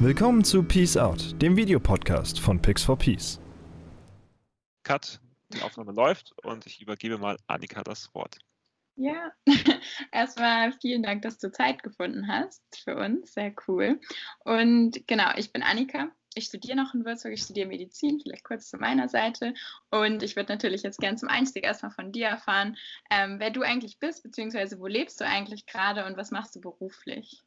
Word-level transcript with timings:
Willkommen 0.00 0.44
zu 0.44 0.62
Peace 0.62 0.98
Out, 0.98 1.40
dem 1.40 1.56
Videopodcast 1.56 2.38
von 2.38 2.60
Pix 2.60 2.84
for 2.84 2.98
Peace. 2.98 3.40
Cut, 4.82 5.22
die 5.48 5.62
Aufnahme 5.62 5.92
läuft 5.92 6.34
und 6.44 6.66
ich 6.66 6.82
übergebe 6.82 7.16
mal 7.16 7.38
Annika 7.46 7.82
das 7.82 8.14
Wort. 8.14 8.38
Ja, 8.96 9.32
erstmal 10.12 10.72
vielen 10.82 11.02
Dank, 11.02 11.22
dass 11.22 11.38
du 11.38 11.50
Zeit 11.50 11.82
gefunden 11.82 12.28
hast 12.28 12.62
für 12.84 12.94
uns. 12.94 13.32
Sehr 13.32 13.54
cool. 13.66 13.98
Und 14.44 15.08
genau, 15.08 15.30
ich 15.36 15.50
bin 15.50 15.62
Annika. 15.62 16.10
Ich 16.34 16.44
studiere 16.44 16.76
noch 16.76 16.92
in 16.92 17.06
Würzburg, 17.06 17.32
ich 17.32 17.40
studiere 17.40 17.66
Medizin, 17.66 18.20
vielleicht 18.20 18.44
kurz 18.44 18.68
zu 18.68 18.76
meiner 18.76 19.08
Seite. 19.08 19.54
Und 19.90 20.22
ich 20.22 20.36
würde 20.36 20.52
natürlich 20.52 20.82
jetzt 20.82 21.00
gerne 21.00 21.16
zum 21.16 21.30
Einstieg 21.30 21.64
erstmal 21.64 21.92
von 21.92 22.12
dir 22.12 22.26
erfahren, 22.26 22.76
ähm, 23.10 23.40
wer 23.40 23.50
du 23.50 23.62
eigentlich 23.62 23.98
bist, 23.98 24.22
beziehungsweise 24.22 24.78
wo 24.78 24.86
lebst 24.86 25.18
du 25.22 25.24
eigentlich 25.24 25.64
gerade 25.64 26.04
und 26.04 26.18
was 26.18 26.32
machst 26.32 26.54
du 26.54 26.60
beruflich? 26.60 27.45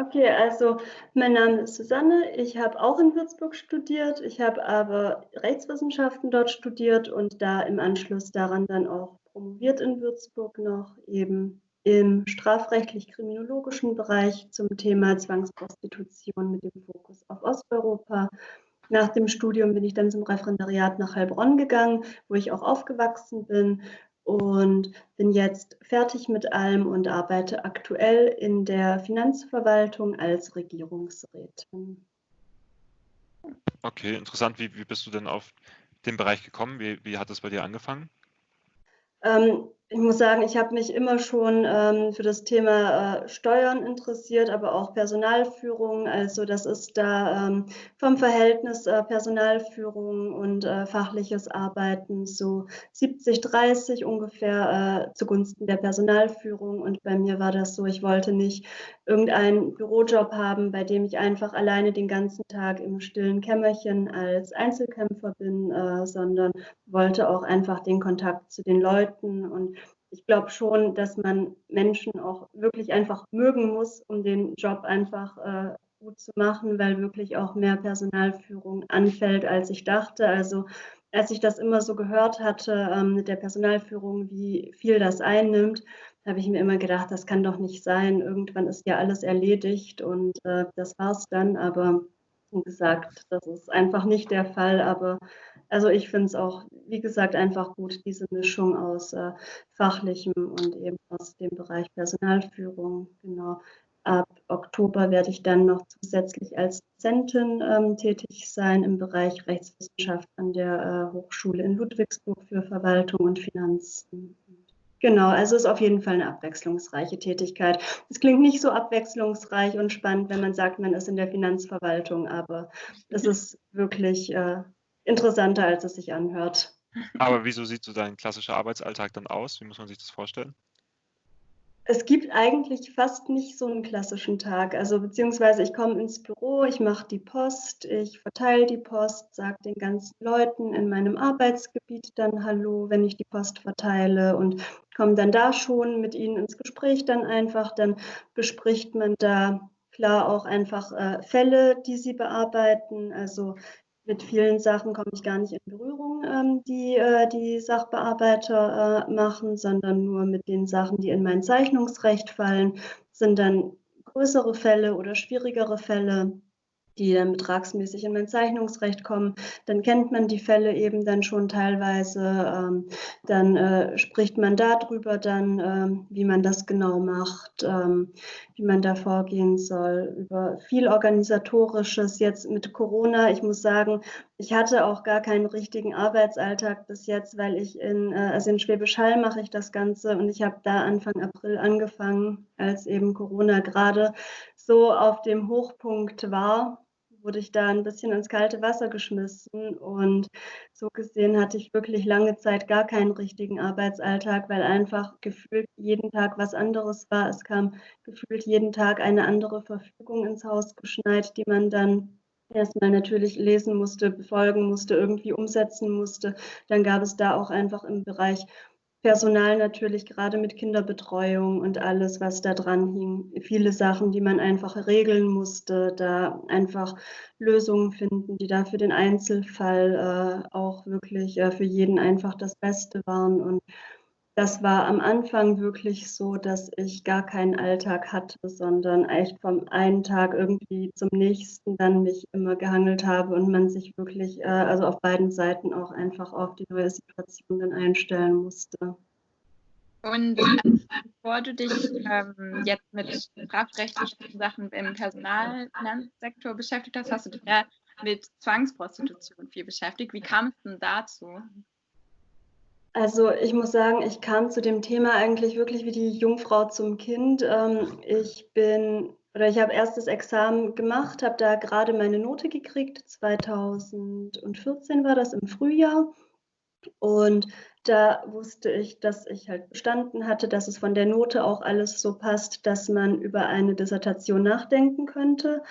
Okay, 0.00 0.28
also 0.28 0.76
mein 1.14 1.32
Name 1.32 1.62
ist 1.62 1.74
Susanne. 1.74 2.30
Ich 2.36 2.56
habe 2.56 2.80
auch 2.80 3.00
in 3.00 3.16
Würzburg 3.16 3.56
studiert. 3.56 4.20
Ich 4.20 4.40
habe 4.40 4.64
aber 4.64 5.24
Rechtswissenschaften 5.34 6.30
dort 6.30 6.50
studiert 6.50 7.08
und 7.08 7.42
da 7.42 7.62
im 7.62 7.80
Anschluss 7.80 8.30
daran 8.30 8.66
dann 8.66 8.86
auch 8.86 9.18
promoviert 9.32 9.80
in 9.80 10.00
Würzburg 10.00 10.56
noch 10.58 10.96
eben 11.08 11.60
im 11.82 12.24
strafrechtlich-kriminologischen 12.28 13.96
Bereich 13.96 14.48
zum 14.52 14.68
Thema 14.76 15.18
Zwangsprostitution 15.18 16.52
mit 16.52 16.62
dem 16.62 16.82
Fokus 16.82 17.24
auf 17.26 17.42
Osteuropa. 17.42 18.28
Nach 18.90 19.08
dem 19.08 19.26
Studium 19.26 19.74
bin 19.74 19.82
ich 19.82 19.94
dann 19.94 20.12
zum 20.12 20.22
Referendariat 20.22 21.00
nach 21.00 21.16
Heilbronn 21.16 21.56
gegangen, 21.56 22.04
wo 22.28 22.36
ich 22.36 22.52
auch 22.52 22.62
aufgewachsen 22.62 23.46
bin 23.46 23.82
und 24.28 24.92
bin 25.16 25.32
jetzt 25.32 25.78
fertig 25.80 26.28
mit 26.28 26.52
allem 26.52 26.86
und 26.86 27.08
arbeite 27.08 27.64
aktuell 27.64 28.26
in 28.38 28.66
der 28.66 29.00
Finanzverwaltung 29.00 30.16
als 30.20 30.54
Regierungsrätin. 30.54 32.06
Okay, 33.80 34.16
interessant. 34.16 34.58
Wie, 34.58 34.74
wie 34.74 34.84
bist 34.84 35.06
du 35.06 35.10
denn 35.10 35.26
auf 35.26 35.54
den 36.04 36.18
Bereich 36.18 36.42
gekommen? 36.42 36.78
Wie, 36.78 37.02
wie 37.06 37.16
hat 37.16 37.30
es 37.30 37.40
bei 37.40 37.48
dir 37.48 37.64
angefangen? 37.64 38.10
Ähm, 39.22 39.68
ich 39.90 39.98
muss 39.98 40.18
sagen, 40.18 40.42
ich 40.42 40.58
habe 40.58 40.74
mich 40.74 40.92
immer 40.92 41.18
schon 41.18 41.64
ähm, 41.66 42.12
für 42.12 42.22
das 42.22 42.44
Thema 42.44 43.22
äh, 43.24 43.28
Steuern 43.28 43.86
interessiert, 43.86 44.50
aber 44.50 44.74
auch 44.74 44.92
Personalführung. 44.92 46.06
Also 46.06 46.44
das 46.44 46.66
ist 46.66 46.98
da 46.98 47.46
ähm, 47.46 47.66
vom 47.96 48.18
Verhältnis 48.18 48.86
äh, 48.86 49.02
Personalführung 49.04 50.34
und 50.34 50.66
äh, 50.66 50.84
fachliches 50.84 51.48
Arbeiten 51.48 52.26
so 52.26 52.66
70, 52.92 53.40
30 53.40 54.04
ungefähr 54.04 55.08
äh, 55.08 55.14
zugunsten 55.14 55.66
der 55.66 55.78
Personalführung. 55.78 56.82
Und 56.82 57.02
bei 57.02 57.18
mir 57.18 57.38
war 57.38 57.52
das 57.52 57.74
so, 57.74 57.86
ich 57.86 58.02
wollte 58.02 58.32
nicht 58.32 58.66
irgendeinen 59.06 59.72
Bürojob 59.72 60.32
haben, 60.32 60.70
bei 60.70 60.84
dem 60.84 61.06
ich 61.06 61.16
einfach 61.16 61.54
alleine 61.54 61.92
den 61.94 62.08
ganzen 62.08 62.42
Tag 62.48 62.80
im 62.80 63.00
stillen 63.00 63.40
Kämmerchen 63.40 64.10
als 64.10 64.52
Einzelkämpfer 64.52 65.32
bin, 65.38 65.70
äh, 65.70 66.06
sondern 66.06 66.52
wollte 66.84 67.30
auch 67.30 67.42
einfach 67.42 67.80
den 67.80 68.00
Kontakt 68.00 68.52
zu 68.52 68.62
den 68.62 68.82
Leuten 68.82 69.50
und 69.50 69.77
ich 70.10 70.26
glaube 70.26 70.50
schon, 70.50 70.94
dass 70.94 71.16
man 71.16 71.54
Menschen 71.68 72.18
auch 72.18 72.48
wirklich 72.52 72.92
einfach 72.92 73.24
mögen 73.30 73.68
muss, 73.68 74.02
um 74.08 74.22
den 74.22 74.54
Job 74.56 74.84
einfach 74.84 75.38
äh, 75.38 75.74
gut 76.00 76.18
zu 76.18 76.30
machen, 76.36 76.78
weil 76.78 76.98
wirklich 76.98 77.36
auch 77.36 77.54
mehr 77.54 77.76
Personalführung 77.76 78.84
anfällt, 78.88 79.44
als 79.44 79.70
ich 79.70 79.84
dachte. 79.84 80.26
Also 80.26 80.66
als 81.12 81.30
ich 81.30 81.40
das 81.40 81.58
immer 81.58 81.80
so 81.80 81.94
gehört 81.96 82.40
hatte 82.40 82.90
ähm, 82.92 83.14
mit 83.14 83.28
der 83.28 83.36
Personalführung, 83.36 84.30
wie 84.30 84.72
viel 84.76 84.98
das 84.98 85.20
einnimmt, 85.20 85.82
habe 86.26 86.38
ich 86.40 86.48
mir 86.48 86.60
immer 86.60 86.76
gedacht, 86.76 87.10
das 87.10 87.26
kann 87.26 87.42
doch 87.42 87.58
nicht 87.58 87.82
sein. 87.82 88.20
Irgendwann 88.20 88.66
ist 88.66 88.86
ja 88.86 88.96
alles 88.98 89.22
erledigt 89.22 90.02
und 90.02 90.38
äh, 90.44 90.66
das 90.76 90.94
es 90.98 91.24
dann. 91.30 91.56
Aber 91.56 92.02
gesagt, 92.50 93.22
das 93.30 93.46
ist 93.46 93.70
einfach 93.70 94.04
nicht 94.04 94.30
der 94.30 94.44
Fall. 94.44 94.80
Aber 94.80 95.18
also 95.68 95.88
ich 95.88 96.08
finde 96.08 96.26
es 96.26 96.34
auch, 96.34 96.64
wie 96.86 97.00
gesagt, 97.00 97.34
einfach 97.34 97.74
gut, 97.74 98.04
diese 98.04 98.26
Mischung 98.30 98.76
aus 98.76 99.12
äh, 99.12 99.32
fachlichem 99.72 100.32
und 100.36 100.76
eben 100.76 100.96
aus 101.08 101.36
dem 101.36 101.50
Bereich 101.50 101.86
Personalführung. 101.94 103.08
Genau. 103.22 103.60
Ab 104.04 104.28
Oktober 104.48 105.10
werde 105.10 105.28
ich 105.30 105.42
dann 105.42 105.66
noch 105.66 105.82
zusätzlich 105.88 106.56
als 106.56 106.80
Dozentin 106.96 107.60
ähm, 107.60 107.96
tätig 107.96 108.50
sein 108.50 108.82
im 108.82 108.96
Bereich 108.96 109.46
Rechtswissenschaft 109.46 110.28
an 110.36 110.52
der 110.52 111.10
äh, 111.10 111.12
Hochschule 111.12 111.62
in 111.62 111.76
Ludwigsburg 111.76 112.42
für 112.48 112.62
Verwaltung 112.62 113.20
und 113.20 113.38
Finanzen. 113.38 114.36
Genau, 115.00 115.28
also 115.28 115.54
ist 115.54 115.66
auf 115.66 115.80
jeden 115.80 116.02
Fall 116.02 116.14
eine 116.14 116.28
abwechslungsreiche 116.28 117.18
Tätigkeit. 117.18 117.80
Es 118.08 118.18
klingt 118.18 118.40
nicht 118.40 118.60
so 118.60 118.70
abwechslungsreich 118.70 119.78
und 119.78 119.92
spannend, 119.92 120.28
wenn 120.28 120.40
man 120.40 120.54
sagt, 120.54 120.80
man 120.80 120.94
ist 120.94 121.08
in 121.08 121.16
der 121.16 121.28
Finanzverwaltung, 121.28 122.26
aber 122.26 122.70
es 123.08 123.24
ist 123.24 123.58
wirklich 123.70 124.32
äh, 124.32 124.62
interessanter, 125.04 125.64
als 125.64 125.84
es 125.84 125.94
sich 125.94 126.12
anhört. 126.12 126.74
Aber 127.18 127.44
wieso 127.44 127.64
sieht 127.64 127.84
so 127.84 127.92
dein 127.92 128.16
klassischer 128.16 128.56
Arbeitsalltag 128.56 129.12
dann 129.12 129.26
aus? 129.26 129.60
Wie 129.60 129.66
muss 129.66 129.78
man 129.78 129.86
sich 129.86 129.98
das 129.98 130.10
vorstellen? 130.10 130.54
Es 131.90 132.04
gibt 132.04 132.30
eigentlich 132.32 132.92
fast 132.92 133.30
nicht 133.30 133.56
so 133.56 133.64
einen 133.66 133.82
klassischen 133.82 134.38
Tag. 134.38 134.74
Also 134.74 135.00
beziehungsweise 135.00 135.62
ich 135.62 135.72
komme 135.72 135.98
ins 135.98 136.22
Büro, 136.22 136.64
ich 136.64 136.80
mache 136.80 137.08
die 137.08 137.18
Post, 137.18 137.86
ich 137.86 138.20
verteile 138.20 138.66
die 138.66 138.76
Post, 138.76 139.34
sage 139.34 139.56
den 139.64 139.74
ganzen 139.74 140.12
Leuten 140.20 140.74
in 140.74 140.90
meinem 140.90 141.16
Arbeitsgebiet 141.16 142.10
dann 142.16 142.44
Hallo, 142.44 142.90
wenn 142.90 143.04
ich 143.04 143.16
die 143.16 143.24
Post 143.24 143.60
verteile 143.60 144.36
und 144.36 144.62
komme 144.94 145.14
dann 145.14 145.32
da 145.32 145.54
schon 145.54 146.02
mit 146.02 146.14
ihnen 146.14 146.36
ins 146.36 146.58
Gespräch 146.58 147.06
dann 147.06 147.24
einfach. 147.24 147.74
Dann 147.74 147.96
bespricht 148.34 148.94
man 148.94 149.14
da 149.18 149.70
klar 149.90 150.28
auch 150.28 150.44
einfach 150.44 150.92
äh, 150.92 151.22
Fälle, 151.22 151.82
die 151.86 151.96
sie 151.96 152.12
bearbeiten. 152.12 153.14
Also 153.14 153.54
mit 154.08 154.22
vielen 154.22 154.58
Sachen 154.58 154.94
komme 154.94 155.10
ich 155.12 155.22
gar 155.22 155.38
nicht 155.38 155.52
in 155.52 155.60
Berührung, 155.66 156.24
ähm, 156.24 156.62
die 156.66 156.96
äh, 156.96 157.28
die 157.28 157.60
Sachbearbeiter 157.60 159.06
äh, 159.06 159.12
machen, 159.12 159.56
sondern 159.56 160.04
nur 160.04 160.24
mit 160.24 160.48
den 160.48 160.66
Sachen, 160.66 160.98
die 160.98 161.10
in 161.10 161.22
mein 161.22 161.42
Zeichnungsrecht 161.42 162.30
fallen, 162.30 162.80
sind 163.12 163.38
dann 163.38 163.72
größere 164.06 164.54
Fälle 164.54 164.96
oder 164.96 165.14
schwierigere 165.14 165.78
Fälle 165.78 166.40
die 166.98 167.14
dann 167.14 167.32
betragsmäßig 167.32 168.04
in 168.04 168.12
mein 168.12 168.28
Zeichnungsrecht 168.28 169.04
kommen, 169.04 169.34
dann 169.66 169.82
kennt 169.82 170.12
man 170.12 170.28
die 170.28 170.38
Fälle 170.38 170.74
eben 170.74 171.04
dann 171.04 171.22
schon 171.22 171.48
teilweise. 171.48 172.20
Ähm, 172.20 172.88
dann 173.24 173.56
äh, 173.56 173.98
spricht 173.98 174.36
man 174.36 174.56
darüber 174.56 175.18
dann, 175.18 175.60
ähm, 175.60 176.06
wie 176.10 176.24
man 176.24 176.42
das 176.42 176.66
genau 176.66 176.98
macht, 176.98 177.62
ähm, 177.62 178.12
wie 178.58 178.64
man 178.64 178.82
da 178.82 178.96
vorgehen 178.96 179.56
soll, 179.56 180.14
über 180.18 180.58
viel 180.68 180.88
organisatorisches 180.88 182.18
jetzt 182.18 182.50
mit 182.50 182.72
Corona. 182.72 183.30
Ich 183.30 183.42
muss 183.42 183.62
sagen, 183.62 184.02
ich 184.36 184.52
hatte 184.52 184.84
auch 184.84 185.04
gar 185.04 185.20
keinen 185.20 185.46
richtigen 185.46 185.94
Arbeitsalltag 185.94 186.88
bis 186.88 187.06
jetzt, 187.06 187.38
weil 187.38 187.56
ich 187.56 187.80
in, 187.80 188.12
äh, 188.12 188.30
also 188.32 188.50
in 188.50 188.58
Schwäbisch 188.58 188.98
Hall 188.98 189.20
mache 189.20 189.40
ich 189.40 189.50
das 189.50 189.70
Ganze 189.70 190.16
und 190.16 190.28
ich 190.28 190.42
habe 190.42 190.56
da 190.64 190.82
Anfang 190.82 191.22
April 191.22 191.56
angefangen, 191.56 192.46
als 192.56 192.86
eben 192.86 193.14
Corona 193.14 193.60
gerade 193.60 194.12
so 194.56 194.92
auf 194.92 195.22
dem 195.22 195.48
Hochpunkt 195.48 196.30
war 196.30 196.84
wurde 197.22 197.38
ich 197.38 197.52
da 197.52 197.68
ein 197.68 197.82
bisschen 197.84 198.12
ins 198.12 198.28
kalte 198.28 198.62
Wasser 198.62 198.88
geschmissen 198.88 199.76
und 199.78 200.28
so 200.72 200.88
gesehen 200.92 201.40
hatte 201.40 201.56
ich 201.56 201.72
wirklich 201.74 202.04
lange 202.04 202.36
Zeit 202.36 202.68
gar 202.68 202.86
keinen 202.86 203.12
richtigen 203.12 203.60
Arbeitsalltag, 203.60 204.48
weil 204.48 204.62
einfach 204.62 205.20
gefühlt 205.20 205.66
jeden 205.76 206.10
Tag 206.10 206.38
was 206.38 206.54
anderes 206.54 207.06
war. 207.10 207.28
Es 207.28 207.44
kam 207.44 207.74
gefühlt 208.04 208.44
jeden 208.46 208.72
Tag 208.72 209.00
eine 209.00 209.26
andere 209.26 209.62
Verfügung 209.62 210.26
ins 210.26 210.44
Haus 210.44 210.74
geschneit, 210.76 211.36
die 211.36 211.44
man 211.46 211.70
dann 211.70 212.18
erstmal 212.54 212.90
natürlich 212.90 213.36
lesen 213.36 213.74
musste, 213.76 214.10
befolgen 214.10 214.64
musste, 214.68 214.94
irgendwie 214.94 215.32
umsetzen 215.32 215.90
musste. 215.90 216.34
Dann 216.68 216.82
gab 216.82 217.02
es 217.02 217.16
da 217.16 217.34
auch 217.34 217.50
einfach 217.50 217.84
im 217.84 218.04
Bereich 218.04 218.44
Personal 219.02 219.56
natürlich 219.58 220.06
gerade 220.06 220.38
mit 220.38 220.56
Kinderbetreuung 220.56 221.60
und 221.60 221.78
alles, 221.78 222.20
was 222.20 222.42
da 222.42 222.52
dran 222.54 222.92
hing. 222.94 223.32
Viele 223.42 223.72
Sachen, 223.72 224.10
die 224.12 224.20
man 224.20 224.40
einfach 224.40 224.88
regeln 224.88 225.26
musste, 225.28 225.94
da 225.96 226.42
einfach 226.48 226.96
Lösungen 227.38 227.92
finden, 227.92 228.36
die 228.38 228.48
da 228.48 228.64
für 228.64 228.76
den 228.76 228.90
Einzelfall 228.92 230.44
äh, 230.44 230.48
auch 230.56 230.84
wirklich 230.86 231.38
äh, 231.38 231.52
für 231.52 231.64
jeden 231.64 231.98
einfach 232.00 232.34
das 232.34 232.56
Beste 232.56 233.00
waren. 233.06 233.40
Und 233.40 233.62
das 234.38 234.62
war 234.62 234.86
am 234.86 235.00
Anfang 235.00 235.58
wirklich 235.58 236.12
so, 236.12 236.36
dass 236.36 236.70
ich 236.76 237.02
gar 237.02 237.26
keinen 237.26 237.58
Alltag 237.58 238.12
hatte, 238.12 238.38
sondern 238.44 239.04
echt 239.08 239.36
vom 239.40 239.66
einen 239.66 240.04
Tag 240.04 240.32
irgendwie 240.32 240.92
zum 240.94 241.08
nächsten 241.10 241.76
dann 241.76 242.04
mich 242.04 242.24
immer 242.30 242.54
gehangelt 242.54 243.04
habe 243.04 243.34
und 243.34 243.50
man 243.50 243.68
sich 243.68 243.98
wirklich, 243.98 244.40
äh, 244.42 244.44
also 244.44 244.86
auf 244.86 245.00
beiden 245.00 245.32
Seiten 245.32 245.74
auch 245.74 245.90
einfach 245.90 246.32
auf 246.32 246.54
die 246.54 246.66
neue 246.68 246.88
Situation 246.88 247.58
dann 247.58 247.72
einstellen 247.72 248.36
musste. 248.36 248.96
Und 250.02 250.36
bevor 250.36 251.42
du 251.42 251.52
dich 251.52 251.90
ähm, 252.08 252.62
jetzt 252.64 252.94
mit 252.94 253.12
strafrechtlichen 253.12 254.38
Sachen 254.38 254.70
im 254.70 254.94
Personalsektor 254.94 256.54
beschäftigt 256.54 256.96
hast, 256.96 257.10
hast 257.10 257.26
du 257.26 257.30
dich 257.30 257.42
ja 257.44 257.64
mit 258.04 258.24
Zwangsprostitution 258.38 259.48
viel 259.48 259.64
beschäftigt. 259.64 260.12
Wie 260.12 260.20
kam 260.20 260.46
es 260.46 260.62
denn 260.62 260.78
dazu? 260.78 261.42
Also 262.92 263.30
ich 263.30 263.52
muss 263.52 263.72
sagen, 263.72 264.02
ich 264.02 264.20
kam 264.20 264.50
zu 264.50 264.60
dem 264.60 264.82
Thema 264.82 265.12
eigentlich 265.12 265.56
wirklich 265.56 265.84
wie 265.84 265.92
die 265.92 266.10
Jungfrau 266.18 266.66
zum 266.66 266.96
Kind. 266.96 267.42
Ähm, 267.42 268.00
ich 268.04 268.50
bin 268.54 269.14
oder 269.34 269.48
ich 269.48 269.58
habe 269.60 269.72
erst 269.72 269.96
das 269.96 270.08
Examen 270.08 270.74
gemacht, 270.74 271.22
habe 271.22 271.36
da 271.38 271.54
gerade 271.54 271.92
meine 271.92 272.18
Note 272.18 272.48
gekriegt. 272.48 273.08
2014 273.08 275.04
war 275.04 275.14
das 275.14 275.32
im 275.32 275.46
Frühjahr. 275.46 276.12
Und 276.98 277.46
da 277.84 278.24
wusste 278.26 278.70
ich, 278.70 279.00
dass 279.00 279.26
ich 279.26 279.48
halt 279.48 279.70
bestanden 279.70 280.26
hatte, 280.26 280.48
dass 280.48 280.68
es 280.68 280.78
von 280.78 280.94
der 280.94 281.06
Note 281.06 281.44
auch 281.44 281.60
alles 281.60 282.00
so 282.00 282.18
passt, 282.18 282.66
dass 282.66 282.88
man 282.88 283.20
über 283.20 283.46
eine 283.46 283.74
Dissertation 283.74 284.42
nachdenken 284.42 285.06
könnte. 285.06 285.62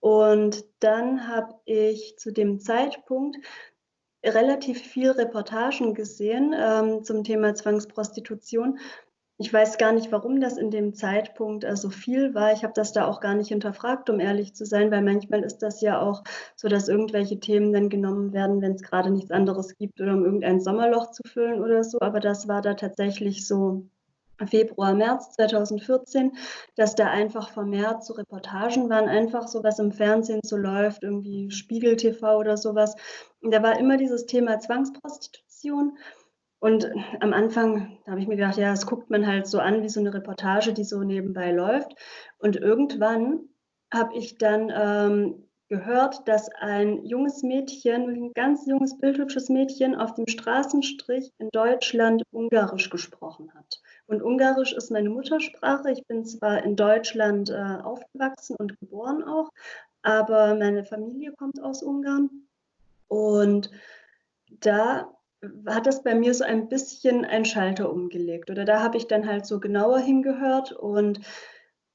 Und 0.00 0.64
dann 0.80 1.26
habe 1.26 1.54
ich 1.64 2.16
zu 2.18 2.32
dem 2.32 2.60
Zeitpunkt 2.60 3.38
relativ 4.26 4.80
viel 4.80 5.10
Reportagen 5.10 5.94
gesehen 5.94 6.54
ähm, 6.58 7.04
zum 7.04 7.24
Thema 7.24 7.54
Zwangsprostitution 7.54 8.78
ich 9.38 9.52
weiß 9.52 9.76
gar 9.76 9.92
nicht, 9.92 10.12
warum 10.12 10.40
das 10.40 10.56
in 10.56 10.70
dem 10.70 10.94
Zeitpunkt 10.94 11.64
so 11.64 11.68
also 11.68 11.90
viel 11.90 12.34
war. 12.34 12.52
Ich 12.52 12.64
habe 12.64 12.72
das 12.74 12.92
da 12.92 13.06
auch 13.06 13.20
gar 13.20 13.34
nicht 13.34 13.48
hinterfragt, 13.48 14.08
um 14.08 14.18
ehrlich 14.18 14.54
zu 14.54 14.64
sein, 14.64 14.90
weil 14.90 15.02
manchmal 15.02 15.42
ist 15.42 15.58
das 15.58 15.82
ja 15.82 16.00
auch 16.00 16.22
so, 16.54 16.68
dass 16.68 16.88
irgendwelche 16.88 17.38
Themen 17.38 17.72
dann 17.72 17.90
genommen 17.90 18.32
werden, 18.32 18.62
wenn 18.62 18.72
es 18.72 18.82
gerade 18.82 19.10
nichts 19.10 19.30
anderes 19.30 19.76
gibt 19.76 20.00
oder 20.00 20.14
um 20.14 20.24
irgendein 20.24 20.60
Sommerloch 20.60 21.10
zu 21.10 21.22
füllen 21.28 21.62
oder 21.62 21.84
so. 21.84 21.98
Aber 22.00 22.20
das 22.20 22.48
war 22.48 22.62
da 22.62 22.74
tatsächlich 22.74 23.46
so 23.46 23.86
Februar, 24.44 24.94
März 24.94 25.32
2014, 25.32 26.36
dass 26.76 26.94
da 26.94 27.10
einfach 27.10 27.50
vermehrt 27.50 28.04
so 28.04 28.14
Reportagen 28.14 28.90
waren, 28.90 29.08
einfach 29.08 29.48
so 29.48 29.64
was 29.64 29.78
im 29.78 29.92
Fernsehen 29.92 30.40
so 30.44 30.56
läuft, 30.56 31.02
irgendwie 31.02 31.50
Spiegel 31.50 31.96
TV 31.96 32.38
oder 32.38 32.56
sowas. 32.56 32.94
Und 33.40 33.52
da 33.52 33.62
war 33.62 33.78
immer 33.78 33.96
dieses 33.96 34.26
Thema 34.26 34.58
Zwangsprostitution. 34.58 35.96
Und 36.58 36.90
am 37.20 37.32
Anfang 37.32 37.98
habe 38.06 38.20
ich 38.20 38.26
mir 38.26 38.36
gedacht, 38.36 38.56
ja, 38.56 38.70
das 38.70 38.86
guckt 38.86 39.10
man 39.10 39.26
halt 39.26 39.46
so 39.46 39.58
an 39.58 39.82
wie 39.82 39.88
so 39.88 40.00
eine 40.00 40.12
Reportage, 40.12 40.72
die 40.72 40.84
so 40.84 41.02
nebenbei 41.02 41.52
läuft. 41.52 41.94
Und 42.38 42.56
irgendwann 42.56 43.48
habe 43.92 44.16
ich 44.16 44.38
dann 44.38 44.72
ähm, 44.74 45.46
gehört, 45.68 46.26
dass 46.28 46.48
ein 46.60 47.04
junges 47.04 47.42
Mädchen, 47.42 48.08
ein 48.08 48.32
ganz 48.34 48.66
junges, 48.66 48.98
bildhübsches 48.98 49.48
Mädchen 49.48 49.94
auf 49.94 50.14
dem 50.14 50.26
Straßenstrich 50.26 51.32
in 51.38 51.48
Deutschland 51.52 52.22
Ungarisch 52.30 52.90
gesprochen 52.90 53.52
hat. 53.54 53.55
Und 54.06 54.22
Ungarisch 54.22 54.72
ist 54.72 54.90
meine 54.90 55.10
Muttersprache. 55.10 55.90
Ich 55.90 56.06
bin 56.06 56.24
zwar 56.24 56.62
in 56.62 56.76
Deutschland 56.76 57.50
äh, 57.50 57.78
aufgewachsen 57.82 58.56
und 58.56 58.78
geboren 58.78 59.24
auch, 59.24 59.50
aber 60.02 60.54
meine 60.54 60.84
Familie 60.84 61.32
kommt 61.32 61.60
aus 61.60 61.82
Ungarn. 61.82 62.30
Und 63.08 63.70
da 64.48 65.12
hat 65.66 65.86
das 65.86 66.02
bei 66.02 66.14
mir 66.14 66.34
so 66.34 66.44
ein 66.44 66.68
bisschen 66.68 67.24
ein 67.24 67.44
Schalter 67.44 67.92
umgelegt. 67.92 68.50
Oder 68.50 68.64
da 68.64 68.82
habe 68.82 68.96
ich 68.96 69.08
dann 69.08 69.26
halt 69.26 69.46
so 69.46 69.60
genauer 69.60 69.98
hingehört 69.98 70.72
und 70.72 71.20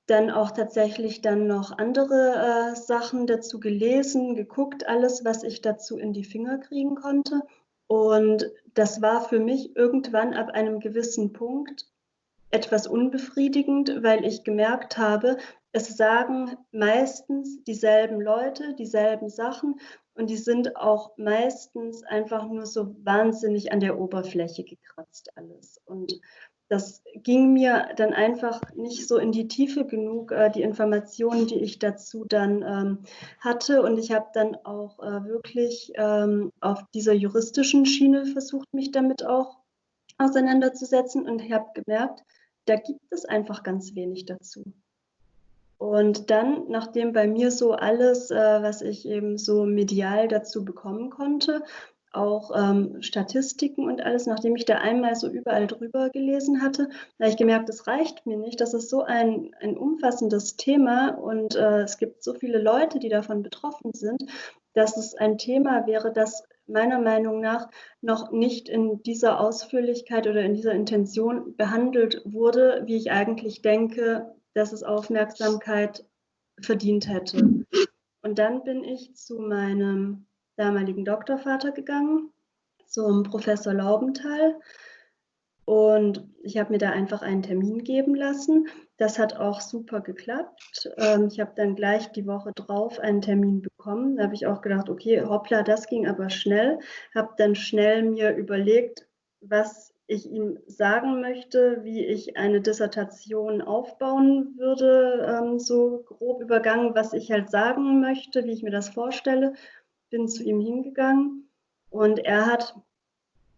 dann 0.07 0.29
auch 0.29 0.51
tatsächlich 0.51 1.21
dann 1.21 1.47
noch 1.47 1.77
andere 1.77 2.71
äh, 2.71 2.75
Sachen 2.75 3.27
dazu 3.27 3.59
gelesen, 3.61 4.35
geguckt, 4.35 4.87
alles, 4.87 5.23
was 5.23 5.43
ich 5.43 5.61
dazu 5.61 5.97
in 5.97 6.11
die 6.11 6.25
Finger 6.25 6.57
kriegen 6.57 6.95
konnte. 6.95 7.41
Und 7.87 8.51
das 8.73 9.01
war 9.01 9.27
für 9.27 9.39
mich 9.39 9.75
irgendwann 9.75 10.33
ab 10.33 10.49
einem 10.49 10.79
gewissen 10.79 11.31
Punkt 11.33 11.90
etwas 12.51 12.87
unbefriedigend, 12.87 14.03
weil 14.03 14.25
ich 14.25 14.43
gemerkt 14.43 14.97
habe, 14.97 15.37
es 15.71 15.95
sagen 15.95 16.57
meistens 16.71 17.63
dieselben 17.63 18.19
Leute, 18.19 18.75
dieselben 18.75 19.29
Sachen 19.29 19.79
und 20.13 20.29
die 20.29 20.37
sind 20.37 20.75
auch 20.75 21.17
meistens 21.17 22.03
einfach 22.03 22.47
nur 22.47 22.65
so 22.65 22.95
wahnsinnig 23.03 23.71
an 23.71 23.79
der 23.79 23.97
Oberfläche 23.97 24.63
gekratzt 24.63 25.31
alles. 25.35 25.79
Und 25.85 26.19
das 26.67 27.03
ging 27.15 27.51
mir 27.53 27.89
dann 27.97 28.13
einfach 28.13 28.61
nicht 28.75 29.07
so 29.07 29.17
in 29.17 29.31
die 29.31 29.47
Tiefe 29.47 29.85
genug, 29.85 30.31
äh, 30.31 30.49
die 30.49 30.61
Informationen, 30.61 31.47
die 31.47 31.59
ich 31.59 31.79
dazu 31.79 32.23
dann 32.25 32.61
ähm, 32.61 32.99
hatte. 33.39 33.81
Und 33.81 33.97
ich 33.97 34.11
habe 34.11 34.27
dann 34.33 34.55
auch 34.63 34.99
äh, 34.99 35.25
wirklich 35.25 35.91
ähm, 35.95 36.51
auf 36.61 36.81
dieser 36.93 37.13
juristischen 37.13 37.85
Schiene 37.85 38.25
versucht, 38.25 38.73
mich 38.73 38.91
damit 38.91 39.25
auch 39.25 39.57
auseinanderzusetzen. 40.17 41.27
Und 41.27 41.41
ich 41.41 41.51
habe 41.51 41.67
gemerkt, 41.73 42.23
da 42.65 42.75
gibt 42.75 43.01
es 43.11 43.25
einfach 43.25 43.63
ganz 43.63 43.95
wenig 43.95 44.25
dazu. 44.25 44.63
Und 45.77 46.29
dann, 46.29 46.65
nachdem 46.69 47.11
bei 47.11 47.27
mir 47.27 47.49
so 47.49 47.71
alles, 47.71 48.29
äh, 48.29 48.35
was 48.35 48.83
ich 48.83 49.07
eben 49.07 49.39
so 49.39 49.65
medial 49.65 50.27
dazu 50.27 50.63
bekommen 50.63 51.09
konnte, 51.09 51.63
auch 52.13 52.51
ähm, 52.55 53.01
Statistiken 53.01 53.85
und 53.87 54.01
alles, 54.01 54.25
nachdem 54.25 54.55
ich 54.55 54.65
da 54.65 54.75
einmal 54.75 55.15
so 55.15 55.27
überall 55.27 55.67
drüber 55.67 56.09
gelesen 56.09 56.61
hatte, 56.61 56.89
habe 57.19 57.29
ich 57.29 57.37
gemerkt, 57.37 57.69
das 57.69 57.87
reicht 57.87 58.25
mir 58.25 58.37
nicht. 58.37 58.59
Das 58.59 58.73
ist 58.73 58.89
so 58.89 59.01
ein, 59.01 59.55
ein 59.59 59.77
umfassendes 59.77 60.57
Thema 60.57 61.09
und 61.11 61.55
äh, 61.55 61.81
es 61.81 61.97
gibt 61.97 62.21
so 62.23 62.33
viele 62.33 62.61
Leute, 62.61 62.99
die 62.99 63.09
davon 63.09 63.43
betroffen 63.43 63.93
sind, 63.93 64.25
dass 64.73 64.97
es 64.97 65.15
ein 65.15 65.37
Thema 65.37 65.87
wäre, 65.87 66.11
das 66.11 66.43
meiner 66.71 66.99
Meinung 66.99 67.39
nach 67.39 67.69
noch 68.01 68.31
nicht 68.31 68.69
in 68.69 69.03
dieser 69.03 69.39
Ausführlichkeit 69.39 70.27
oder 70.27 70.41
in 70.41 70.53
dieser 70.53 70.73
Intention 70.73 71.55
behandelt 71.55 72.21
wurde, 72.25 72.83
wie 72.85 72.97
ich 72.97 73.11
eigentlich 73.11 73.61
denke, 73.61 74.33
dass 74.53 74.73
es 74.73 74.83
Aufmerksamkeit 74.83 76.05
verdient 76.59 77.07
hätte. 77.07 77.65
Und 78.21 78.39
dann 78.39 78.63
bin 78.63 78.83
ich 78.83 79.15
zu 79.15 79.39
meinem 79.39 80.25
damaligen 80.55 81.05
Doktorvater 81.05 81.71
gegangen, 81.71 82.31
zum 82.85 83.23
Professor 83.23 83.73
Laubenthal. 83.73 84.59
Und 85.65 86.27
ich 86.43 86.57
habe 86.57 86.73
mir 86.73 86.77
da 86.77 86.91
einfach 86.91 87.21
einen 87.21 87.43
Termin 87.43 87.83
geben 87.83 88.15
lassen. 88.15 88.67
Das 89.01 89.17
hat 89.17 89.35
auch 89.35 89.61
super 89.61 89.99
geklappt. 89.99 90.87
Ähm, 90.97 91.25
ich 91.25 91.39
habe 91.39 91.53
dann 91.55 91.75
gleich 91.75 92.11
die 92.11 92.27
Woche 92.27 92.51
drauf 92.53 92.99
einen 92.99 93.23
Termin 93.23 93.63
bekommen. 93.63 94.15
Da 94.15 94.25
habe 94.25 94.35
ich 94.35 94.45
auch 94.45 94.61
gedacht, 94.61 94.89
okay, 94.89 95.23
hoppla, 95.23 95.63
das 95.63 95.87
ging 95.87 96.07
aber 96.07 96.29
schnell. 96.29 96.77
Habe 97.15 97.33
dann 97.35 97.55
schnell 97.55 98.03
mir 98.03 98.35
überlegt, 98.35 99.07
was 99.39 99.91
ich 100.05 100.29
ihm 100.29 100.59
sagen 100.67 101.19
möchte, 101.19 101.83
wie 101.83 102.05
ich 102.05 102.37
eine 102.37 102.61
Dissertation 102.61 103.63
aufbauen 103.63 104.53
würde, 104.59 105.25
ähm, 105.27 105.57
so 105.57 106.03
grob 106.05 106.39
übergangen, 106.43 106.93
was 106.93 107.13
ich 107.13 107.31
halt 107.31 107.49
sagen 107.49 108.01
möchte, 108.01 108.45
wie 108.45 108.51
ich 108.51 108.61
mir 108.61 108.69
das 108.69 108.89
vorstelle. 108.89 109.53
Bin 110.11 110.27
zu 110.27 110.43
ihm 110.43 110.59
hingegangen 110.59 111.49
und 111.89 112.19
er 112.19 112.45
hat 112.45 112.75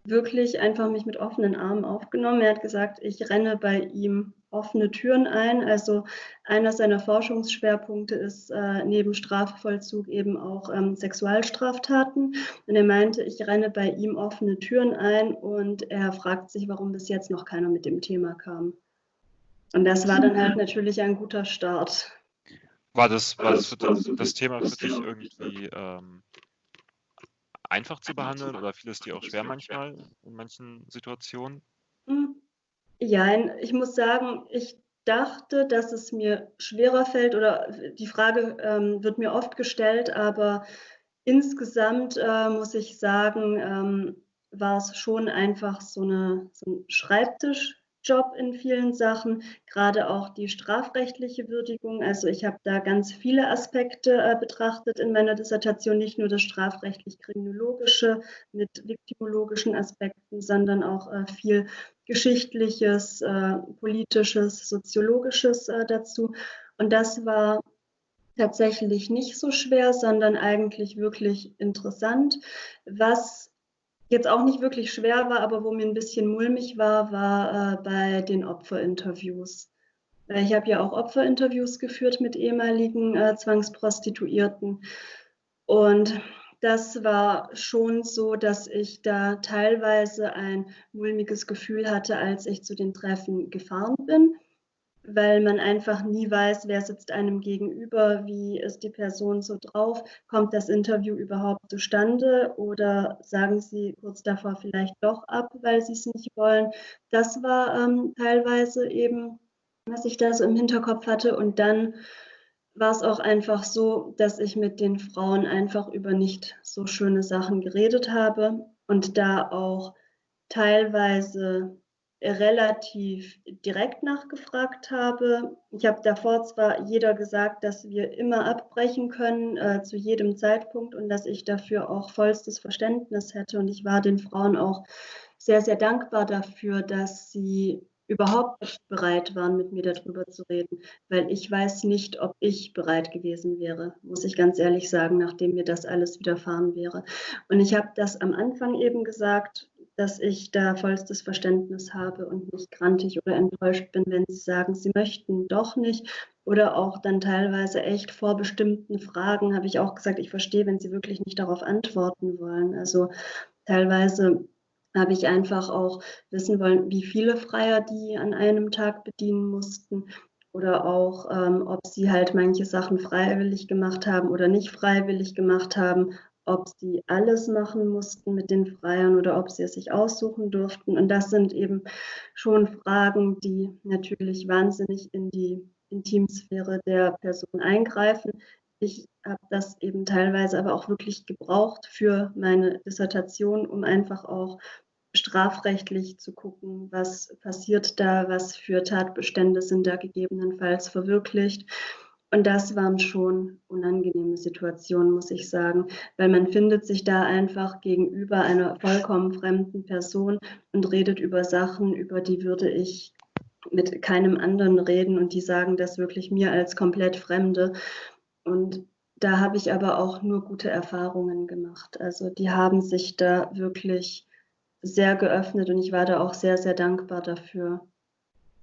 wirklich 0.05 0.61
einfach 0.61 0.89
mich 0.89 1.05
mit 1.05 1.17
offenen 1.17 1.57
Armen 1.57 1.83
aufgenommen. 1.83 2.39
Er 2.39 2.51
hat 2.51 2.61
gesagt, 2.61 2.99
ich 3.01 3.29
renne 3.29 3.57
bei 3.57 3.81
ihm 3.81 4.33
offene 4.53 4.91
Türen 4.91 5.27
ein. 5.27 5.63
Also 5.63 6.05
einer 6.43 6.71
seiner 6.71 6.99
Forschungsschwerpunkte 6.99 8.15
ist 8.15 8.49
äh, 8.51 8.85
neben 8.85 9.13
Strafvollzug 9.13 10.07
eben 10.07 10.37
auch 10.37 10.73
ähm, 10.73 10.95
Sexualstraftaten. 10.95 12.35
Und 12.67 12.75
er 12.75 12.83
meinte, 12.83 13.23
ich 13.23 13.41
renne 13.45 13.69
bei 13.69 13.89
ihm 13.89 14.15
offene 14.15 14.59
Türen 14.59 14.93
ein 14.93 15.33
und 15.33 15.89
er 15.91 16.13
fragt 16.13 16.51
sich, 16.51 16.67
warum 16.67 16.91
bis 16.91 17.09
jetzt 17.09 17.31
noch 17.31 17.45
keiner 17.45 17.69
mit 17.69 17.85
dem 17.85 18.01
Thema 18.01 18.35
kam. 18.35 18.73
Und 19.73 19.85
das 19.85 20.07
war 20.07 20.21
dann 20.21 20.37
halt 20.37 20.55
natürlich 20.55 21.01
ein 21.01 21.15
guter 21.15 21.45
Start. 21.45 22.11
War 22.93 23.09
das, 23.09 23.37
war 23.39 23.53
das, 23.53 23.75
das, 23.75 24.11
das 24.15 24.33
Thema 24.35 24.59
für 24.61 24.77
dich 24.77 24.91
irgendwie 24.91 25.67
ähm, 25.73 26.21
einfach 27.63 27.99
zu 27.99 28.13
behandeln 28.13 28.55
oder 28.55 28.71
fiel 28.71 28.91
es 28.91 28.99
dir 28.99 29.17
auch 29.17 29.23
schwer 29.23 29.43
manchmal 29.43 29.97
in 30.21 30.33
manchen 30.33 30.85
Situationen? 30.89 31.63
Hm. 32.07 32.35
Ja, 33.05 33.35
ich 33.59 33.73
muss 33.73 33.95
sagen, 33.95 34.45
ich 34.49 34.77
dachte, 35.03 35.67
dass 35.67 35.91
es 35.91 36.13
mir 36.13 36.53
schwerer 36.57 37.05
fällt 37.05 37.35
oder 37.35 37.67
die 37.99 38.07
Frage 38.07 38.55
ähm, 38.61 39.03
wird 39.03 39.17
mir 39.17 39.33
oft 39.33 39.57
gestellt, 39.57 40.15
aber 40.15 40.65
insgesamt 41.25 42.15
äh, 42.15 42.47
muss 42.49 42.73
ich 42.73 42.99
sagen, 42.99 43.59
ähm, 43.59 44.25
war 44.51 44.77
es 44.77 44.95
schon 44.95 45.27
einfach 45.27 45.81
so, 45.81 46.03
eine, 46.03 46.49
so 46.53 46.71
ein 46.71 46.85
Schreibtisch, 46.87 47.82
Job 48.03 48.33
in 48.37 48.53
vielen 48.53 48.93
Sachen, 48.93 49.43
gerade 49.65 50.09
auch 50.09 50.29
die 50.29 50.49
strafrechtliche 50.49 51.47
Würdigung. 51.47 52.03
Also 52.03 52.27
ich 52.27 52.43
habe 52.43 52.57
da 52.63 52.79
ganz 52.79 53.13
viele 53.13 53.47
Aspekte 53.49 54.13
äh, 54.13 54.35
betrachtet 54.39 54.99
in 54.99 55.13
meiner 55.13 55.35
Dissertation, 55.35 55.97
nicht 55.97 56.19
nur 56.19 56.27
das 56.27 56.41
strafrechtlich-kriminologische 56.41 58.21
mit 58.51 58.69
viktimologischen 58.85 59.75
Aspekten, 59.75 60.41
sondern 60.41 60.83
auch 60.83 61.11
äh, 61.11 61.25
viel 61.27 61.67
geschichtliches, 62.05 63.21
äh, 63.21 63.57
politisches, 63.79 64.67
soziologisches 64.67 65.69
äh, 65.69 65.85
dazu. 65.85 66.33
Und 66.77 66.91
das 66.91 67.25
war 67.25 67.61
tatsächlich 68.37 69.09
nicht 69.09 69.37
so 69.37 69.51
schwer, 69.51 69.93
sondern 69.93 70.35
eigentlich 70.35 70.97
wirklich 70.97 71.53
interessant. 71.59 72.39
Was 72.85 73.52
jetzt 74.13 74.27
auch 74.27 74.45
nicht 74.45 74.61
wirklich 74.61 74.93
schwer 74.93 75.29
war, 75.29 75.41
aber 75.41 75.63
wo 75.63 75.71
mir 75.71 75.85
ein 75.85 75.93
bisschen 75.93 76.27
mulmig 76.27 76.77
war, 76.77 77.11
war 77.11 77.73
äh, 77.73 77.83
bei 77.83 78.21
den 78.21 78.45
Opferinterviews. 78.45 79.69
Ich 80.29 80.53
habe 80.53 80.69
ja 80.69 80.79
auch 80.79 80.93
Opferinterviews 80.93 81.79
geführt 81.79 82.21
mit 82.21 82.37
ehemaligen 82.37 83.15
äh, 83.15 83.35
Zwangsprostituierten. 83.35 84.83
Und 85.65 86.21
das 86.61 87.03
war 87.03 87.49
schon 87.53 88.03
so, 88.03 88.35
dass 88.35 88.67
ich 88.67 89.01
da 89.01 89.35
teilweise 89.35 90.33
ein 90.33 90.67
mulmiges 90.93 91.45
Gefühl 91.45 91.91
hatte, 91.91 92.17
als 92.17 92.45
ich 92.45 92.63
zu 92.63 92.73
den 92.73 92.93
Treffen 92.93 93.49
gefahren 93.49 93.95
bin. 94.05 94.35
Weil 95.05 95.41
man 95.41 95.59
einfach 95.59 96.03
nie 96.03 96.29
weiß, 96.29 96.67
wer 96.67 96.81
sitzt 96.81 97.11
einem 97.11 97.41
gegenüber, 97.41 98.25
wie 98.25 98.59
ist 98.59 98.79
die 98.83 98.89
Person 98.89 99.41
so 99.41 99.57
drauf, 99.59 100.03
kommt 100.27 100.53
das 100.53 100.69
Interview 100.69 101.15
überhaupt 101.15 101.69
zustande 101.69 102.53
oder 102.57 103.19
sagen 103.21 103.59
sie 103.59 103.95
kurz 103.99 104.23
davor 104.23 104.55
vielleicht 104.55 104.95
doch 105.01 105.23
ab, 105.27 105.49
weil 105.61 105.81
sie 105.81 105.93
es 105.93 106.05
nicht 106.05 106.29
wollen. 106.35 106.71
Das 107.11 107.43
war 107.43 107.83
ähm, 107.83 108.13
teilweise 108.17 108.89
eben, 108.89 109.39
was 109.85 110.05
ich 110.05 110.17
da 110.17 110.33
so 110.33 110.45
im 110.45 110.55
Hinterkopf 110.55 111.05
hatte 111.07 111.35
und 111.35 111.59
dann 111.59 111.95
war 112.75 112.91
es 112.91 113.03
auch 113.03 113.19
einfach 113.19 113.63
so, 113.63 114.15
dass 114.17 114.39
ich 114.39 114.55
mit 114.55 114.79
den 114.79 114.97
Frauen 114.97 115.45
einfach 115.45 115.89
über 115.89 116.13
nicht 116.13 116.55
so 116.63 116.87
schöne 116.87 117.21
Sachen 117.21 117.61
geredet 117.61 118.11
habe 118.11 118.65
und 118.87 119.17
da 119.17 119.49
auch 119.51 119.93
teilweise 120.49 121.77
relativ 122.23 123.37
direkt 123.65 124.03
nachgefragt 124.03 124.91
habe. 124.91 125.57
Ich 125.71 125.85
habe 125.85 126.01
davor 126.03 126.43
zwar 126.43 126.87
jeder 126.87 127.13
gesagt, 127.13 127.63
dass 127.63 127.87
wir 127.87 128.17
immer 128.17 128.45
abbrechen 128.45 129.09
können 129.09 129.57
äh, 129.57 129.83
zu 129.83 129.97
jedem 129.97 130.37
Zeitpunkt 130.37 130.95
und 130.95 131.09
dass 131.09 131.25
ich 131.25 131.43
dafür 131.43 131.89
auch 131.89 132.11
vollstes 132.11 132.59
Verständnis 132.59 133.33
hätte. 133.33 133.59
Und 133.59 133.67
ich 133.67 133.83
war 133.83 134.01
den 134.01 134.19
Frauen 134.19 134.55
auch 134.55 134.83
sehr, 135.37 135.61
sehr 135.61 135.75
dankbar 135.75 136.25
dafür, 136.25 136.81
dass 136.81 137.31
sie 137.31 137.85
überhaupt 138.07 138.61
nicht 138.61 138.79
bereit 138.89 139.35
waren, 139.35 139.57
mit 139.57 139.71
mir 139.71 139.81
darüber 139.81 140.25
zu 140.27 140.43
reden, 140.49 140.79
weil 141.09 141.31
ich 141.31 141.49
weiß 141.49 141.83
nicht, 141.85 142.21
ob 142.21 142.35
ich 142.39 142.73
bereit 142.73 143.11
gewesen 143.11 143.59
wäre, 143.59 143.95
muss 144.01 144.23
ich 144.23 144.35
ganz 144.35 144.59
ehrlich 144.59 144.89
sagen, 144.89 145.17
nachdem 145.17 145.53
mir 145.55 145.63
das 145.63 145.85
alles 145.85 146.19
widerfahren 146.19 146.75
wäre. 146.75 147.03
Und 147.49 147.59
ich 147.59 147.73
habe 147.73 147.89
das 147.95 148.19
am 148.19 148.33
Anfang 148.33 148.75
eben 148.75 149.03
gesagt, 149.03 149.69
dass 149.95 150.19
ich 150.19 150.51
da 150.51 150.75
vollstes 150.75 151.21
Verständnis 151.21 151.93
habe 151.93 152.25
und 152.25 152.51
nicht 152.51 152.71
grantig 152.71 153.19
oder 153.25 153.35
enttäuscht 153.35 153.91
bin, 153.91 154.03
wenn 154.07 154.25
sie 154.27 154.39
sagen, 154.39 154.75
sie 154.75 154.91
möchten 154.95 155.47
doch 155.47 155.75
nicht. 155.75 156.07
Oder 156.45 156.75
auch 156.75 156.99
dann 156.99 157.21
teilweise 157.21 157.83
echt 157.83 158.11
vor 158.11 158.35
bestimmten 158.35 158.99
Fragen 158.99 159.55
habe 159.55 159.67
ich 159.67 159.79
auch 159.79 159.95
gesagt, 159.95 160.19
ich 160.19 160.29
verstehe, 160.29 160.65
wenn 160.65 160.79
sie 160.79 160.91
wirklich 160.91 161.23
nicht 161.25 161.39
darauf 161.39 161.63
antworten 161.63 162.39
wollen. 162.39 162.75
Also 162.75 163.09
teilweise 163.65 164.45
habe 164.95 165.13
ich 165.13 165.27
einfach 165.27 165.69
auch 165.69 166.03
wissen 166.29 166.59
wollen, 166.59 166.89
wie 166.89 167.03
viele 167.03 167.37
Freier 167.37 167.81
die 167.81 168.17
an 168.17 168.33
einem 168.33 168.71
Tag 168.71 169.03
bedienen 169.03 169.45
mussten 169.45 170.05
oder 170.51 170.85
auch, 170.85 171.29
ähm, 171.31 171.65
ob 171.65 171.79
sie 171.87 172.11
halt 172.11 172.35
manche 172.35 172.65
Sachen 172.65 172.99
freiwillig 172.99 173.67
gemacht 173.67 174.05
haben 174.05 174.29
oder 174.29 174.47
nicht 174.47 174.69
freiwillig 174.69 175.33
gemacht 175.33 175.77
haben, 175.77 176.13
ob 176.45 176.67
sie 176.77 177.03
alles 177.07 177.47
machen 177.47 177.87
mussten 177.87 178.33
mit 178.33 178.49
den 178.49 178.65
Freiern 178.65 179.17
oder 179.17 179.37
ob 179.37 179.49
sie 179.49 179.63
es 179.63 179.73
sich 179.73 179.91
aussuchen 179.91 180.51
durften. 180.51 180.97
Und 180.97 181.07
das 181.07 181.29
sind 181.29 181.53
eben 181.53 181.83
schon 182.33 182.67
Fragen, 182.67 183.39
die 183.39 183.69
natürlich 183.83 184.47
wahnsinnig 184.47 185.13
in 185.13 185.29
die 185.31 185.67
Intimsphäre 185.89 186.79
der 186.85 187.11
Person 187.21 187.61
eingreifen. 187.61 188.31
Ich 188.79 189.05
habe 189.25 189.39
das 189.49 189.77
eben 189.79 190.05
teilweise 190.05 190.59
aber 190.59 190.73
auch 190.73 190.89
wirklich 190.89 191.25
gebraucht 191.25 191.87
für 191.89 192.33
meine 192.35 192.79
Dissertation, 192.79 193.65
um 193.65 193.83
einfach 193.83 194.25
auch 194.25 194.59
strafrechtlich 195.15 196.17
zu 196.17 196.33
gucken, 196.33 196.91
was 196.91 197.35
passiert 197.41 197.99
da, 197.99 198.27
was 198.27 198.57
für 198.57 198.83
Tatbestände 198.83 199.61
sind 199.61 199.85
da 199.85 199.95
gegebenenfalls 199.95 200.89
verwirklicht. 200.89 201.69
Und 202.33 202.47
das 202.47 202.75
waren 202.75 202.97
schon 202.97 203.59
unangenehme 203.67 204.37
Situationen, 204.37 205.11
muss 205.11 205.29
ich 205.29 205.51
sagen, 205.51 205.85
weil 206.17 206.29
man 206.29 206.47
findet 206.47 206.83
sich 206.83 207.03
da 207.03 207.21
einfach 207.21 207.79
gegenüber 207.79 208.41
einer 208.41 208.75
vollkommen 208.79 209.33
fremden 209.33 209.85
Person 209.85 210.39
und 210.71 210.91
redet 210.91 211.19
über 211.19 211.43
Sachen, 211.43 211.93
über 211.93 212.21
die 212.21 212.43
würde 212.43 212.71
ich 212.71 213.13
mit 213.69 214.01
keinem 214.01 214.35
anderen 214.37 214.79
reden 214.79 215.19
und 215.19 215.33
die 215.33 215.41
sagen 215.41 215.77
das 215.77 215.99
wirklich 215.99 216.31
mir 216.31 216.51
als 216.51 216.75
komplett 216.75 217.17
Fremde. 217.17 217.73
Und 218.43 218.83
da 219.17 219.39
habe 219.39 219.57
ich 219.57 219.71
aber 219.71 219.99
auch 219.99 220.23
nur 220.23 220.43
gute 220.43 220.71
Erfahrungen 220.71 221.45
gemacht. 221.45 222.01
Also 222.01 222.31
die 222.31 222.49
haben 222.49 222.81
sich 222.81 223.15
da 223.15 223.51
wirklich 223.53 224.27
sehr 224.81 225.15
geöffnet 225.15 225.69
und 225.69 225.77
ich 225.77 225.91
war 225.91 226.05
da 226.05 226.19
auch 226.19 226.33
sehr, 226.33 226.57
sehr 226.57 226.73
dankbar 226.73 227.21
dafür. 227.21 227.87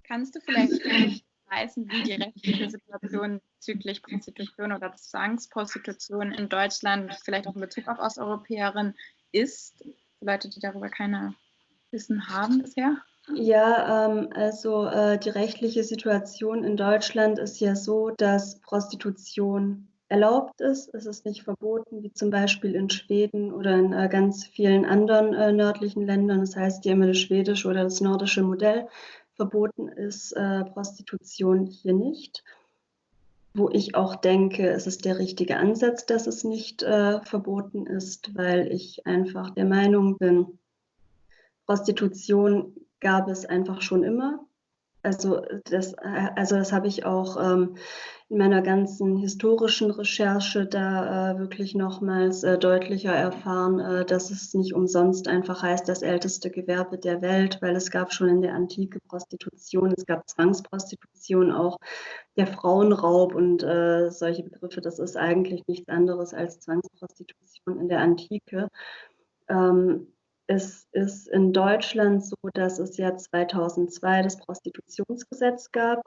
Kannst 0.03 0.35
du 0.35 0.41
vielleicht 0.41 1.25
heißen, 1.51 1.91
wie 1.91 2.03
die 2.03 2.15
rechtliche 2.15 2.71
Situation 2.71 3.41
bezüglich 3.57 4.03
Prostitution 4.03 4.73
oder 4.73 4.95
Zwangsprostitution 4.95 6.33
in 6.33 6.49
Deutschland, 6.49 7.15
vielleicht 7.25 7.47
auch 7.47 7.55
in 7.55 7.61
Bezug 7.61 7.89
auf 7.89 7.99
Osteuropäerinnen, 7.99 8.95
ist? 9.33 9.85
Leute, 10.21 10.51
die 10.51 10.61
darüber 10.61 10.89
keine 10.89 11.35
Wissen 11.91 12.29
haben 12.29 12.63
bisher? 12.63 12.97
Ja, 13.35 14.07
ähm, 14.07 14.31
also 14.35 14.87
äh, 14.87 15.19
die 15.19 15.31
rechtliche 15.31 15.85
Situation 15.85 16.65
in 16.65 16.77
Deutschland 16.77 17.39
ist 17.39 17.61
ja 17.61 17.77
so, 17.77 18.11
dass 18.11 18.61
Prostitution 18.61 19.89
erlaubt 20.09 20.61
ist. 20.61 20.93
Es 20.93 21.07
ist 21.07 21.25
nicht 21.25 21.45
verboten, 21.45 22.03
wie 22.03 22.13
zum 22.13 22.31
Beispiel 22.31 22.75
in 22.75 22.91
Schweden 22.91 23.53
oder 23.53 23.77
in 23.77 23.93
äh, 23.93 24.09
ganz 24.11 24.45
vielen 24.45 24.85
anderen 24.85 25.35
äh, 25.35 25.53
nördlichen 25.53 26.05
Ländern. 26.05 26.41
Das 26.41 26.57
heißt 26.57 26.85
ja 26.85 26.93
immer 26.93 27.07
das 27.07 27.19
schwedische 27.19 27.69
oder 27.69 27.85
das 27.85 28.01
nordische 28.01 28.43
Modell. 28.43 28.89
Verboten 29.41 29.89
ist 29.89 30.33
äh, 30.33 30.65
Prostitution 30.67 31.65
hier 31.65 31.95
nicht. 31.95 32.45
Wo 33.55 33.71
ich 33.71 33.95
auch 33.95 34.17
denke, 34.17 34.69
es 34.69 34.87
ist 34.87 35.07
der 35.07 35.19
richtige 35.19 35.57
Ansatz, 35.57 36.05
dass 36.05 36.27
es 36.27 36.45
nicht 36.45 36.83
äh, 36.83 37.23
verboten 37.23 37.87
ist, 37.87 38.37
weil 38.37 38.71
ich 38.71 39.07
einfach 39.07 39.49
der 39.55 39.65
Meinung 39.65 40.19
bin, 40.19 40.59
Prostitution 41.65 42.75
gab 43.01 43.29
es 43.29 43.47
einfach 43.47 43.81
schon 43.81 44.05
immer. 44.05 44.45
Also 45.03 45.43
das, 45.65 45.95
also 45.95 46.57
das 46.57 46.73
habe 46.73 46.87
ich 46.87 47.07
auch 47.07 47.37
ähm, 47.43 47.77
in 48.29 48.39
meiner 48.39 48.61
ganzen 48.61 49.17
historischen 49.17 49.91
Recherche 49.91 50.67
da 50.67 51.33
äh, 51.33 51.39
wirklich 51.39 51.75
nochmals 51.75 52.45
äh, 52.45 52.59
deutlicher 52.59 53.13
erfahren, 53.13 53.81
äh, 53.81 54.05
dass 54.05 54.31
es 54.31 54.53
nicht 54.53 54.75
umsonst 54.75 55.27
einfach 55.27 55.63
heißt, 55.63 55.89
das 55.89 56.03
älteste 56.03 56.51
Gewerbe 56.51 56.99
der 56.99 57.23
Welt, 57.23 57.59
weil 57.63 57.75
es 57.75 57.91
gab 57.91 58.13
schon 58.13 58.29
in 58.29 58.43
der 58.43 58.55
Antike 58.55 59.01
Prostitution, 59.01 59.93
es 59.97 60.05
gab 60.05 60.29
Zwangsprostitution, 60.29 61.51
auch 61.51 61.79
der 62.37 62.47
Frauenraub 62.47 63.35
und 63.35 63.63
äh, 63.63 64.11
solche 64.11 64.45
Begriffe. 64.45 64.81
Das 64.81 64.99
ist 64.99 65.17
eigentlich 65.17 65.67
nichts 65.67 65.89
anderes 65.89 66.35
als 66.35 66.61
Zwangsprostitution 66.61 67.81
in 67.81 67.89
der 67.89 68.01
Antike. 68.01 68.69
Ähm, 69.49 70.07
es 70.51 70.89
ist 70.91 71.29
in 71.29 71.53
Deutschland 71.53 72.25
so, 72.25 72.35
dass 72.55 72.81
es 72.81 72.97
ja 72.97 73.17
2002 73.17 74.23
das 74.23 74.37
Prostitutionsgesetz 74.37 75.71
gab. 75.71 76.03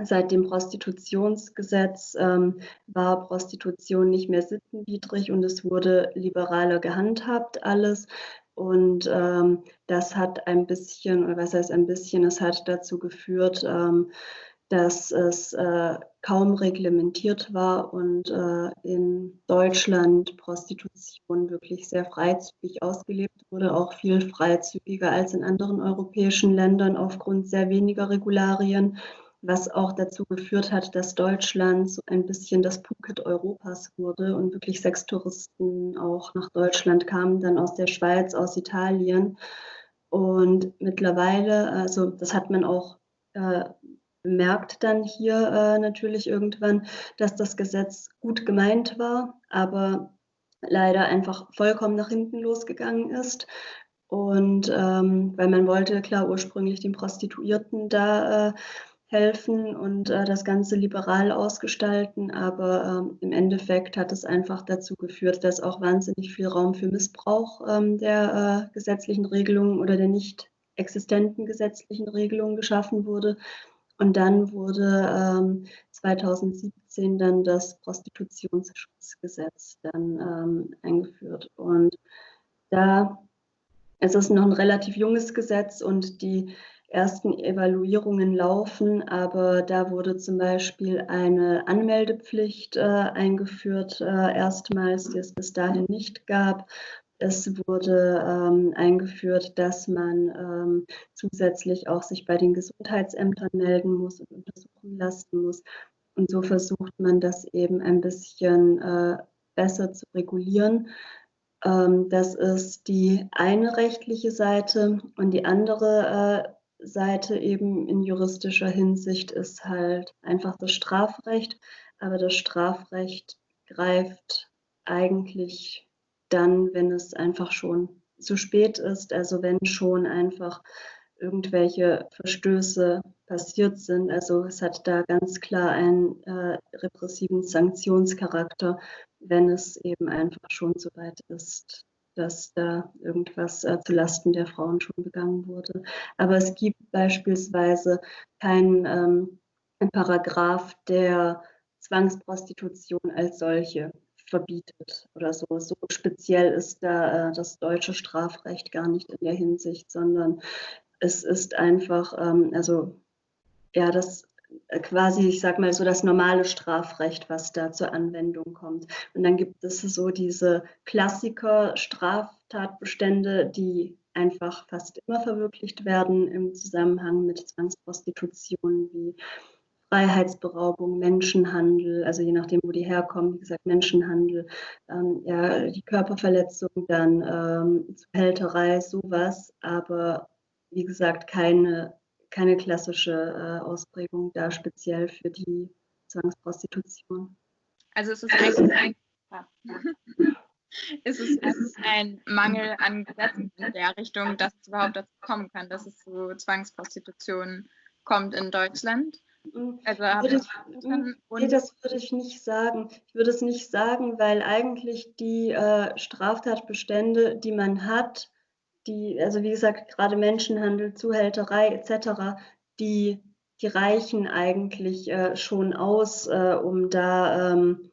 Seit 0.00 0.30
dem 0.30 0.44
Prostitutionsgesetz 0.44 2.16
ähm, 2.16 2.60
war 2.86 3.24
Prostitution 3.24 4.10
nicht 4.10 4.30
mehr 4.30 4.42
sittenwidrig 4.42 5.32
und 5.32 5.42
es 5.44 5.64
wurde 5.64 6.12
liberaler 6.14 6.78
gehandhabt 6.78 7.64
alles. 7.64 8.06
Und 8.54 9.10
ähm, 9.12 9.64
das 9.88 10.14
hat 10.14 10.46
ein 10.46 10.68
bisschen, 10.68 11.24
oder 11.24 11.36
was 11.36 11.54
heißt 11.54 11.72
ein 11.72 11.86
bisschen, 11.86 12.22
es 12.22 12.40
hat 12.40 12.68
dazu 12.68 13.00
geführt, 13.00 13.64
ähm, 13.66 14.12
dass 14.68 15.10
es 15.10 15.52
äh, 15.52 15.98
kaum 16.22 16.54
reglementiert 16.54 17.52
war 17.52 17.92
und 17.92 18.30
äh, 18.30 18.70
in 18.82 19.40
Deutschland 19.46 20.36
Prostitution 20.38 21.50
wirklich 21.50 21.88
sehr 21.88 22.06
freizügig 22.06 22.82
ausgelebt 22.82 23.42
wurde, 23.50 23.74
auch 23.74 23.92
viel 23.94 24.28
freizügiger 24.30 25.10
als 25.10 25.34
in 25.34 25.44
anderen 25.44 25.82
europäischen 25.82 26.54
Ländern 26.54 26.96
aufgrund 26.96 27.46
sehr 27.46 27.68
weniger 27.68 28.08
Regularien, 28.08 28.98
was 29.42 29.70
auch 29.70 29.92
dazu 29.92 30.24
geführt 30.24 30.72
hat, 30.72 30.94
dass 30.94 31.14
Deutschland 31.14 31.90
so 31.90 32.00
ein 32.06 32.24
bisschen 32.24 32.62
das 32.62 32.78
Phuket 32.78 33.26
Europas 33.26 33.90
wurde 33.98 34.34
und 34.34 34.54
wirklich 34.54 34.80
Sextouristen 34.80 35.98
auch 35.98 36.34
nach 36.34 36.48
Deutschland 36.50 37.06
kamen, 37.06 37.40
dann 37.40 37.58
aus 37.58 37.74
der 37.74 37.86
Schweiz, 37.86 38.34
aus 38.34 38.56
Italien. 38.56 39.36
Und 40.08 40.72
mittlerweile, 40.80 41.70
also 41.70 42.06
das 42.10 42.32
hat 42.32 42.48
man 42.48 42.64
auch 42.64 42.96
äh, 43.34 43.64
bemerkt 44.24 44.82
dann 44.82 45.04
hier 45.04 45.36
äh, 45.36 45.78
natürlich 45.78 46.26
irgendwann, 46.26 46.86
dass 47.18 47.36
das 47.36 47.56
Gesetz 47.56 48.08
gut 48.20 48.44
gemeint 48.44 48.98
war, 48.98 49.40
aber 49.50 50.14
leider 50.62 51.04
einfach 51.04 51.46
vollkommen 51.54 51.94
nach 51.94 52.08
hinten 52.08 52.40
losgegangen 52.40 53.10
ist. 53.10 53.46
Und 54.08 54.72
ähm, 54.74 55.34
weil 55.36 55.48
man 55.48 55.66
wollte 55.66 56.00
klar 56.02 56.28
ursprünglich 56.28 56.80
den 56.80 56.92
Prostituierten 56.92 57.88
da 57.88 58.48
äh, 58.48 58.52
helfen 59.06 59.76
und 59.76 60.10
äh, 60.10 60.24
das 60.24 60.44
Ganze 60.44 60.76
liberal 60.76 61.30
ausgestalten, 61.30 62.30
aber 62.30 62.84
ähm, 62.84 63.18
im 63.20 63.32
Endeffekt 63.32 63.96
hat 63.96 64.10
es 64.12 64.24
einfach 64.24 64.62
dazu 64.62 64.96
geführt, 64.96 65.44
dass 65.44 65.60
auch 65.60 65.80
wahnsinnig 65.80 66.34
viel 66.34 66.46
Raum 66.46 66.74
für 66.74 66.88
Missbrauch 66.88 67.60
ähm, 67.68 67.98
der 67.98 68.70
äh, 68.70 68.74
gesetzlichen 68.74 69.26
Regelungen 69.26 69.78
oder 69.78 69.96
der 69.96 70.08
nicht 70.08 70.50
existenten 70.76 71.46
gesetzlichen 71.46 72.08
Regelungen 72.08 72.56
geschaffen 72.56 73.04
wurde 73.04 73.36
und 73.98 74.16
dann 74.16 74.52
wurde 74.52 75.38
ähm, 75.38 75.66
2017 75.90 77.18
dann 77.18 77.44
das 77.44 77.78
Prostitutionsschutzgesetz 77.80 79.78
dann 79.82 80.20
ähm, 80.20 80.74
eingeführt. 80.82 81.50
Und 81.56 81.94
da 82.70 83.18
es 84.04 84.14
ist 84.14 84.28
noch 84.28 84.44
ein 84.44 84.52
relativ 84.52 84.96
junges 84.96 85.32
Gesetz 85.32 85.80
und 85.80 86.20
die 86.20 86.54
ersten 86.88 87.38
Evaluierungen 87.38 88.34
laufen, 88.34 89.02
aber 89.02 89.62
da 89.62 89.90
wurde 89.90 90.16
zum 90.16 90.36
Beispiel 90.36 91.00
eine 91.08 91.66
Anmeldepflicht 91.66 92.76
äh, 92.76 92.80
eingeführt, 92.80 94.00
äh, 94.00 94.36
erstmals, 94.36 95.10
die 95.10 95.18
es 95.18 95.32
bis 95.32 95.54
dahin 95.54 95.86
nicht 95.88 96.26
gab. 96.26 96.68
Es 97.18 97.48
wurde 97.66 98.22
ähm, 98.26 98.72
eingeführt, 98.76 99.58
dass 99.58 99.88
man 99.88 100.28
ähm, 100.36 100.86
zusätzlich 101.14 101.88
auch 101.88 102.02
sich 102.02 102.24
bei 102.26 102.36
den 102.36 102.54
Gesundheitsämtern 102.54 103.50
melden 103.52 103.94
muss 103.94 104.20
und 104.20 104.30
untersuchen 104.30 104.98
lassen 104.98 105.42
muss. 105.42 105.62
Und 106.16 106.30
so 106.30 106.42
versucht 106.42 106.92
man 106.98 107.20
das 107.20 107.44
eben 107.52 107.80
ein 107.80 108.00
bisschen 108.00 108.80
äh, 108.80 109.18
besser 109.54 109.92
zu 109.92 110.04
regulieren. 110.14 110.88
Ähm, 111.64 112.08
das 112.08 112.34
ist 112.34 112.88
die 112.88 113.26
eine 113.32 113.76
rechtliche 113.76 114.30
Seite 114.30 115.00
und 115.16 115.30
die 115.30 115.44
andere 115.44 116.48
äh, 116.80 116.86
Seite 116.86 117.38
eben 117.38 117.88
in 117.88 118.02
juristischer 118.02 118.68
Hinsicht 118.68 119.30
ist 119.30 119.64
halt 119.64 120.14
einfach 120.22 120.56
das 120.58 120.72
Strafrecht. 120.72 121.58
Aber 121.98 122.18
das 122.18 122.34
Strafrecht 122.34 123.38
greift 123.66 124.50
eigentlich 124.84 125.88
dann, 126.34 126.74
wenn 126.74 126.90
es 126.90 127.14
einfach 127.14 127.52
schon 127.52 127.88
zu 128.18 128.36
spät 128.36 128.78
ist, 128.78 129.12
also 129.12 129.42
wenn 129.42 129.64
schon 129.64 130.06
einfach 130.06 130.62
irgendwelche 131.20 132.08
Verstöße 132.12 133.00
passiert 133.26 133.78
sind. 133.78 134.10
Also 134.10 134.44
es 134.44 134.60
hat 134.60 134.86
da 134.86 135.02
ganz 135.02 135.40
klar 135.40 135.70
einen 135.70 136.22
äh, 136.24 136.58
repressiven 136.74 137.42
Sanktionscharakter, 137.42 138.78
wenn 139.20 139.48
es 139.48 139.76
eben 139.76 140.08
einfach 140.08 140.50
schon 140.50 140.74
so 140.76 140.90
weit 140.94 141.20
ist, 141.28 141.84
dass 142.14 142.52
da 142.52 142.92
irgendwas 143.00 143.64
äh, 143.64 143.78
zulasten 143.86 144.32
der 144.32 144.46
Frauen 144.46 144.80
schon 144.80 145.04
begangen 145.04 145.46
wurde. 145.46 145.82
Aber 146.16 146.36
es 146.36 146.54
gibt 146.54 146.78
beispielsweise 146.90 148.00
keinen 148.40 148.84
ähm, 148.84 149.38
Paragraph, 149.92 150.74
der 150.88 151.42
Zwangsprostitution 151.80 153.10
als 153.14 153.38
solche 153.38 153.90
verbietet 154.34 155.06
oder 155.14 155.32
so. 155.32 155.46
So 155.60 155.76
speziell 155.92 156.52
ist 156.52 156.82
da 156.82 157.28
äh, 157.28 157.32
das 157.32 157.60
deutsche 157.60 157.94
Strafrecht 157.94 158.72
gar 158.72 158.88
nicht 158.88 159.12
in 159.12 159.24
der 159.24 159.34
Hinsicht, 159.34 159.92
sondern 159.92 160.42
es 160.98 161.22
ist 161.22 161.54
einfach, 161.54 162.18
ähm, 162.18 162.50
also 162.52 162.96
ja, 163.76 163.92
das 163.92 164.26
äh, 164.68 164.80
quasi, 164.80 165.28
ich 165.28 165.40
sag 165.40 165.60
mal 165.60 165.72
so 165.72 165.84
das 165.84 166.02
normale 166.02 166.44
Strafrecht, 166.44 167.30
was 167.30 167.52
da 167.52 167.70
zur 167.70 167.92
Anwendung 167.92 168.54
kommt. 168.54 168.88
Und 169.14 169.22
dann 169.22 169.36
gibt 169.36 169.62
es 169.62 169.82
so 169.82 170.10
diese 170.10 170.64
Klassiker-Straftatbestände, 170.84 173.46
die 173.46 173.96
einfach 174.14 174.66
fast 174.68 175.00
immer 175.06 175.20
verwirklicht 175.20 175.84
werden 175.84 176.26
im 176.26 176.54
Zusammenhang 176.54 177.24
mit 177.24 177.48
Zwangsprostitution, 177.48 178.90
wie 178.92 179.14
Freiheitsberaubung, 179.94 180.98
Menschenhandel, 180.98 182.02
also 182.02 182.20
je 182.20 182.32
nachdem, 182.32 182.58
wo 182.64 182.72
die 182.72 182.84
herkommen, 182.84 183.34
wie 183.34 183.38
gesagt, 183.38 183.64
Menschenhandel, 183.64 184.48
ähm, 184.88 185.22
ja, 185.24 185.68
die 185.68 185.82
Körperverletzung, 185.82 186.68
dann 186.88 187.22
ähm, 187.22 187.96
Zuhälterei, 187.96 188.80
sowas, 188.80 189.54
aber 189.60 190.28
wie 190.70 190.84
gesagt, 190.84 191.30
keine, 191.30 191.96
keine 192.30 192.56
klassische 192.56 193.12
äh, 193.12 193.64
Ausprägung 193.64 194.32
da 194.34 194.50
speziell 194.50 195.08
für 195.08 195.30
die 195.30 195.70
Zwangsprostitution. 196.08 197.36
Also 197.94 198.10
es 198.10 198.24
ist 198.24 198.34
eigentlich 198.34 198.72
ein, 198.72 198.96
es 201.04 201.20
ist, 201.20 201.40
es 201.40 201.56
ist 201.56 201.76
ein 201.84 202.20
Mangel 202.26 202.74
an 202.78 203.04
Gesetzen 203.04 203.52
in 203.54 203.72
der 203.72 203.96
Richtung, 203.96 204.36
dass 204.38 204.52
es 204.60 204.66
überhaupt 204.66 204.96
dazu 204.96 205.14
kommen 205.20 205.52
kann, 205.52 205.68
dass 205.68 205.86
es 205.86 205.98
zu 205.98 206.34
Zwangsprostitution 206.34 207.68
kommt 208.02 208.34
in 208.34 208.50
Deutschland. 208.50 209.20
Mhm. 209.52 209.80
Also 209.84 210.02
würde 210.02 210.36
ich, 210.36 210.84
mhm. 210.84 211.16
nee, 211.30 211.48
das 211.48 211.74
würde 211.82 211.96
ich 211.96 212.12
nicht 212.12 212.42
sagen. 212.42 212.88
Ich 213.06 213.14
würde 213.14 213.30
es 213.30 213.42
nicht 213.42 213.70
sagen, 213.70 214.18
weil 214.18 214.42
eigentlich 214.42 215.14
die 215.16 215.50
äh, 215.50 215.96
Straftatbestände, 215.98 217.36
die 217.36 217.52
man 217.52 217.86
hat, 217.86 218.30
die, 218.86 219.20
also 219.20 219.42
wie 219.42 219.50
gesagt, 219.50 219.94
gerade 219.94 220.16
Menschenhandel, 220.16 220.94
Zuhälterei 220.94 221.68
etc., 221.68 222.40
die, 222.80 223.22
die 223.60 223.66
reichen 223.66 224.26
eigentlich 224.26 225.10
äh, 225.10 225.36
schon 225.36 225.74
aus, 225.74 226.26
äh, 226.26 226.58
um 226.62 226.90
da, 226.90 227.52
ähm, 227.52 227.90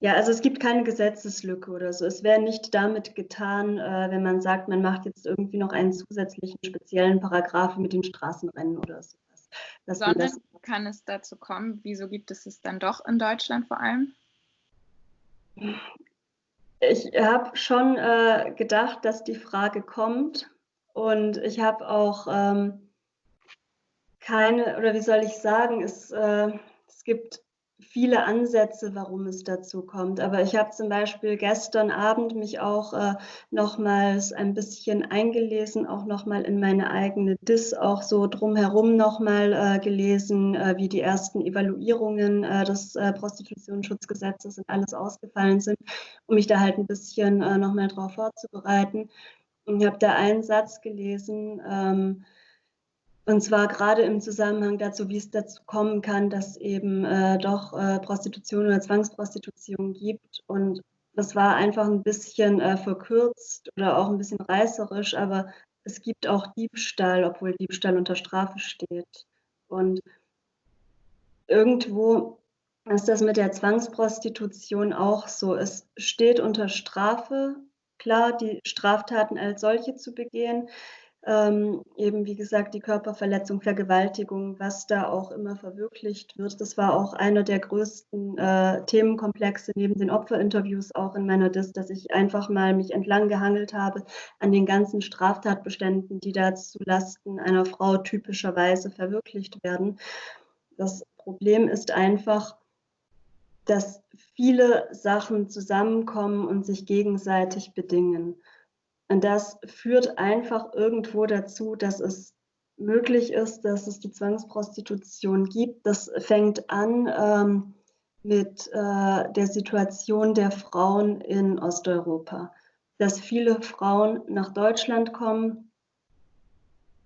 ja, 0.00 0.14
also 0.14 0.32
es 0.32 0.42
gibt 0.42 0.60
keine 0.60 0.84
Gesetzeslücke 0.84 1.70
oder 1.70 1.92
so. 1.92 2.04
Es 2.04 2.22
wäre 2.22 2.40
nicht 2.40 2.74
damit 2.74 3.14
getan, 3.14 3.78
äh, 3.78 4.10
wenn 4.10 4.22
man 4.22 4.42
sagt, 4.42 4.68
man 4.68 4.82
macht 4.82 5.06
jetzt 5.06 5.24
irgendwie 5.24 5.56
noch 5.56 5.70
einen 5.72 5.92
zusätzlichen 5.92 6.58
speziellen 6.64 7.20
Paragraphen 7.20 7.82
mit 7.82 7.92
den 7.92 8.04
Straßenrennen 8.04 8.76
oder 8.78 9.02
so. 9.02 9.16
Sondern 9.86 10.30
kann 10.62 10.86
es 10.86 11.04
dazu 11.04 11.36
kommen? 11.36 11.80
Wieso 11.82 12.08
gibt 12.08 12.30
es 12.30 12.46
es 12.46 12.60
dann 12.60 12.80
doch 12.80 13.04
in 13.06 13.18
Deutschland 13.18 13.66
vor 13.68 13.80
allem? 13.80 14.14
Ich 16.80 17.06
habe 17.18 17.56
schon 17.56 17.96
äh, 17.96 18.52
gedacht, 18.56 19.04
dass 19.04 19.24
die 19.24 19.34
Frage 19.34 19.82
kommt 19.82 20.50
und 20.92 21.36
ich 21.38 21.60
habe 21.60 21.88
auch 21.88 22.26
ähm, 22.30 22.90
keine, 24.20 24.78
oder 24.78 24.94
wie 24.94 25.00
soll 25.00 25.22
ich 25.22 25.34
sagen, 25.34 25.82
es, 25.82 26.10
äh, 26.10 26.52
es 26.88 27.04
gibt 27.04 27.42
viele 27.80 28.24
Ansätze, 28.24 28.94
warum 28.94 29.26
es 29.26 29.44
dazu 29.44 29.82
kommt. 29.82 30.20
Aber 30.20 30.42
ich 30.42 30.56
habe 30.56 30.70
zum 30.70 30.88
Beispiel 30.88 31.36
gestern 31.36 31.90
Abend 31.90 32.34
mich 32.34 32.60
auch 32.60 32.92
äh, 32.92 33.14
nochmals 33.50 34.32
ein 34.32 34.54
bisschen 34.54 35.04
eingelesen, 35.10 35.86
auch 35.86 36.04
nochmal 36.04 36.42
in 36.42 36.60
meine 36.60 36.90
eigene 36.90 37.36
DIS, 37.42 37.74
auch 37.74 38.02
so 38.02 38.26
drumherum 38.26 38.96
nochmal 38.96 39.52
äh, 39.52 39.78
gelesen, 39.80 40.54
äh, 40.54 40.74
wie 40.76 40.88
die 40.88 41.00
ersten 41.00 41.40
Evaluierungen 41.40 42.44
äh, 42.44 42.64
des 42.64 42.94
äh, 42.96 43.12
Prostitutionsschutzgesetzes 43.12 44.58
und 44.58 44.68
alles 44.68 44.94
ausgefallen 44.94 45.60
sind, 45.60 45.78
um 46.26 46.36
mich 46.36 46.46
da 46.46 46.60
halt 46.60 46.78
ein 46.78 46.86
bisschen 46.86 47.42
äh, 47.42 47.58
nochmal 47.58 47.88
drauf 47.88 48.14
vorzubereiten. 48.14 49.10
Und 49.66 49.80
ich 49.80 49.86
habe 49.86 49.98
da 49.98 50.14
einen 50.14 50.42
Satz 50.42 50.80
gelesen, 50.80 51.60
ähm, 51.68 52.24
und 53.26 53.40
zwar 53.40 53.68
gerade 53.68 54.02
im 54.02 54.20
Zusammenhang 54.20 54.78
dazu, 54.78 55.08
wie 55.08 55.16
es 55.16 55.30
dazu 55.30 55.62
kommen 55.64 56.02
kann, 56.02 56.28
dass 56.28 56.56
eben 56.58 57.04
äh, 57.04 57.38
doch 57.38 57.72
äh, 57.72 57.98
Prostitution 58.00 58.66
oder 58.66 58.80
Zwangsprostitution 58.80 59.94
gibt. 59.94 60.42
Und 60.46 60.82
das 61.14 61.34
war 61.34 61.54
einfach 61.54 61.86
ein 61.86 62.02
bisschen 62.02 62.60
äh, 62.60 62.76
verkürzt 62.76 63.70
oder 63.76 63.98
auch 63.98 64.10
ein 64.10 64.18
bisschen 64.18 64.40
reißerisch, 64.40 65.14
aber 65.14 65.48
es 65.84 66.02
gibt 66.02 66.26
auch 66.26 66.48
Diebstahl, 66.48 67.24
obwohl 67.24 67.54
Diebstahl 67.54 67.96
unter 67.96 68.14
Strafe 68.14 68.58
steht. 68.58 69.26
Und 69.68 70.00
irgendwo 71.46 72.38
ist 72.90 73.08
das 73.08 73.22
mit 73.22 73.38
der 73.38 73.52
Zwangsprostitution 73.52 74.92
auch 74.92 75.28
so. 75.28 75.54
Es 75.54 75.86
steht 75.96 76.40
unter 76.40 76.68
Strafe, 76.68 77.56
klar, 77.98 78.36
die 78.36 78.60
Straftaten 78.66 79.38
als 79.38 79.62
solche 79.62 79.94
zu 79.94 80.14
begehen 80.14 80.68
ähm, 81.26 81.82
eben 81.96 82.26
wie 82.26 82.34
gesagt 82.34 82.74
die 82.74 82.80
Körperverletzung, 82.80 83.60
Vergewaltigung, 83.62 84.58
was 84.58 84.86
da 84.86 85.08
auch 85.08 85.30
immer 85.30 85.56
verwirklicht 85.56 86.36
wird. 86.36 86.60
Das 86.60 86.76
war 86.76 86.94
auch 86.94 87.14
einer 87.14 87.42
der 87.42 87.60
größten 87.60 88.36
äh, 88.36 88.84
Themenkomplexe 88.84 89.72
neben 89.74 89.98
den 89.98 90.10
Opferinterviews 90.10 90.94
auch 90.94 91.14
in 91.14 91.26
meiner 91.26 91.48
Dis, 91.48 91.72
dass 91.72 91.90
ich 91.90 92.12
einfach 92.12 92.48
mal 92.48 92.74
mich 92.74 92.92
entlang 92.92 93.28
gehangelt 93.28 93.72
habe 93.72 94.04
an 94.38 94.52
den 94.52 94.66
ganzen 94.66 95.00
Straftatbeständen, 95.00 96.20
die 96.20 96.32
da 96.32 96.54
zu 96.54 96.78
Lasten 96.84 97.38
einer 97.40 97.64
Frau 97.64 97.96
typischerweise 97.98 98.90
verwirklicht 98.90 99.62
werden. 99.64 99.98
Das 100.76 101.04
Problem 101.16 101.68
ist 101.68 101.90
einfach, 101.90 102.56
dass 103.64 104.02
viele 104.34 104.88
Sachen 104.92 105.48
zusammenkommen 105.48 106.46
und 106.46 106.66
sich 106.66 106.84
gegenseitig 106.84 107.72
bedingen. 107.72 108.36
Und 109.08 109.24
das 109.24 109.58
führt 109.66 110.18
einfach 110.18 110.72
irgendwo 110.72 111.26
dazu, 111.26 111.76
dass 111.76 112.00
es 112.00 112.34
möglich 112.76 113.32
ist, 113.32 113.62
dass 113.62 113.86
es 113.86 114.00
die 114.00 114.10
Zwangsprostitution 114.10 115.44
gibt. 115.48 115.86
Das 115.86 116.10
fängt 116.18 116.70
an 116.70 117.12
ähm, 117.16 117.74
mit 118.22 118.68
äh, 118.72 119.32
der 119.32 119.46
Situation 119.46 120.34
der 120.34 120.50
Frauen 120.50 121.20
in 121.20 121.58
Osteuropa. 121.58 122.52
Dass 122.98 123.20
viele 123.20 123.60
Frauen 123.60 124.22
nach 124.28 124.52
Deutschland 124.52 125.12
kommen, 125.12 125.70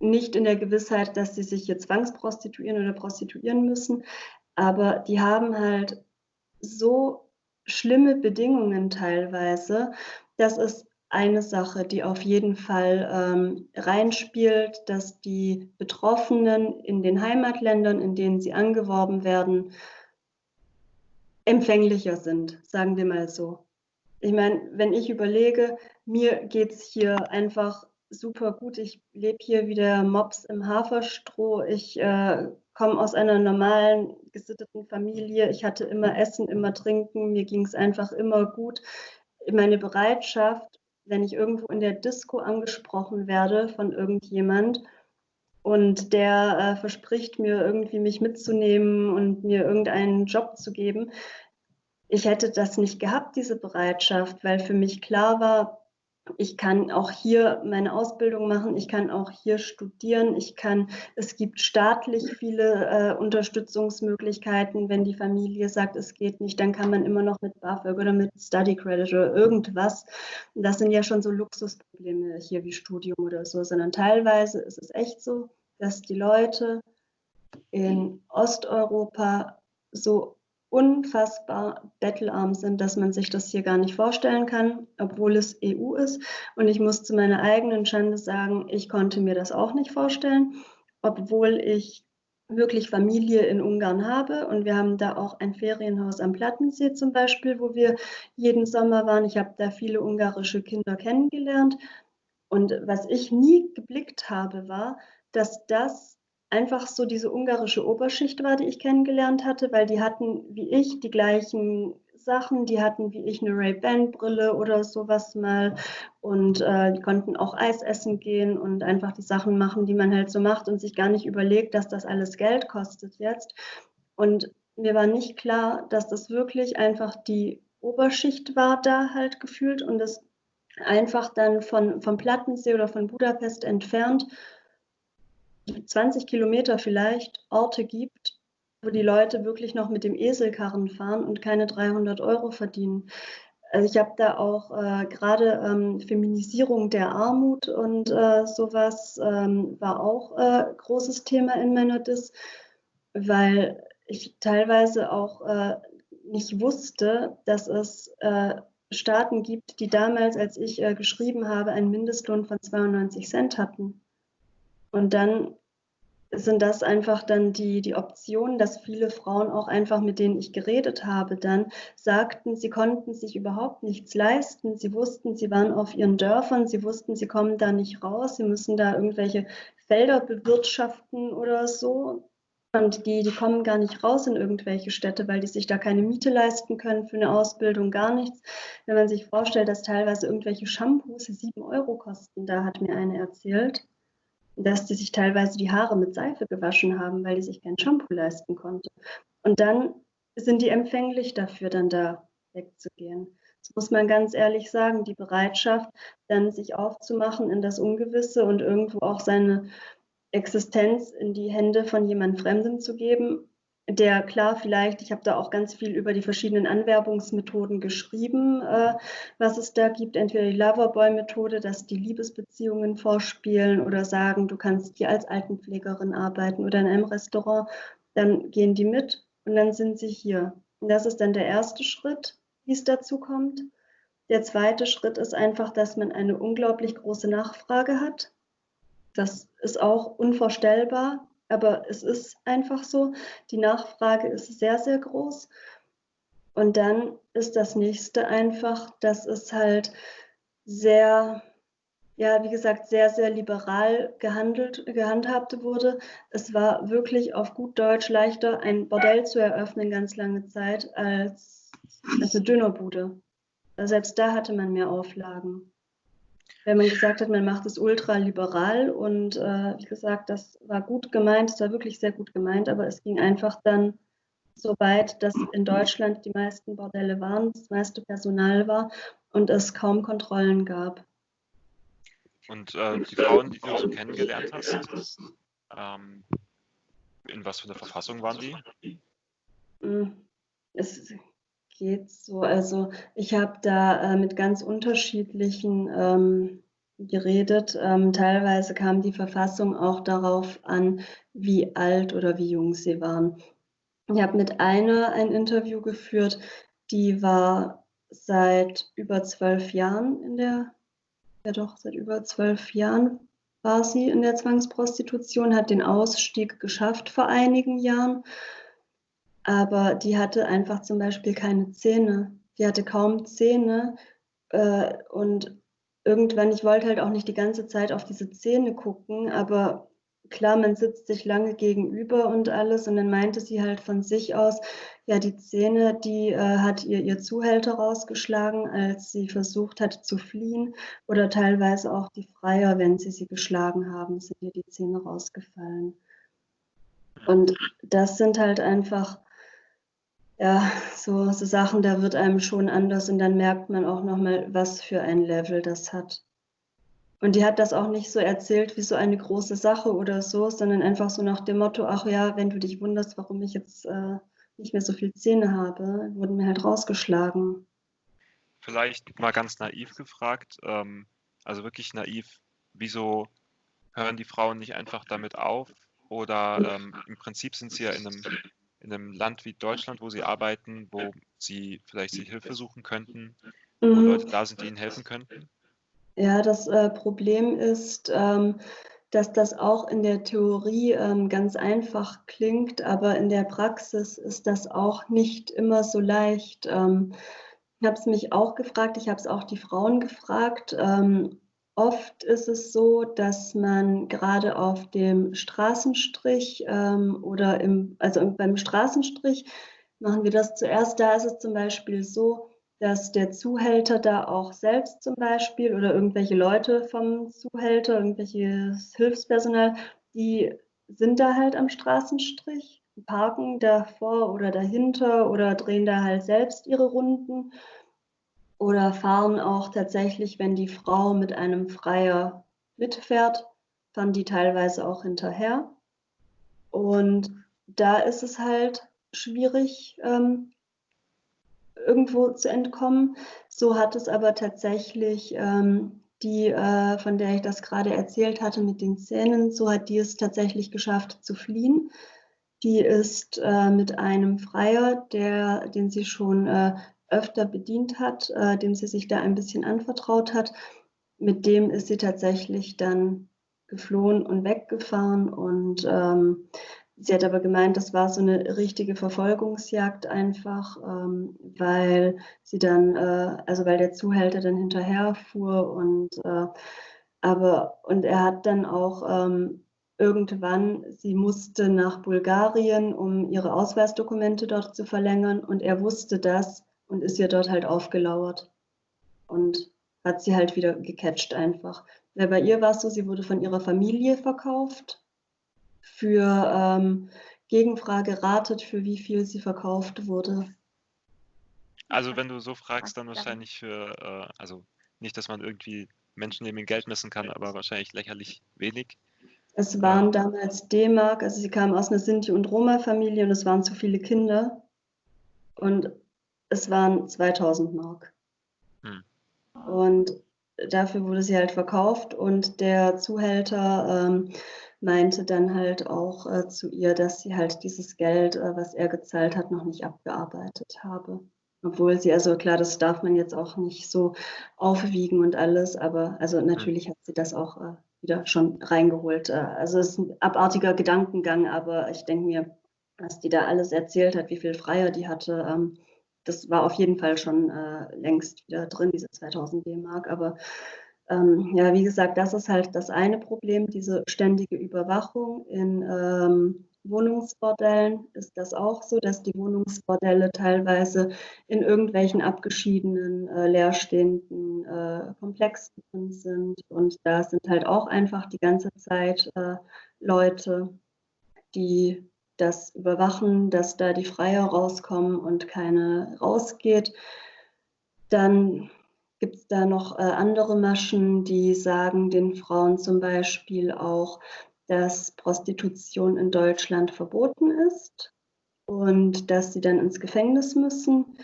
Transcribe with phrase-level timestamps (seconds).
[0.00, 4.04] nicht in der Gewissheit, dass sie sich hier zwangsprostituieren oder prostituieren müssen,
[4.54, 6.04] aber die haben halt
[6.61, 7.28] so
[7.64, 9.92] schlimme Bedingungen teilweise,
[10.37, 17.22] dass es eine Sache, die auf jeden Fall ähm, reinspielt, dass die Betroffenen in den
[17.22, 19.72] Heimatländern, in denen sie angeworben werden,
[21.44, 23.64] empfänglicher sind, sagen wir mal so.
[24.20, 28.78] Ich meine, wenn ich überlege, mir geht es hier einfach super gut.
[28.78, 31.62] Ich lebe hier wie der Mops im Haferstroh.
[31.62, 35.50] Ich äh, komme aus einer normalen, gesitteten Familie.
[35.50, 37.32] Ich hatte immer Essen, immer Trinken.
[37.32, 38.82] Mir ging es einfach immer gut.
[39.50, 40.77] Meine Bereitschaft,
[41.08, 44.82] wenn ich irgendwo in der Disco angesprochen werde von irgendjemand
[45.62, 51.10] und der äh, verspricht mir irgendwie mich mitzunehmen und mir irgendeinen Job zu geben,
[52.08, 55.77] ich hätte das nicht gehabt, diese Bereitschaft, weil für mich klar war,
[56.36, 61.36] ich kann auch hier meine Ausbildung machen, ich kann auch hier studieren, ich kann, es
[61.36, 64.88] gibt staatlich viele äh, Unterstützungsmöglichkeiten.
[64.88, 68.12] Wenn die Familie sagt, es geht nicht, dann kann man immer noch mit BAföG oder
[68.12, 70.04] mit Study Credit oder irgendwas.
[70.54, 74.94] Das sind ja schon so Luxusprobleme hier wie Studium oder so, sondern teilweise ist es
[74.94, 76.80] echt so, dass die Leute
[77.70, 79.58] in Osteuropa
[79.92, 80.38] so
[80.70, 85.94] unfassbar bettelarm sind, dass man sich das hier gar nicht vorstellen kann, obwohl es EU
[85.94, 86.22] ist.
[86.57, 90.57] Und ich muss zu meiner eigenen Schande sagen, ich konnte mir das auch nicht vorstellen,
[91.00, 92.04] obwohl ich
[92.48, 94.46] wirklich Familie in Ungarn habe.
[94.46, 97.96] Und wir haben da auch ein Ferienhaus am Plattensee zum Beispiel, wo wir
[98.37, 99.24] jeden Sommer waren.
[99.24, 101.76] Ich habe da viele ungarische Kinder kennengelernt.
[102.48, 104.98] Und was ich nie geblickt habe, war,
[105.33, 106.17] dass das
[106.50, 111.00] einfach so diese ungarische Oberschicht war, die ich kennengelernt hatte, weil die hatten wie ich
[111.00, 115.74] die gleichen Sachen, die hatten wie ich eine Ray-Ban-Brille oder sowas mal
[116.20, 120.14] und äh, die konnten auch Eis essen gehen und einfach die Sachen machen, die man
[120.14, 123.54] halt so macht und sich gar nicht überlegt, dass das alles Geld kostet jetzt.
[124.16, 129.82] Und mir war nicht klar, dass das wirklich einfach die Oberschicht war da halt gefühlt
[129.82, 130.24] und das
[130.84, 134.26] einfach dann von, vom Plattensee oder von Budapest entfernt
[135.87, 138.38] 20 Kilometer vielleicht Orte gibt,
[138.83, 143.11] wo die Leute wirklich noch mit dem Eselkarren fahren und keine 300 Euro verdienen.
[143.70, 149.76] Also ich habe da auch äh, gerade ähm, Feminisierung der Armut und äh, sowas ähm,
[149.78, 152.33] war auch äh, großes Thema in meiner Dis,
[153.12, 155.76] weil ich teilweise auch äh,
[156.24, 158.54] nicht wusste, dass es äh,
[158.90, 164.00] Staaten gibt, die damals, als ich äh, geschrieben habe, einen Mindestlohn von 92 Cent hatten.
[164.90, 165.54] Und dann
[166.30, 170.52] sind das einfach dann die, die Optionen, dass viele Frauen auch einfach, mit denen ich
[170.52, 174.76] geredet habe, dann sagten, sie konnten sich überhaupt nichts leisten.
[174.76, 178.44] Sie wussten, sie waren auf ihren Dörfern, sie wussten, sie kommen da nicht raus, sie
[178.44, 179.46] müssen da irgendwelche
[179.86, 182.28] Felder bewirtschaften oder so.
[182.74, 186.02] Und die, die kommen gar nicht raus in irgendwelche Städte, weil die sich da keine
[186.02, 188.42] Miete leisten können für eine Ausbildung, gar nichts.
[188.84, 193.18] Wenn man sich vorstellt, dass teilweise irgendwelche Shampoos sieben Euro kosten, da hat mir eine
[193.18, 193.88] erzählt
[194.58, 198.12] dass die sich teilweise die Haare mit Seife gewaschen haben, weil die sich kein Shampoo
[198.12, 198.88] leisten konnte.
[199.42, 199.94] Und dann
[200.36, 203.38] sind die empfänglich dafür, dann da wegzugehen.
[203.60, 205.90] Das muss man ganz ehrlich sagen, die Bereitschaft,
[206.28, 209.68] dann sich aufzumachen in das Ungewisse und irgendwo auch seine
[210.30, 213.47] Existenz in die Hände von jemand Fremdem zu geben,
[213.88, 218.94] der klar vielleicht, ich habe da auch ganz viel über die verschiedenen Anwerbungsmethoden geschrieben, äh,
[219.38, 220.14] was es da gibt.
[220.14, 226.66] Entweder die Loverboy-Methode, dass die Liebesbeziehungen vorspielen oder sagen, du kannst hier als Altenpflegerin arbeiten
[226.66, 227.68] oder in einem Restaurant.
[228.14, 230.53] Dann gehen die mit und dann sind sie hier.
[230.81, 233.62] Und das ist dann der erste Schritt, wie es dazu kommt.
[234.29, 238.33] Der zweite Schritt ist einfach, dass man eine unglaublich große Nachfrage hat.
[239.14, 243.12] Das ist auch unvorstellbar aber es ist einfach so,
[243.50, 245.48] die Nachfrage ist sehr, sehr groß.
[246.54, 249.92] Und dann ist das nächste einfach, dass es halt
[250.64, 251.42] sehr,
[252.16, 255.98] ja, wie gesagt, sehr, sehr liberal gehandelt, gehandhabt wurde.
[256.30, 261.70] Es war wirklich auf gut Deutsch leichter, ein Bordell zu eröffnen ganz lange Zeit als,
[262.20, 263.20] eine Dönerbude.
[263.76, 265.70] Selbst da hatte man mehr Auflagen
[266.64, 271.12] wenn man gesagt hat, man macht es ultraliberal und äh, wie gesagt, das war gut
[271.12, 273.98] gemeint, es war wirklich sehr gut gemeint, aber es ging einfach dann
[274.54, 278.90] so weit, dass in Deutschland die meisten Bordelle waren, das meiste Personal war
[279.30, 281.04] und es kaum Kontrollen gab.
[282.48, 285.18] Und äh, die Frauen, die du so kennengelernt hast,
[285.76, 286.24] ähm,
[287.28, 288.98] in was für einer Verfassung waren die?
[289.80, 290.16] Hm,
[290.72, 291.12] es
[291.78, 292.40] geht so.
[292.40, 296.62] Also ich habe da äh, mit ganz unterschiedlichen ähm,
[296.98, 297.78] geredet.
[297.80, 301.00] Ähm, teilweise kam die Verfassung auch darauf an,
[301.32, 303.36] wie alt oder wie jung sie waren.
[304.12, 306.38] Ich habe mit einer ein Interview geführt,
[306.90, 310.72] die war seit über zwölf Jahren in der,
[311.44, 313.20] ja doch, seit über zwölf Jahren
[313.62, 318.24] war sie in der Zwangsprostitution, hat den Ausstieg geschafft vor einigen Jahren
[319.48, 322.38] aber die hatte einfach zum Beispiel keine Zähne.
[322.58, 323.96] Die hatte kaum Zähne
[324.50, 325.56] äh, und
[326.04, 329.88] irgendwann, ich wollte halt auch nicht die ganze Zeit auf diese Zähne gucken, aber
[330.28, 334.34] klar, man sitzt sich lange gegenüber und alles und dann meinte sie halt von sich
[334.34, 334.61] aus,
[335.06, 340.18] ja, die Zähne, die äh, hat ihr ihr Zuhälter rausgeschlagen, als sie versucht hat zu
[340.18, 340.74] fliehen
[341.06, 345.94] oder teilweise auch die Freier, wenn sie sie geschlagen haben, sind ihr die Zähne rausgefallen.
[347.26, 349.18] Und das sind halt einfach
[350.38, 354.46] ja, so, so Sachen, da wird einem schon anders und dann merkt man auch nochmal,
[354.53, 356.24] was für ein Level das hat.
[357.20, 360.51] Und die hat das auch nicht so erzählt wie so eine große Sache oder so,
[360.51, 363.87] sondern einfach so nach dem Motto, ach ja, wenn du dich wunderst, warum ich jetzt
[363.87, 364.18] äh,
[364.57, 367.66] nicht mehr so viel Zähne habe, wurden mir halt rausgeschlagen.
[368.61, 371.07] Vielleicht mal ganz naiv gefragt, ähm,
[371.44, 372.38] also wirklich naiv,
[372.74, 373.27] wieso
[373.92, 375.72] hören die Frauen nicht einfach damit auf?
[376.09, 378.22] Oder ähm, im Prinzip sind sie ja in einem
[378.88, 383.37] in einem Land wie Deutschland, wo sie arbeiten, wo sie vielleicht sich Hilfe suchen könnten,
[383.81, 384.07] wo mhm.
[384.07, 385.48] Leute da sind, die ihnen helfen könnten?
[386.16, 388.57] Ja, das äh, Problem ist, ähm,
[389.11, 394.46] dass das auch in der Theorie ähm, ganz einfach klingt, aber in der Praxis ist
[394.46, 396.66] das auch nicht immer so leicht.
[396.66, 397.14] Ähm,
[397.81, 400.77] ich habe es mich auch gefragt, ich habe es auch die Frauen gefragt.
[400.79, 401.38] Ähm,
[401.78, 408.56] Oft ist es so, dass man gerade auf dem Straßenstrich ähm, oder im, also beim
[408.56, 409.44] Straßenstrich
[410.00, 410.98] machen wir das zuerst.
[410.98, 415.94] Da ist es zum Beispiel so, dass der Zuhälter da auch selbst zum Beispiel oder
[415.94, 419.74] irgendwelche Leute vom Zuhälter, irgendwelches Hilfspersonal,
[420.14, 420.52] die
[420.88, 426.86] sind da halt am Straßenstrich, parken davor oder dahinter oder drehen da halt selbst ihre
[426.86, 427.52] Runden
[428.58, 432.44] oder fahren auch tatsächlich, wenn die Frau mit einem Freier
[432.76, 433.46] mitfährt,
[433.92, 435.70] fahren die teilweise auch hinterher.
[436.70, 437.32] Und
[437.66, 440.52] da ist es halt schwierig, ähm,
[441.86, 443.16] irgendwo zu entkommen.
[443.48, 448.60] So hat es aber tatsächlich ähm, die, äh, von der ich das gerade erzählt hatte
[448.60, 451.90] mit den Zähnen, so hat die es tatsächlich geschafft zu fliehen.
[452.64, 456.74] Die ist äh, mit einem Freier, der, den sie schon äh,
[457.08, 460.52] öfter bedient hat, äh, dem sie sich da ein bisschen anvertraut hat.
[461.18, 463.28] Mit dem ist sie tatsächlich dann
[463.66, 466.48] geflohen und weggefahren und ähm,
[466.96, 472.96] sie hat aber gemeint, das war so eine richtige Verfolgungsjagd einfach, ähm, weil sie dann,
[472.96, 476.46] äh, also weil der Zuhälter dann hinterher fuhr und äh,
[477.20, 479.64] aber und er hat dann auch ähm,
[479.98, 486.64] irgendwann, sie musste nach Bulgarien, um ihre Ausweisdokumente dort zu verlängern und er wusste das
[486.88, 488.51] und ist ihr dort halt aufgelauert
[489.27, 489.70] und
[490.05, 491.85] hat sie halt wieder gecatcht einfach.
[492.14, 495.01] Ja, bei ihr war es so, sie wurde von ihrer Familie verkauft.
[495.81, 497.11] Für ähm,
[497.48, 500.55] Gegenfrage ratet, für wie viel sie verkauft wurde.
[501.88, 504.64] Also wenn du so fragst, dann wahrscheinlich für, äh, also
[505.01, 508.98] nicht, dass man irgendwie Menschen neben Geld messen kann, aber wahrscheinlich lächerlich wenig.
[509.55, 513.64] Es waren damals D-Mark, also sie kam aus einer Sinti- und Roma-Familie und es waren
[513.64, 514.62] zu viele Kinder.
[515.57, 515.90] Und
[516.48, 518.12] es waren 2000 Mark.
[518.82, 519.02] Hm.
[519.66, 520.12] Und
[520.70, 524.30] dafür wurde sie halt verkauft und der Zuhälter ähm,
[524.80, 528.88] meinte dann halt auch äh, zu ihr, dass sie halt dieses Geld, äh, was er
[528.88, 531.20] gezahlt hat, noch nicht abgearbeitet habe.
[531.64, 534.14] Obwohl sie, also klar, das darf man jetzt auch nicht so
[534.56, 536.46] aufwiegen und alles, aber also hm.
[536.46, 539.30] natürlich hat sie das auch äh, wieder schon reingeholt.
[539.30, 542.56] Äh, also es ist ein abartiger Gedankengang, aber ich denke mir,
[542.98, 545.78] was die da alles erzählt hat, wie viel Freier die hatte, ähm,
[546.24, 550.09] das war auf jeden Fall schon äh, längst wieder drin, diese 2000 D-Mark.
[550.09, 550.37] Aber
[551.09, 555.46] ähm, ja, wie gesagt, das ist halt das eine Problem, diese ständige Überwachung.
[555.46, 561.11] In ähm, Wohnungsbordellen ist das auch so, dass die Wohnungsbordelle teilweise
[561.46, 566.61] in irgendwelchen abgeschiedenen, äh, leerstehenden äh, Komplexen drin sind.
[566.68, 569.57] Und da sind halt auch einfach die ganze Zeit äh,
[570.00, 570.68] Leute,
[571.54, 576.92] die das Überwachen, dass da die Freier rauskommen und keine rausgeht.
[578.09, 578.70] Dann
[579.18, 584.20] gibt es da noch äh, andere Maschen, die sagen den Frauen zum Beispiel auch,
[584.66, 588.14] dass Prostitution in Deutschland verboten ist
[588.66, 591.16] und dass sie dann ins Gefängnis müssen.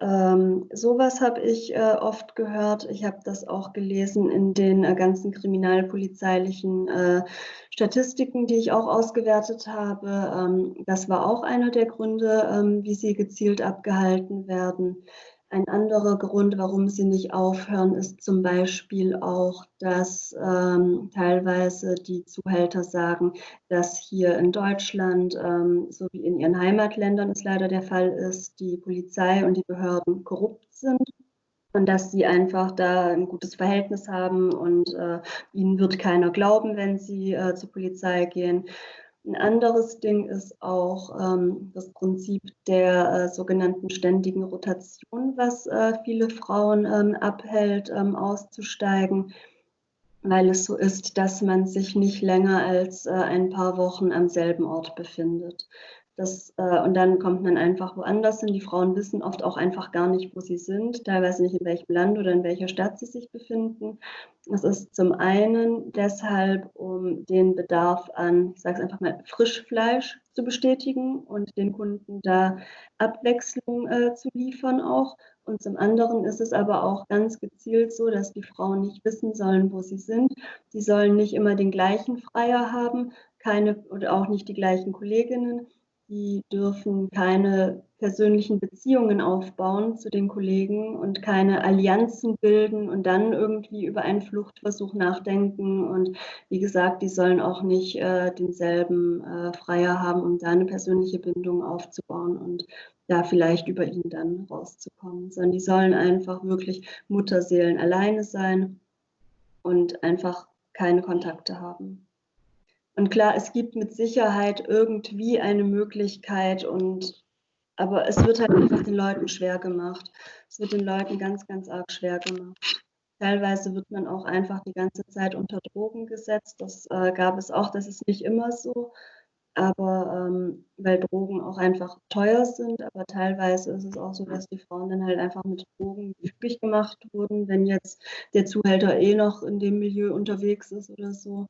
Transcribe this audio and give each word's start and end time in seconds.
Ähm, 0.00 0.68
sowas 0.72 1.20
habe 1.20 1.40
ich 1.40 1.74
äh, 1.74 1.96
oft 2.00 2.36
gehört. 2.36 2.88
Ich 2.90 3.04
habe 3.04 3.18
das 3.24 3.46
auch 3.46 3.72
gelesen 3.72 4.30
in 4.30 4.54
den 4.54 4.84
äh, 4.84 4.94
ganzen 4.94 5.32
kriminalpolizeilichen 5.32 6.88
äh, 6.88 7.22
Statistiken, 7.70 8.46
die 8.46 8.56
ich 8.56 8.70
auch 8.70 8.86
ausgewertet 8.86 9.66
habe. 9.66 10.32
Ähm, 10.34 10.84
das 10.86 11.08
war 11.08 11.26
auch 11.26 11.42
einer 11.42 11.70
der 11.70 11.86
Gründe, 11.86 12.48
ähm, 12.52 12.84
wie 12.84 12.94
sie 12.94 13.14
gezielt 13.14 13.60
abgehalten 13.60 14.46
werden. 14.46 15.04
Ein 15.50 15.66
anderer 15.66 16.18
Grund, 16.18 16.58
warum 16.58 16.88
sie 16.88 17.04
nicht 17.04 17.32
aufhören, 17.32 17.94
ist 17.94 18.20
zum 18.20 18.42
Beispiel 18.42 19.16
auch, 19.16 19.64
dass 19.78 20.36
ähm, 20.38 21.10
teilweise 21.14 21.94
die 21.94 22.26
Zuhälter 22.26 22.84
sagen, 22.84 23.32
dass 23.68 23.98
hier 23.98 24.36
in 24.36 24.52
Deutschland, 24.52 25.34
ähm, 25.42 25.86
so 25.90 26.06
wie 26.12 26.26
in 26.26 26.38
ihren 26.38 26.60
Heimatländern 26.60 27.30
es 27.30 27.44
leider 27.44 27.66
der 27.68 27.80
Fall 27.80 28.08
ist, 28.10 28.60
die 28.60 28.76
Polizei 28.76 29.46
und 29.46 29.56
die 29.56 29.64
Behörden 29.66 30.22
korrupt 30.22 30.66
sind 30.70 31.00
und 31.72 31.86
dass 31.86 32.10
sie 32.10 32.26
einfach 32.26 32.72
da 32.72 33.06
ein 33.06 33.26
gutes 33.26 33.54
Verhältnis 33.54 34.06
haben 34.06 34.52
und 34.52 34.92
äh, 34.94 35.20
ihnen 35.54 35.78
wird 35.78 35.98
keiner 35.98 36.30
glauben, 36.30 36.76
wenn 36.76 36.98
sie 36.98 37.32
äh, 37.32 37.54
zur 37.54 37.72
Polizei 37.72 38.26
gehen. 38.26 38.66
Ein 39.28 39.36
anderes 39.36 40.00
Ding 40.00 40.26
ist 40.26 40.56
auch 40.62 41.14
ähm, 41.20 41.70
das 41.74 41.92
Prinzip 41.92 42.42
der 42.66 43.12
äh, 43.12 43.28
sogenannten 43.28 43.90
ständigen 43.90 44.42
Rotation, 44.42 45.34
was 45.36 45.66
äh, 45.66 45.98
viele 46.02 46.30
Frauen 46.30 46.86
ähm, 46.86 47.14
abhält, 47.14 47.90
ähm, 47.94 48.16
auszusteigen, 48.16 49.34
weil 50.22 50.48
es 50.48 50.64
so 50.64 50.78
ist, 50.78 51.18
dass 51.18 51.42
man 51.42 51.66
sich 51.66 51.94
nicht 51.94 52.22
länger 52.22 52.64
als 52.64 53.04
äh, 53.04 53.10
ein 53.10 53.50
paar 53.50 53.76
Wochen 53.76 54.12
am 54.12 54.30
selben 54.30 54.64
Ort 54.64 54.94
befindet. 54.96 55.68
Das, 56.18 56.52
äh, 56.56 56.80
und 56.80 56.94
dann 56.94 57.20
kommt 57.20 57.44
man 57.44 57.56
einfach 57.56 57.96
woanders 57.96 58.40
hin. 58.40 58.52
Die 58.52 58.60
Frauen 58.60 58.96
wissen 58.96 59.22
oft 59.22 59.44
auch 59.44 59.56
einfach 59.56 59.92
gar 59.92 60.08
nicht, 60.08 60.34
wo 60.34 60.40
sie 60.40 60.58
sind, 60.58 61.04
teilweise 61.04 61.44
nicht 61.44 61.54
in 61.54 61.64
welchem 61.64 61.94
Land 61.94 62.18
oder 62.18 62.32
in 62.32 62.42
welcher 62.42 62.66
Stadt 62.66 62.98
sie 62.98 63.06
sich 63.06 63.30
befinden. 63.30 64.00
Das 64.46 64.64
ist 64.64 64.96
zum 64.96 65.12
einen 65.12 65.92
deshalb, 65.92 66.70
um 66.74 67.24
den 67.26 67.54
Bedarf 67.54 68.10
an, 68.14 68.50
ich 68.56 68.62
sage 68.62 68.78
es 68.78 68.82
einfach 68.82 68.98
mal, 68.98 69.22
Frischfleisch 69.26 70.18
zu 70.32 70.42
bestätigen 70.42 71.20
und 71.20 71.56
den 71.56 71.72
Kunden 71.72 72.20
da 72.22 72.58
Abwechslung 72.98 73.86
äh, 73.86 74.16
zu 74.16 74.28
liefern 74.34 74.80
auch. 74.80 75.16
Und 75.44 75.62
zum 75.62 75.76
anderen 75.76 76.24
ist 76.24 76.40
es 76.40 76.52
aber 76.52 76.82
auch 76.82 77.06
ganz 77.06 77.38
gezielt 77.38 77.92
so, 77.92 78.10
dass 78.10 78.32
die 78.32 78.42
Frauen 78.42 78.80
nicht 78.80 79.04
wissen 79.04 79.34
sollen, 79.36 79.70
wo 79.70 79.82
sie 79.82 79.98
sind. 79.98 80.34
Sie 80.66 80.80
sollen 80.80 81.14
nicht 81.14 81.34
immer 81.34 81.54
den 81.54 81.70
gleichen 81.70 82.18
Freier 82.18 82.72
haben, 82.72 83.12
keine 83.38 83.76
oder 83.90 84.14
auch 84.14 84.26
nicht 84.26 84.48
die 84.48 84.54
gleichen 84.54 84.92
Kolleginnen 84.92 85.68
die 86.08 86.42
dürfen 86.50 87.10
keine 87.10 87.82
persönlichen 87.98 88.60
Beziehungen 88.60 89.20
aufbauen 89.20 89.98
zu 89.98 90.08
den 90.08 90.28
Kollegen 90.28 90.96
und 90.96 91.20
keine 91.20 91.64
Allianzen 91.64 92.36
bilden 92.40 92.88
und 92.88 93.04
dann 93.04 93.32
irgendwie 93.32 93.84
über 93.86 94.02
einen 94.02 94.22
Fluchtversuch 94.22 94.94
nachdenken. 94.94 95.86
Und 95.86 96.16
wie 96.48 96.60
gesagt, 96.60 97.02
die 97.02 97.08
sollen 97.08 97.40
auch 97.40 97.62
nicht 97.62 97.96
äh, 97.96 98.32
denselben 98.34 99.22
äh, 99.22 99.52
Freier 99.52 100.00
haben, 100.00 100.22
um 100.22 100.38
da 100.38 100.48
eine 100.48 100.64
persönliche 100.64 101.18
Bindung 101.18 101.62
aufzubauen 101.62 102.38
und 102.38 102.66
da 103.08 103.24
vielleicht 103.24 103.68
über 103.68 103.84
ihn 103.84 104.08
dann 104.08 104.46
rauszukommen, 104.50 105.30
sondern 105.30 105.52
die 105.52 105.60
sollen 105.60 105.94
einfach 105.94 106.44
wirklich 106.44 106.88
Mutterseelen 107.08 107.78
alleine 107.78 108.22
sein 108.24 108.80
und 109.62 110.02
einfach 110.02 110.46
keine 110.72 111.02
Kontakte 111.02 111.60
haben. 111.60 112.07
Und 112.98 113.10
klar, 113.10 113.36
es 113.36 113.52
gibt 113.52 113.76
mit 113.76 113.94
Sicherheit 113.94 114.66
irgendwie 114.66 115.40
eine 115.40 115.62
Möglichkeit 115.62 116.64
und 116.64 117.24
aber 117.76 118.08
es 118.08 118.16
wird 118.26 118.40
halt 118.40 118.50
einfach 118.50 118.82
den 118.82 118.94
Leuten 118.94 119.28
schwer 119.28 119.60
gemacht. 119.60 120.10
Es 120.48 120.58
wird 120.58 120.72
den 120.72 120.84
Leuten 120.84 121.16
ganz, 121.16 121.46
ganz 121.46 121.68
arg 121.68 121.92
schwer 121.92 122.18
gemacht. 122.18 122.82
Teilweise 123.20 123.72
wird 123.72 123.88
man 123.92 124.08
auch 124.08 124.24
einfach 124.24 124.64
die 124.64 124.72
ganze 124.72 125.06
Zeit 125.06 125.36
unter 125.36 125.60
Drogen 125.72 126.06
gesetzt. 126.06 126.56
Das 126.58 126.86
äh, 126.90 127.12
gab 127.12 127.38
es 127.38 127.52
auch, 127.52 127.70
das 127.70 127.86
ist 127.86 128.04
nicht 128.08 128.22
immer 128.24 128.50
so. 128.50 128.92
Aber 129.54 130.26
ähm, 130.28 130.64
weil 130.76 130.98
Drogen 130.98 131.40
auch 131.40 131.58
einfach 131.58 132.00
teuer 132.08 132.44
sind, 132.46 132.82
aber 132.82 133.06
teilweise 133.06 133.72
ist 133.74 133.84
es 133.84 133.96
auch 133.96 134.14
so, 134.14 134.24
dass 134.24 134.48
die 134.48 134.58
Frauen 134.58 134.90
dann 134.90 135.04
halt 135.06 135.20
einfach 135.20 135.44
mit 135.44 135.64
Drogen 135.78 136.14
übrig 136.20 136.60
gemacht 136.60 136.98
wurden, 137.12 137.46
wenn 137.46 137.64
jetzt 137.64 138.02
der 138.34 138.46
Zuhälter 138.46 138.98
eh 138.98 139.14
noch 139.14 139.44
in 139.44 139.60
dem 139.60 139.78
Milieu 139.78 140.12
unterwegs 140.14 140.72
ist 140.72 140.90
oder 140.90 141.12
so. 141.12 141.46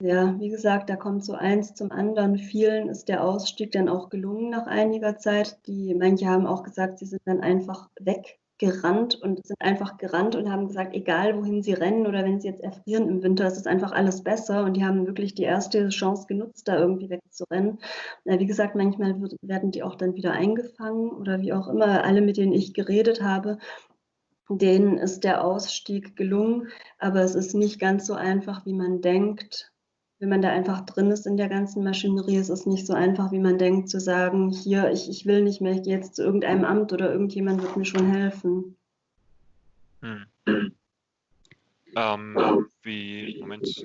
Ja, 0.00 0.38
wie 0.38 0.48
gesagt, 0.48 0.90
da 0.90 0.96
kommt 0.96 1.24
so 1.24 1.32
eins 1.32 1.74
zum 1.74 1.90
anderen. 1.90 2.38
Vielen 2.38 2.88
ist 2.88 3.08
der 3.08 3.24
Ausstieg 3.24 3.72
dann 3.72 3.88
auch 3.88 4.10
gelungen 4.10 4.48
nach 4.50 4.66
einiger 4.68 5.18
Zeit. 5.18 5.58
Die, 5.66 5.92
manche 5.94 6.26
haben 6.26 6.46
auch 6.46 6.62
gesagt, 6.62 7.00
sie 7.00 7.06
sind 7.06 7.22
dann 7.24 7.40
einfach 7.40 7.88
weggerannt 7.98 9.16
und 9.16 9.44
sind 9.44 9.60
einfach 9.60 9.96
gerannt 9.98 10.36
und 10.36 10.52
haben 10.52 10.68
gesagt, 10.68 10.94
egal 10.94 11.36
wohin 11.36 11.64
sie 11.64 11.72
rennen 11.72 12.06
oder 12.06 12.24
wenn 12.24 12.40
sie 12.40 12.46
jetzt 12.46 12.62
erfrieren 12.62 13.08
im 13.08 13.24
Winter, 13.24 13.48
ist 13.48 13.56
es 13.56 13.66
einfach 13.66 13.90
alles 13.90 14.22
besser. 14.22 14.64
Und 14.64 14.74
die 14.76 14.84
haben 14.84 15.04
wirklich 15.08 15.34
die 15.34 15.42
erste 15.42 15.88
Chance 15.88 16.26
genutzt, 16.28 16.68
da 16.68 16.78
irgendwie 16.78 17.10
wegzurennen. 17.10 17.80
Ja, 18.24 18.38
wie 18.38 18.46
gesagt, 18.46 18.76
manchmal 18.76 19.20
wird, 19.20 19.34
werden 19.42 19.72
die 19.72 19.82
auch 19.82 19.96
dann 19.96 20.14
wieder 20.14 20.30
eingefangen 20.30 21.10
oder 21.10 21.40
wie 21.40 21.52
auch 21.52 21.66
immer. 21.66 22.04
Alle, 22.04 22.20
mit 22.20 22.36
denen 22.36 22.52
ich 22.52 22.72
geredet 22.72 23.20
habe, 23.20 23.58
denen 24.48 24.96
ist 24.96 25.24
der 25.24 25.44
Ausstieg 25.44 26.14
gelungen, 26.14 26.68
aber 26.98 27.22
es 27.22 27.34
ist 27.34 27.54
nicht 27.54 27.80
ganz 27.80 28.06
so 28.06 28.14
einfach, 28.14 28.64
wie 28.64 28.74
man 28.74 29.00
denkt 29.00 29.72
wenn 30.18 30.28
man 30.28 30.42
da 30.42 30.50
einfach 30.50 30.80
drin 30.80 31.10
ist 31.10 31.26
in 31.26 31.36
der 31.36 31.48
ganzen 31.48 31.84
Maschinerie, 31.84 32.36
ist 32.36 32.48
es 32.48 32.66
nicht 32.66 32.86
so 32.86 32.92
einfach, 32.92 33.30
wie 33.30 33.38
man 33.38 33.56
denkt, 33.56 33.88
zu 33.88 34.00
sagen, 34.00 34.50
hier, 34.50 34.90
ich, 34.90 35.08
ich 35.08 35.26
will 35.26 35.42
nicht 35.42 35.60
mehr, 35.60 35.72
ich 35.72 35.82
gehe 35.82 35.96
jetzt 35.96 36.16
zu 36.16 36.22
irgendeinem 36.22 36.64
Amt 36.64 36.92
oder 36.92 37.12
irgendjemand 37.12 37.62
wird 37.62 37.76
mir 37.76 37.84
schon 37.84 38.10
helfen. 38.10 38.76
Hm. 40.02 40.26
Ähm, 41.94 42.68
wie, 42.82 43.38
Moment. 43.40 43.84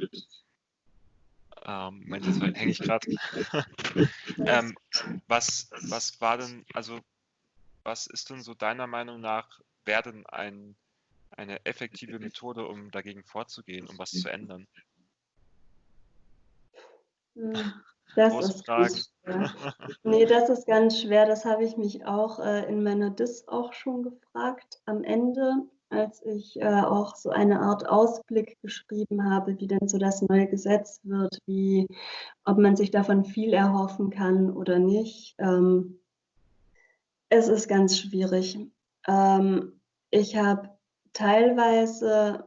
Ähm, 1.66 2.02
Moment, 2.04 2.26
jetzt 2.26 2.42
hänge 2.42 2.72
ich 2.72 2.80
gerade. 2.80 3.08
ähm, 4.46 4.76
was, 5.28 5.70
was 5.88 6.20
war 6.20 6.40
denn, 6.40 6.66
also, 6.74 7.00
was 7.84 8.08
ist 8.08 8.30
denn 8.32 8.42
so 8.42 8.56
deiner 8.56 8.88
Meinung 8.88 9.22
nach, 9.22 9.62
wäre 9.86 10.14
ein, 10.30 10.76
eine 11.30 11.64
effektive 11.66 12.18
Methode, 12.18 12.68
um 12.68 12.90
dagegen 12.90 13.24
vorzugehen, 13.24 13.88
um 13.88 14.00
was 14.00 14.12
zu 14.12 14.30
ändern? 14.30 14.68
Hm, 17.36 17.54
das 18.16 18.50
ist 18.50 18.66
Fragen. 18.66 18.94
Nee, 20.04 20.26
das 20.26 20.50
ist 20.50 20.68
ganz 20.68 21.00
schwer. 21.00 21.26
Das 21.26 21.46
habe 21.46 21.64
ich 21.64 21.78
mich 21.78 22.06
auch 22.06 22.40
äh, 22.40 22.68
in 22.68 22.84
meiner 22.84 23.10
Dis 23.10 23.48
auch 23.48 23.72
schon 23.74 24.04
gefragt. 24.04 24.82
Am 24.86 25.04
Ende, 25.04 25.66
als 25.90 26.22
ich 26.26 26.60
äh, 26.60 26.82
auch 26.82 27.16
so 27.16 27.30
eine 27.30 27.62
Art 27.62 27.88
Ausblick 27.88 28.58
geschrieben 28.62 29.30
habe, 29.32 29.58
wie 29.60 29.68
denn 29.68 29.88
so 29.88 29.98
das 29.98 30.22
neue 30.24 30.48
Gesetz 30.48 31.00
wird, 31.04 31.38
wie 31.46 31.88
ob 32.44 32.58
man 32.58 32.76
sich 32.76 32.92
davon 32.92 33.24
viel 33.24 33.54
erhoffen 33.54 34.10
kann 34.10 34.52
oder 34.52 34.80
nicht. 34.80 35.36
Ähm, 35.38 36.00
es 37.30 37.48
ist 37.48 37.68
ganz 37.68 37.98
schwierig. 37.98 38.60
Ähm, 39.08 39.80
ich 40.12 40.36
habe 40.36 40.70
teilweise 41.14 42.44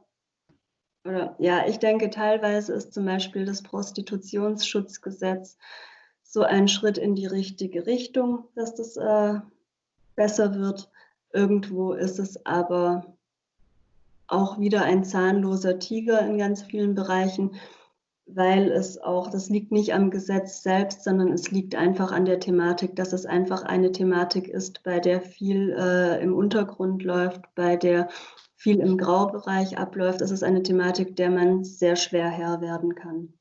ja, 1.38 1.66
ich 1.66 1.78
denke, 1.78 2.10
teilweise 2.10 2.72
ist 2.72 2.92
zum 2.92 3.04
Beispiel 3.04 3.44
das 3.44 3.62
Prostitutionsschutzgesetz 3.62 5.56
so 6.22 6.42
ein 6.42 6.68
Schritt 6.68 6.98
in 6.98 7.14
die 7.14 7.26
richtige 7.26 7.86
Richtung, 7.86 8.44
dass 8.54 8.74
das 8.74 8.96
äh, 8.96 9.40
besser 10.16 10.54
wird. 10.54 10.90
Irgendwo 11.32 11.92
ist 11.92 12.18
es 12.18 12.44
aber 12.44 13.16
auch 14.26 14.58
wieder 14.58 14.82
ein 14.82 15.04
zahnloser 15.04 15.78
Tiger 15.78 16.20
in 16.20 16.38
ganz 16.38 16.62
vielen 16.62 16.94
Bereichen, 16.94 17.52
weil 18.26 18.72
es 18.72 18.98
auch, 18.98 19.30
das 19.30 19.48
liegt 19.48 19.70
nicht 19.70 19.94
am 19.94 20.10
Gesetz 20.10 20.62
selbst, 20.62 21.04
sondern 21.04 21.32
es 21.32 21.50
liegt 21.52 21.76
einfach 21.76 22.10
an 22.10 22.24
der 22.24 22.40
Thematik, 22.40 22.96
dass 22.96 23.12
es 23.12 23.24
einfach 23.24 23.62
eine 23.62 23.92
Thematik 23.92 24.48
ist, 24.48 24.82
bei 24.82 24.98
der 24.98 25.20
viel 25.20 25.76
äh, 25.78 26.20
im 26.22 26.34
Untergrund 26.34 27.04
läuft, 27.04 27.42
bei 27.54 27.76
der 27.76 28.08
viel 28.56 28.80
im 28.80 28.98
Graubereich 28.98 29.78
abläuft, 29.78 30.22
ist 30.22 30.30
es 30.30 30.42
eine 30.42 30.62
Thematik, 30.62 31.14
der 31.16 31.30
man 31.30 31.64
sehr 31.64 31.96
schwer 31.96 32.28
Herr 32.28 32.60
werden 32.60 32.94
kann. 32.94 33.32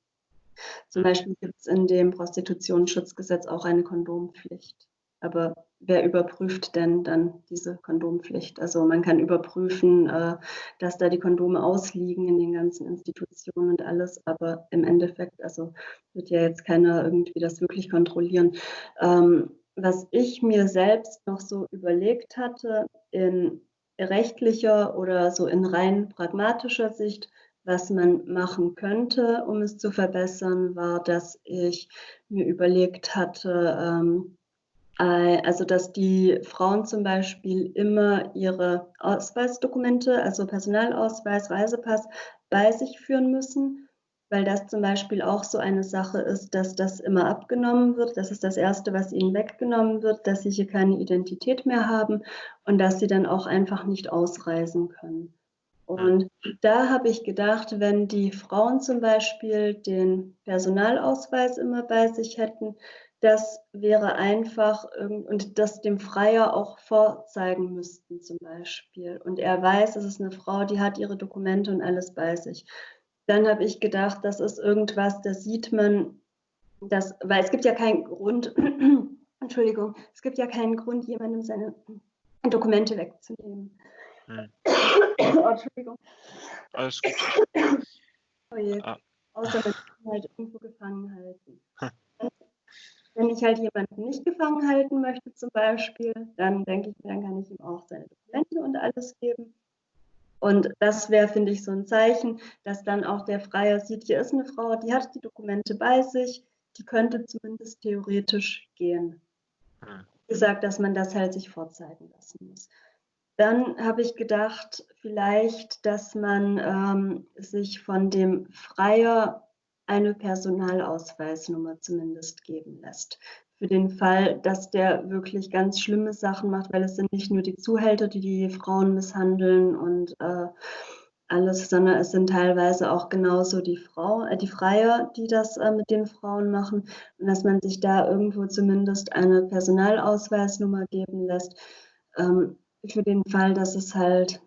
Zum 0.90 1.04
Beispiel 1.04 1.36
gibt 1.42 1.56
es 1.58 1.68
in 1.68 1.88
dem 1.88 2.12
Prostitutionsschutzgesetz 2.12 3.48
auch 3.48 3.66
eine 3.66 3.84
Kondompflicht. 3.84 4.88
Aber 5.22 5.56
wer 5.80 6.06
überprüft 6.06 6.76
denn 6.76 7.04
dann 7.04 7.44
diese 7.50 7.78
Kondompflicht? 7.78 8.60
Also 8.60 8.86
man 8.86 9.02
kann 9.02 9.20
überprüfen, 9.20 10.08
äh, 10.08 10.38
dass 10.80 10.98
da 10.98 11.10
die 11.10 11.20
Kondome 11.20 11.64
ausliegen 11.64 12.28
in 12.28 12.38
den 12.38 12.54
ganzen 12.54 12.86
Institutionen 12.88 13.72
und 13.72 13.82
alles, 13.82 14.22
aber 14.28 14.68
im 14.72 14.84
Endeffekt, 14.84 15.42
also 15.44 15.74
wird 16.14 16.30
ja 16.30 16.42
jetzt 16.42 16.66
keiner 16.66 17.04
irgendwie 17.04 17.40
das 17.40 17.62
wirklich 17.62 17.90
kontrollieren. 17.90 18.56
Ähm, 19.00 19.52
was 19.76 20.08
ich 20.12 20.42
mir 20.42 20.68
selbst 20.68 21.26
noch 21.28 21.40
so 21.40 21.68
überlegt 21.72 22.38
hatte, 22.38 22.86
in 23.12 23.62
rechtlicher 24.00 24.98
oder 24.98 25.32
so 25.32 25.48
in 25.48 25.66
rein 25.66 26.10
pragmatischer 26.10 26.92
Sicht, 26.92 27.30
was 27.64 27.90
man 27.90 28.26
machen 28.28 28.76
könnte, 28.76 29.44
um 29.48 29.62
es 29.62 29.78
zu 29.78 29.92
verbessern, 29.92 30.76
war, 30.76 31.02
dass 31.04 31.40
ich 31.44 31.90
mir 32.30 32.46
überlegt 32.46 33.16
hatte, 33.16 33.78
ähm, 33.80 34.38
also 34.98 35.66
dass 35.66 35.92
die 35.92 36.40
Frauen 36.44 36.86
zum 36.86 37.04
Beispiel 37.04 37.72
immer 37.74 38.34
ihre 38.36 38.94
Ausweisdokumente, 39.00 40.22
also 40.22 40.46
Personalausweis, 40.46 41.50
Reisepass, 41.52 42.08
bei 42.50 42.72
sich 42.72 43.00
führen 43.00 43.32
müssen 43.32 43.85
weil 44.30 44.44
das 44.44 44.68
zum 44.68 44.82
Beispiel 44.82 45.22
auch 45.22 45.44
so 45.44 45.58
eine 45.58 45.84
Sache 45.84 46.20
ist, 46.20 46.56
dass 46.56 46.76
das 46.76 47.00
immer 47.00 47.28
abgenommen 47.28 47.96
wird. 47.96 48.18
Das 48.18 48.32
ist 48.32 48.44
das 48.44 48.58
Erste, 48.58 48.94
was 48.94 49.14
ihnen 49.14 49.34
weggenommen 49.34 50.02
wird, 50.02 50.26
dass 50.28 50.42
sie 50.42 50.50
hier 50.50 50.68
keine 50.68 50.98
Identität 51.00 51.66
mehr 51.66 51.88
haben 51.88 52.24
und 52.66 52.78
dass 52.80 53.00
sie 53.00 53.08
dann 53.08 53.26
auch 53.26 53.46
einfach 53.46 53.86
nicht 53.86 54.12
ausreisen 54.12 54.90
können. 54.90 55.34
Und 55.86 56.32
da 56.62 56.90
habe 56.90 57.10
ich 57.10 57.24
gedacht, 57.24 57.80
wenn 57.80 58.08
die 58.08 58.32
Frauen 58.32 58.82
zum 58.82 59.02
Beispiel 59.02 59.76
den 59.76 60.36
Personalausweis 60.44 61.60
immer 61.60 61.84
bei 61.84 62.08
sich 62.08 62.40
hätten, 62.40 62.76
das 63.22 63.60
wäre 63.72 64.16
einfach 64.16 64.86
und 65.00 65.58
das 65.58 65.82
dem 65.82 66.00
Freier 66.00 66.54
auch 66.54 66.80
vorzeigen 66.80 67.74
müssten 67.74 68.22
zum 68.22 68.38
Beispiel. 68.40 69.20
Und 69.24 69.40
er 69.40 69.62
weiß, 69.62 69.96
es 69.96 70.06
ist 70.06 70.22
eine 70.22 70.32
Frau, 70.32 70.66
die 70.66 70.80
hat 70.80 70.98
ihre 70.98 71.18
Dokumente 71.18 71.72
und 71.72 71.82
alles 71.82 72.14
bei 72.14 72.36
sich. 72.36 72.66
Dann 73.28 73.48
habe 73.48 73.64
ich 73.64 73.80
gedacht, 73.80 74.20
das 74.24 74.40
ist 74.40 74.60
irgendwas, 74.60 75.22
da 75.22 75.34
sieht 75.34 75.72
man, 75.72 76.20
das, 76.82 77.16
weil 77.24 77.44
es 77.44 77.52
gibt 77.52 77.66
ja 77.66 77.74
keinen 77.74 78.04
Grund, 78.04 78.54
Entschuldigung, 79.42 79.96
es 80.14 80.22
gibt 80.22 80.38
ja 80.38 80.48
keinen 80.48 80.76
Grund, 80.76 81.06
jemandem 81.06 81.42
seine 81.42 81.74
Dokumente 82.44 82.98
wegzunehmen. 82.98 83.78
Hm. 84.28 84.50
oh, 85.38 85.48
Entschuldigung. 85.48 85.98
Alles 86.74 87.02
gut. 87.02 87.14
Oh 88.52 88.58
je. 88.58 88.80
Ah. 88.84 88.98
Außer 89.34 89.62
man 90.04 90.14
halt 90.14 90.30
irgendwo 90.38 90.60
gefangen 90.60 91.14
halten. 91.14 91.62
Wenn 93.16 93.30
ich 93.30 93.44
halt 93.44 93.58
jemanden 93.58 94.04
nicht 94.04 94.24
gefangen 94.24 94.68
halten 94.68 95.02
möchte, 95.02 95.34
zum 95.34 95.50
Beispiel, 95.52 96.14
dann 96.38 96.64
denke 96.64 96.90
ich 96.90 97.04
mir, 97.04 97.14
dann 97.14 97.24
kann 97.24 97.40
ich 97.40 97.50
ihm 97.50 97.60
auch 97.60 97.86
seine 97.88 98.06
Dokumente 98.08 98.60
und 98.60 98.78
alles 98.78 99.18
geben. 99.20 99.54
Und 100.40 100.70
das 100.80 101.10
wäre, 101.10 101.28
finde 101.28 101.52
ich, 101.52 101.64
so 101.64 101.72
ein 101.72 101.88
Zeichen, 101.88 102.40
dass 102.64 102.84
dann 102.84 103.04
auch 103.04 103.26
der 103.26 103.40
Freier 103.40 103.80
sieht, 103.80 104.04
hier 104.04 104.20
ist 104.20 104.34
eine 104.34 104.46
Frau, 104.46 104.76
die 104.76 104.94
hat 104.94 105.14
die 105.16 105.22
Dokumente 105.22 105.76
bei 105.76 106.02
sich, 106.02 106.44
die 106.78 106.86
könnte 106.86 107.26
zumindest 107.26 107.82
theoretisch 107.82 108.70
gehen. 108.76 109.22
Hm. 109.84 110.06
Wie 110.28 110.34
gesagt, 110.34 110.64
dass 110.64 110.80
man 110.80 110.94
das 110.94 111.16
halt 111.16 111.34
sich 111.34 111.50
vorzeigen 111.50 112.10
lassen 112.10 112.50
muss. 112.50 112.68
Dann 113.38 113.78
habe 113.78 114.02
ich 114.02 114.16
gedacht, 114.16 114.86
vielleicht, 115.02 115.86
dass 115.86 116.16
man 116.16 116.58
ähm, 116.58 117.28
sich 117.36 117.82
von 117.82 118.10
dem 118.10 118.48
Freier 118.52 119.48
eine 119.88 120.14
Personalausweisnummer 120.14 121.80
zumindest 121.82 122.44
geben 122.44 122.80
lässt. 122.82 123.20
Für 123.58 123.68
den 123.68 123.90
Fall, 123.90 124.40
dass 124.42 124.70
der 124.70 125.10
wirklich 125.10 125.50
ganz 125.50 125.80
schlimme 125.80 126.14
Sachen 126.14 126.50
macht, 126.50 126.74
weil 126.74 126.84
es 126.84 126.98
sind 126.98 127.12
nicht 127.14 127.32
nur 127.32 127.42
die 127.42 127.56
Zuhälter, 127.56 128.08
die 128.08 128.20
die 128.20 128.50
Frauen 128.50 128.94
misshandeln 128.94 129.76
und 129.76 130.14
äh, 130.20 130.48
alles, 131.28 131.70
sondern 131.70 131.98
es 131.98 132.12
sind 132.12 132.30
teilweise 132.30 132.92
auch 132.92 133.10
genauso 133.10 133.62
die 133.62 133.78
Frau, 133.78 134.26
äh, 134.26 134.38
die 134.38 134.48
Freier, 134.48 135.12
die 135.16 135.28
das 135.28 135.58
äh, 135.58 135.72
mit 135.72 135.90
den 135.90 136.06
Frauen 136.06 136.52
machen. 136.52 136.88
Und 137.18 137.28
dass 137.28 137.44
man 137.44 137.62
sich 137.62 137.80
da 137.80 138.08
irgendwo 138.10 138.46
zumindest 138.46 139.14
eine 139.14 139.44
Personalausweisnummer 139.44 140.86
geben 140.88 141.26
lässt, 141.26 141.56
ähm, 142.18 142.58
für 142.88 143.04
den 143.04 143.24
Fall, 143.26 143.54
dass 143.54 143.76
es 143.76 143.96
halt 143.96 144.42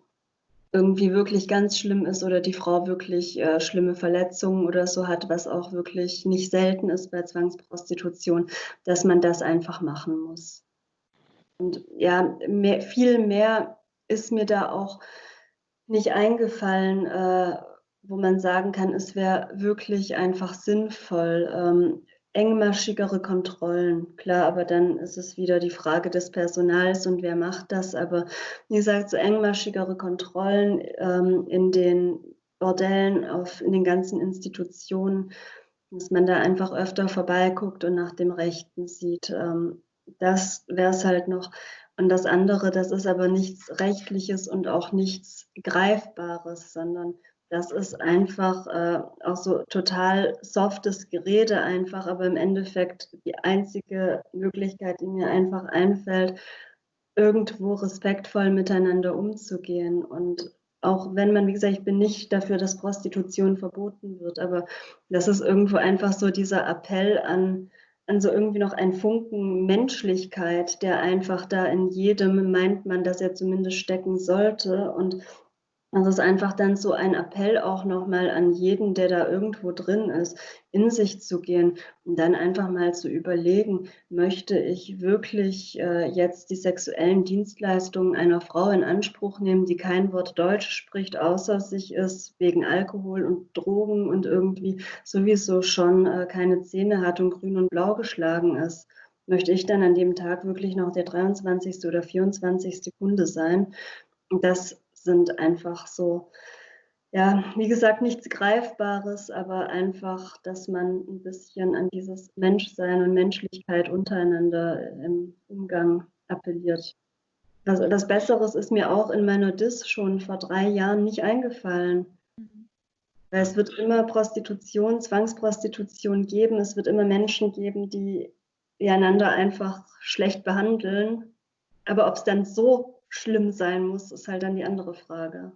irgendwie 0.71 1.11
wirklich 1.11 1.47
ganz 1.47 1.77
schlimm 1.77 2.05
ist 2.05 2.23
oder 2.23 2.41
die 2.41 2.53
Frau 2.53 2.85
wirklich 2.85 3.39
äh, 3.39 3.59
schlimme 3.59 3.95
Verletzungen 3.95 4.67
oder 4.67 4.85
so 4.85 5.07
hat, 5.07 5.29
was 5.29 5.47
auch 5.47 5.71
wirklich 5.71 6.25
nicht 6.25 6.51
selten 6.51 6.89
ist 6.89 7.09
bei 7.09 7.23
Zwangsprostitution, 7.23 8.49
dass 8.83 9.03
man 9.03 9.19
das 9.21 9.41
einfach 9.41 9.81
machen 9.81 10.19
muss. 10.19 10.63
Und 11.57 11.83
ja, 11.97 12.37
mehr, 12.47 12.81
viel 12.81 13.25
mehr 13.25 13.79
ist 14.07 14.31
mir 14.31 14.45
da 14.45 14.71
auch 14.71 14.99
nicht 15.87 16.11
eingefallen, 16.11 17.05
äh, 17.07 17.57
wo 18.03 18.15
man 18.15 18.39
sagen 18.39 18.71
kann, 18.71 18.93
es 18.93 19.15
wäre 19.15 19.49
wirklich 19.53 20.15
einfach 20.15 20.53
sinnvoll. 20.53 21.51
Ähm, 21.53 22.05
engmaschigere 22.33 23.21
Kontrollen, 23.21 24.15
klar, 24.15 24.45
aber 24.45 24.63
dann 24.63 24.97
ist 24.97 25.17
es 25.17 25.37
wieder 25.37 25.59
die 25.59 25.71
Frage 25.71 26.09
des 26.09 26.31
Personals 26.31 27.07
und 27.07 27.21
wer 27.23 27.35
macht 27.35 27.71
das. 27.71 27.95
Aber 27.95 28.25
wie 28.67 28.75
gesagt, 28.75 29.09
so 29.09 29.17
engmaschigere 29.17 29.97
Kontrollen 29.97 30.81
ähm, 30.97 31.47
in 31.47 31.71
den 31.71 32.19
Bordellen, 32.59 33.25
auf, 33.25 33.61
in 33.61 33.71
den 33.71 33.83
ganzen 33.83 34.21
Institutionen, 34.21 35.31
dass 35.91 36.11
man 36.11 36.25
da 36.25 36.37
einfach 36.37 36.71
öfter 36.71 37.07
vorbeiguckt 37.07 37.83
und 37.83 37.95
nach 37.95 38.13
dem 38.13 38.31
Rechten 38.31 38.87
sieht. 38.87 39.31
Ähm, 39.31 39.81
das 40.19 40.65
wäre 40.67 40.91
es 40.91 41.05
halt 41.05 41.27
noch. 41.27 41.51
Und 41.97 42.09
das 42.09 42.25
andere, 42.25 42.71
das 42.71 42.91
ist 42.91 43.07
aber 43.07 43.27
nichts 43.27 43.79
Rechtliches 43.79 44.47
und 44.47 44.67
auch 44.67 44.91
nichts 44.91 45.49
Greifbares, 45.61 46.71
sondern 46.73 47.15
das 47.49 47.71
ist 47.71 47.99
einfach 47.99 48.67
äh, 48.67 49.01
auch 49.23 49.35
so 49.35 49.63
total 49.69 50.37
softes 50.41 51.09
Gerede 51.09 51.61
einfach, 51.61 52.05
aber 52.07 52.25
im 52.25 52.37
Endeffekt 52.37 53.09
die 53.25 53.35
einzige 53.39 54.23
Möglichkeit, 54.33 55.01
die 55.01 55.07
mir 55.07 55.27
einfach 55.27 55.65
einfällt, 55.65 56.39
irgendwo 57.15 57.73
respektvoll 57.73 58.51
miteinander 58.51 59.15
umzugehen. 59.15 60.05
Und 60.05 60.51
auch 60.81 61.15
wenn 61.15 61.33
man, 61.33 61.47
wie 61.47 61.53
gesagt, 61.53 61.73
ich 61.73 61.83
bin 61.83 61.97
nicht 61.97 62.31
dafür, 62.31 62.57
dass 62.57 62.77
Prostitution 62.77 63.57
verboten 63.57 64.19
wird, 64.19 64.39
aber 64.39 64.65
das 65.09 65.27
ist 65.27 65.41
irgendwo 65.41 65.77
einfach 65.77 66.13
so 66.13 66.29
dieser 66.29 66.67
Appell 66.67 67.17
an, 67.17 67.71
an 68.05 68.21
so 68.21 68.29
irgendwie 68.31 68.59
noch 68.59 68.73
ein 68.73 68.93
Funken 68.93 69.65
Menschlichkeit, 69.65 70.81
der 70.83 70.99
einfach 70.99 71.45
da 71.45 71.65
in 71.65 71.89
jedem 71.89 72.51
meint 72.51 72.85
man, 72.85 73.03
dass 73.03 73.21
er 73.21 73.33
zumindest 73.33 73.77
stecken 73.77 74.19
sollte. 74.19 74.91
Und 74.91 75.17
das 75.91 76.05
ist 76.05 76.19
einfach 76.19 76.53
dann 76.53 76.75
so 76.77 76.91
ein 76.93 77.15
Appell 77.15 77.57
auch 77.57 77.83
nochmal 77.83 78.29
an 78.29 78.53
jeden, 78.53 78.93
der 78.93 79.07
da 79.07 79.27
irgendwo 79.27 79.71
drin 79.71 80.11
ist, 80.11 80.37
in 80.71 80.91
sich 80.91 81.19
zu 81.21 81.41
gehen 81.41 81.77
und 82.05 82.19
dann 82.19 82.35
einfach 82.35 82.69
mal 82.69 82.93
zu 82.93 83.09
überlegen, 83.09 83.89
möchte 84.07 84.59
ich 84.59 85.01
wirklich 85.01 85.79
äh, 85.79 86.05
jetzt 86.07 86.51
die 86.51 86.55
sexuellen 86.55 87.23
Dienstleistungen 87.23 88.15
einer 88.15 88.39
Frau 88.39 88.69
in 88.69 88.83
Anspruch 88.83 89.39
nehmen, 89.39 89.65
die 89.65 89.77
kein 89.77 90.13
Wort 90.13 90.37
Deutsch 90.37 90.69
spricht, 90.69 91.17
außer 91.17 91.59
sich 91.59 91.95
ist, 91.95 92.35
wegen 92.39 92.63
Alkohol 92.63 93.25
und 93.25 93.49
Drogen 93.55 94.09
und 94.09 94.27
irgendwie 94.27 94.83
sowieso 95.03 95.63
schon 95.63 96.05
äh, 96.05 96.27
keine 96.29 96.61
Zähne 96.61 97.01
hat 97.01 97.19
und 97.19 97.31
grün 97.31 97.57
und 97.57 97.69
blau 97.71 97.95
geschlagen 97.95 98.57
ist. 98.57 98.87
Möchte 99.25 99.51
ich 99.51 99.65
dann 99.65 99.81
an 99.81 99.95
dem 99.95 100.13
Tag 100.13 100.45
wirklich 100.45 100.75
noch 100.75 100.91
der 100.91 101.03
23. 101.03 101.83
oder 101.87 102.03
24. 102.03 102.93
Kunde 102.99 103.25
sein? 103.25 103.73
Das 104.41 104.79
sind 105.03 105.39
einfach 105.39 105.87
so, 105.87 106.31
ja, 107.11 107.43
wie 107.55 107.67
gesagt, 107.67 108.01
nichts 108.01 108.29
Greifbares, 108.29 109.31
aber 109.31 109.69
einfach, 109.69 110.37
dass 110.43 110.67
man 110.67 110.99
ein 111.07 111.23
bisschen 111.23 111.75
an 111.75 111.89
dieses 111.89 112.29
Menschsein 112.35 113.01
und 113.01 113.13
Menschlichkeit 113.13 113.89
untereinander 113.89 114.91
im 115.03 115.33
Umgang 115.47 116.05
appelliert. 116.27 116.95
Was, 117.65 117.79
was 117.79 118.07
Besseres 118.07 118.55
ist 118.55 118.71
mir 118.71 118.91
auch 118.91 119.09
in 119.09 119.25
meiner 119.25 119.51
Dis 119.51 119.87
schon 119.87 120.19
vor 120.19 120.37
drei 120.37 120.67
Jahren 120.67 121.03
nicht 121.03 121.23
eingefallen. 121.23 122.05
Weil 123.31 123.41
es 123.41 123.55
wird 123.55 123.77
immer 123.77 124.03
Prostitution, 124.03 125.01
Zwangsprostitution 125.01 126.25
geben. 126.25 126.57
Es 126.57 126.75
wird 126.75 126.87
immer 126.87 127.03
Menschen 127.03 127.51
geben, 127.51 127.89
die 127.89 128.33
einander 128.79 129.29
einfach 129.29 129.85
schlecht 129.99 130.43
behandeln. 130.43 131.35
Aber 131.85 132.07
ob 132.07 132.15
es 132.15 132.23
dann 132.23 132.45
so 132.45 132.98
schlimm 133.09 133.51
sein 133.51 133.85
muss, 133.85 134.11
ist 134.11 134.27
halt 134.27 134.43
dann 134.43 134.55
die 134.55 134.63
andere 134.63 134.93
Frage. 134.93 135.51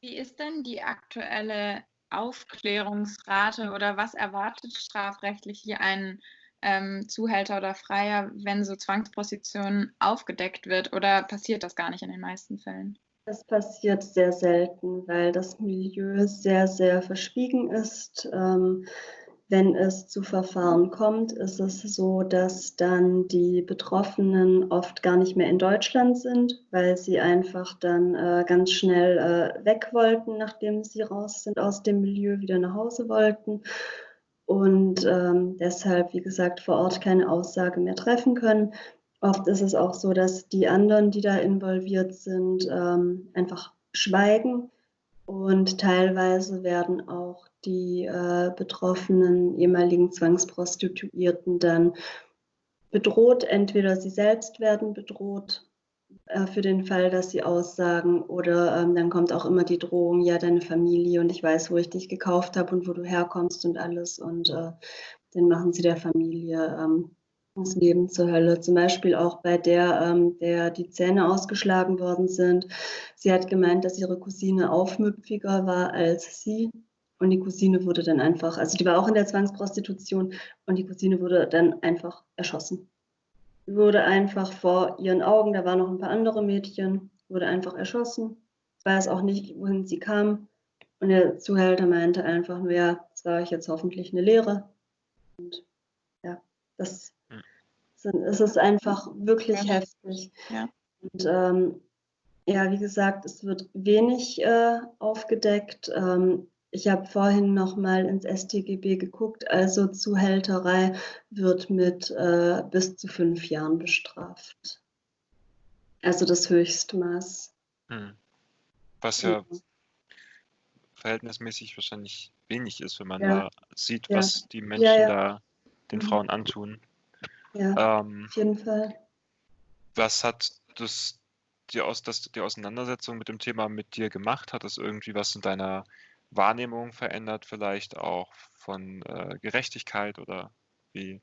Wie 0.00 0.16
ist 0.16 0.38
denn 0.38 0.62
die 0.62 0.82
aktuelle 0.82 1.82
Aufklärungsrate 2.10 3.72
oder 3.72 3.96
was 3.96 4.14
erwartet 4.14 4.74
strafrechtlich 4.74 5.60
hier 5.60 5.80
ein 5.80 6.20
ähm, 6.62 7.08
Zuhälter 7.08 7.58
oder 7.58 7.74
Freier, 7.74 8.30
wenn 8.34 8.64
so 8.64 8.76
Zwangsposition 8.76 9.92
aufgedeckt 9.98 10.66
wird 10.66 10.92
oder 10.92 11.22
passiert 11.22 11.62
das 11.62 11.74
gar 11.74 11.90
nicht 11.90 12.02
in 12.02 12.10
den 12.10 12.20
meisten 12.20 12.58
Fällen? 12.58 12.98
Das 13.26 13.44
passiert 13.44 14.02
sehr 14.02 14.32
selten, 14.32 15.06
weil 15.06 15.32
das 15.32 15.60
Milieu 15.60 16.26
sehr, 16.26 16.66
sehr 16.66 17.02
verschwiegen 17.02 17.70
ist. 17.70 18.26
Ähm, 18.32 18.86
wenn 19.48 19.74
es 19.74 20.08
zu 20.08 20.22
Verfahren 20.22 20.90
kommt, 20.90 21.32
ist 21.32 21.58
es 21.58 21.82
so, 21.82 22.22
dass 22.22 22.76
dann 22.76 23.28
die 23.28 23.62
Betroffenen 23.62 24.70
oft 24.70 25.02
gar 25.02 25.16
nicht 25.16 25.36
mehr 25.36 25.48
in 25.48 25.58
Deutschland 25.58 26.18
sind, 26.18 26.62
weil 26.70 26.96
sie 26.96 27.18
einfach 27.18 27.78
dann 27.78 28.14
äh, 28.14 28.44
ganz 28.46 28.70
schnell 28.72 29.18
äh, 29.18 29.64
weg 29.64 29.88
wollten, 29.92 30.36
nachdem 30.36 30.84
sie 30.84 31.02
raus 31.02 31.44
sind 31.44 31.58
aus 31.58 31.82
dem 31.82 32.02
Milieu, 32.02 32.40
wieder 32.40 32.58
nach 32.58 32.74
Hause 32.74 33.08
wollten 33.08 33.62
und 34.48 35.04
ähm, 35.04 35.58
deshalb, 35.58 36.14
wie 36.14 36.22
gesagt, 36.22 36.60
vor 36.60 36.76
Ort 36.76 37.02
keine 37.02 37.30
Aussage 37.30 37.80
mehr 37.80 37.94
treffen 37.94 38.34
können. 38.34 38.72
Oft 39.20 39.46
ist 39.46 39.60
es 39.60 39.74
auch 39.74 39.92
so, 39.92 40.14
dass 40.14 40.48
die 40.48 40.68
anderen, 40.68 41.10
die 41.10 41.20
da 41.20 41.36
involviert 41.36 42.14
sind, 42.14 42.66
ähm, 42.70 43.28
einfach 43.34 43.74
schweigen 43.92 44.70
und 45.26 45.78
teilweise 45.78 46.62
werden 46.62 47.08
auch 47.10 47.47
die 47.64 48.06
äh, 48.06 48.50
betroffenen 48.56 49.58
ehemaligen 49.58 50.12
Zwangsprostituierten 50.12 51.58
dann 51.58 51.94
bedroht. 52.90 53.44
Entweder 53.44 53.96
sie 53.96 54.10
selbst 54.10 54.60
werden 54.60 54.94
bedroht 54.94 55.64
äh, 56.26 56.46
für 56.46 56.60
den 56.60 56.84
Fall, 56.84 57.10
dass 57.10 57.30
sie 57.30 57.42
aussagen, 57.42 58.22
oder 58.22 58.80
ähm, 58.80 58.94
dann 58.94 59.10
kommt 59.10 59.32
auch 59.32 59.44
immer 59.44 59.64
die 59.64 59.78
Drohung, 59.78 60.20
ja, 60.22 60.38
deine 60.38 60.60
Familie 60.60 61.20
und 61.20 61.30
ich 61.30 61.42
weiß, 61.42 61.70
wo 61.70 61.76
ich 61.76 61.90
dich 61.90 62.08
gekauft 62.08 62.56
habe 62.56 62.74
und 62.74 62.88
wo 62.88 62.92
du 62.92 63.02
herkommst 63.04 63.64
und 63.64 63.78
alles. 63.78 64.18
Und 64.18 64.50
äh, 64.50 64.72
dann 65.32 65.48
machen 65.48 65.72
sie 65.72 65.82
der 65.82 65.96
Familie 65.96 66.78
ähm, 66.80 67.10
das 67.54 67.74
Leben 67.74 68.08
zur 68.08 68.30
Hölle. 68.30 68.60
Zum 68.60 68.74
Beispiel 68.74 69.14
auch 69.14 69.42
bei 69.42 69.58
der, 69.58 70.00
ähm, 70.02 70.38
der 70.38 70.70
die 70.70 70.90
Zähne 70.90 71.28
ausgeschlagen 71.28 71.98
worden 71.98 72.28
sind. 72.28 72.68
Sie 73.16 73.32
hat 73.32 73.48
gemeint, 73.48 73.84
dass 73.84 73.98
ihre 73.98 74.18
Cousine 74.18 74.70
aufmüpfiger 74.70 75.66
war 75.66 75.92
als 75.92 76.42
sie 76.42 76.70
Und 77.18 77.30
die 77.30 77.40
Cousine 77.40 77.84
wurde 77.84 78.02
dann 78.02 78.20
einfach, 78.20 78.58
also 78.58 78.76
die 78.76 78.84
war 78.84 78.98
auch 78.98 79.08
in 79.08 79.14
der 79.14 79.26
Zwangsprostitution 79.26 80.34
und 80.66 80.76
die 80.76 80.86
Cousine 80.86 81.20
wurde 81.20 81.48
dann 81.48 81.82
einfach 81.82 82.22
erschossen. 82.36 82.88
Die 83.66 83.74
wurde 83.74 84.04
einfach 84.04 84.52
vor 84.52 84.98
ihren 85.00 85.22
Augen, 85.22 85.52
da 85.52 85.64
waren 85.64 85.80
noch 85.80 85.90
ein 85.90 85.98
paar 85.98 86.10
andere 86.10 86.42
Mädchen, 86.42 87.10
wurde 87.28 87.46
einfach 87.46 87.74
erschossen. 87.74 88.36
Ich 88.78 88.84
weiß 88.84 89.08
auch 89.08 89.22
nicht, 89.22 89.58
wohin 89.58 89.86
sie 89.86 89.98
kam. 89.98 90.48
Und 91.00 91.10
der 91.10 91.38
Zuhälter 91.38 91.86
meinte 91.86 92.24
einfach 92.24 92.58
nur, 92.58 92.72
ja, 92.72 93.04
das 93.10 93.24
war 93.24 93.40
euch 93.40 93.50
jetzt 93.50 93.68
hoffentlich 93.68 94.12
eine 94.12 94.22
Lehre. 94.22 94.68
Und 95.36 95.64
ja, 96.22 96.40
das, 96.76 97.12
hm. 97.30 98.22
es 98.24 98.40
ist 98.40 98.58
einfach 98.58 99.08
wirklich 99.14 99.62
ja. 99.62 99.74
heftig. 99.74 100.32
Ja. 100.48 100.68
Und 101.00 101.26
ähm, 101.26 101.80
ja, 102.46 102.70
wie 102.70 102.78
gesagt, 102.78 103.26
es 103.26 103.44
wird 103.44 103.68
wenig 103.74 104.42
äh, 104.42 104.78
aufgedeckt. 104.98 105.90
Ähm, 105.94 106.48
ich 106.70 106.88
habe 106.88 107.06
vorhin 107.06 107.54
noch 107.54 107.76
mal 107.76 108.04
ins 108.06 108.24
StGB 108.24 108.96
geguckt. 108.96 109.50
Also 109.50 109.86
Zuhälterei 109.86 110.94
wird 111.30 111.70
mit 111.70 112.10
äh, 112.10 112.62
bis 112.70 112.96
zu 112.96 113.08
fünf 113.08 113.48
Jahren 113.48 113.78
bestraft. 113.78 114.80
Also 116.02 116.26
das 116.26 116.50
Höchstmaß. 116.50 117.54
Hm. 117.88 118.12
Was 119.00 119.22
ja, 119.22 119.30
ja 119.30 119.44
verhältnismäßig 120.98 121.76
wahrscheinlich 121.76 122.32
wenig 122.48 122.80
ist, 122.80 122.98
wenn 123.00 123.06
man 123.06 123.22
ja. 123.22 123.28
da 123.28 123.50
sieht, 123.74 124.08
ja. 124.08 124.18
was 124.18 124.48
die 124.48 124.60
Menschen 124.60 124.84
ja, 124.84 125.08
da 125.08 125.42
den 125.90 126.00
mhm. 126.00 126.02
Frauen 126.02 126.30
antun. 126.30 126.80
Ja, 127.54 128.00
ähm, 128.00 128.26
auf 128.28 128.36
jeden 128.36 128.58
Fall. 128.58 128.94
Was 129.94 130.24
hat 130.24 130.52
das 130.76 131.18
die, 131.70 131.80
Aus, 131.80 132.02
das, 132.02 132.22
die 132.22 132.40
Auseinandersetzung 132.40 133.18
mit 133.18 133.28
dem 133.28 133.38
Thema 133.38 133.68
mit 133.68 133.96
dir 133.96 134.10
gemacht? 134.10 134.52
Hat 134.52 134.64
das 134.64 134.76
irgendwie 134.76 135.14
was 135.14 135.34
in 135.34 135.40
deiner 135.40 135.84
Wahrnehmung 136.30 136.92
verändert, 136.92 137.44
vielleicht 137.44 137.96
auch 137.96 138.32
von 138.54 139.02
äh, 139.02 139.38
Gerechtigkeit 139.40 140.18
oder 140.18 140.50
wie? 140.92 141.20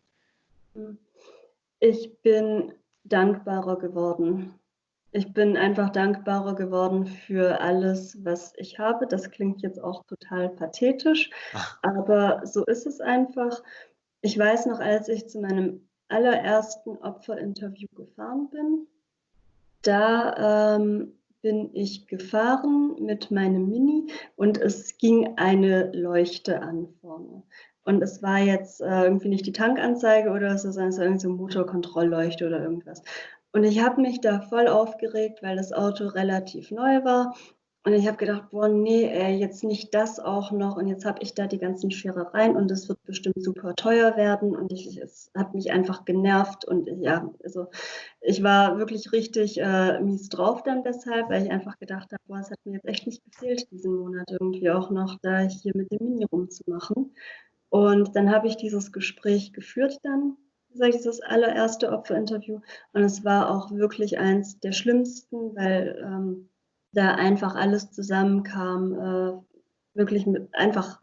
Ich 1.80 2.18
bin 2.22 2.74
dankbarer 3.04 3.78
geworden 3.78 4.60
ich 5.16 5.32
bin 5.32 5.56
einfach 5.56 5.92
dankbarer 5.92 6.56
geworden 6.56 7.08
für 7.08 7.62
alles, 7.62 8.18
was 8.26 8.52
ich 8.58 8.80
habe. 8.80 9.08
Das 9.08 9.32
klingt 9.32 9.62
jetzt 9.62 9.82
auch 9.82 10.04
total 10.08 10.50
pathetisch, 10.50 11.30
aber 11.84 12.46
so 12.46 12.66
ist 12.66 12.86
es 12.86 13.00
einfach. 13.00 13.64
Ich 14.20 14.38
weiß 14.38 14.66
noch, 14.66 14.82
als 14.82 15.08
ich 15.08 15.30
zu 15.30 15.40
meinem 15.40 15.88
allerersten 16.10 16.98
Opferinterview 16.98 17.88
gefahren 17.96 18.50
bin, 18.50 18.88
da 19.84 20.76
ähm, 20.76 21.14
bin 21.46 21.70
ich 21.76 22.08
gefahren 22.08 22.96
mit 23.00 23.30
meinem 23.30 23.70
Mini 23.70 24.08
und 24.36 24.58
es 24.58 24.98
ging 24.98 25.38
eine 25.38 25.92
Leuchte 25.92 26.60
an 26.64 26.88
vorne. 27.02 27.44
Und 27.84 28.02
es 28.02 28.24
war 28.24 28.40
jetzt 28.40 28.82
äh, 28.82 29.04
irgendwie 29.04 29.30
nicht 29.30 29.46
die 29.46 29.52
Tankanzeige 29.52 30.32
oder 30.32 30.58
so, 30.58 30.72
sondern 30.72 30.90
es 30.90 30.98
war 30.98 31.06
irgendwie 31.06 31.22
so 31.22 31.30
Motorkontrollleuchte 31.30 32.48
oder 32.48 32.64
irgendwas. 32.64 33.04
Und 33.52 33.64
ich 33.64 33.80
habe 33.80 34.02
mich 34.02 34.22
da 34.22 34.42
voll 34.42 34.68
aufgeregt, 34.68 35.44
weil 35.44 35.56
das 35.56 35.72
Auto 35.72 36.08
relativ 36.08 36.72
neu 36.72 37.04
war. 37.04 37.36
Und 37.86 37.94
ich 37.94 38.08
habe 38.08 38.18
gedacht, 38.18 38.50
boah, 38.50 38.68
nee, 38.68 39.06
ey, 39.06 39.36
jetzt 39.38 39.64
nicht 39.64 39.94
das 39.94 40.20
auch 40.20 40.52
noch. 40.52 40.76
Und 40.76 40.88
jetzt 40.88 41.06
habe 41.06 41.22
ich 41.22 41.36
da 41.36 41.46
die 41.46 41.60
ganzen 41.60 41.92
Scherereien 41.92 42.56
und 42.56 42.72
es 42.72 42.90
wird 42.90 43.04
bestimmt 43.04 43.44
super 43.44 43.76
teuer 43.76 44.18
werden. 44.18 44.56
Und 44.56 44.72
ich, 44.72 44.98
es 44.98 45.30
hat 45.36 45.54
mich 45.54 45.72
einfach 45.72 46.04
genervt. 46.04 46.66
Und 46.66 46.88
ja, 47.00 47.32
also 47.44 47.68
ich 48.22 48.42
war 48.42 48.80
wirklich 48.80 49.12
richtig 49.12 49.62
äh, 49.62 50.00
mies 50.02 50.30
drauf 50.30 50.64
dann 50.64 50.82
deshalb, 50.84 51.30
weil 51.30 51.44
ich 51.44 51.52
einfach 51.52 51.78
gedacht 51.78 52.12
habe, 52.12 52.24
boah, 52.26 52.40
es 52.40 52.50
hat 52.50 52.58
mir 52.66 52.74
jetzt 52.74 52.88
echt 52.88 53.06
nicht 53.06 53.24
gefehlt, 53.24 53.70
diesen 53.70 53.96
Monat 53.96 54.32
irgendwie 54.32 54.72
auch 54.72 54.90
noch 54.90 55.20
da 55.22 55.42
hier 55.42 55.74
mit 55.76 55.92
dem 55.92 56.04
Mini 56.04 56.26
rumzumachen. 56.26 57.14
Und 57.70 58.16
dann 58.16 58.32
habe 58.32 58.48
ich 58.48 58.58
dieses 58.58 58.92
Gespräch 58.92 59.54
geführt 59.54 60.00
dann 60.02 60.38
ich, 60.84 61.04
das 61.04 61.22
allererste 61.22 61.92
Opferinterview. 61.92 62.62
Und 62.94 63.04
es 63.04 63.24
war 63.24 63.50
auch 63.50 63.72
wirklich 63.72 64.18
eins 64.18 64.60
der 64.60 64.72
schlimmsten, 64.72 65.56
weil 65.56 66.04
ähm, 66.04 66.50
da 66.96 67.16
einfach 67.16 67.56
alles 67.56 67.92
zusammenkam. 67.92 68.94
Äh, 68.94 69.98
wirklich 69.98 70.26
mit 70.26 70.54
einfach 70.54 71.00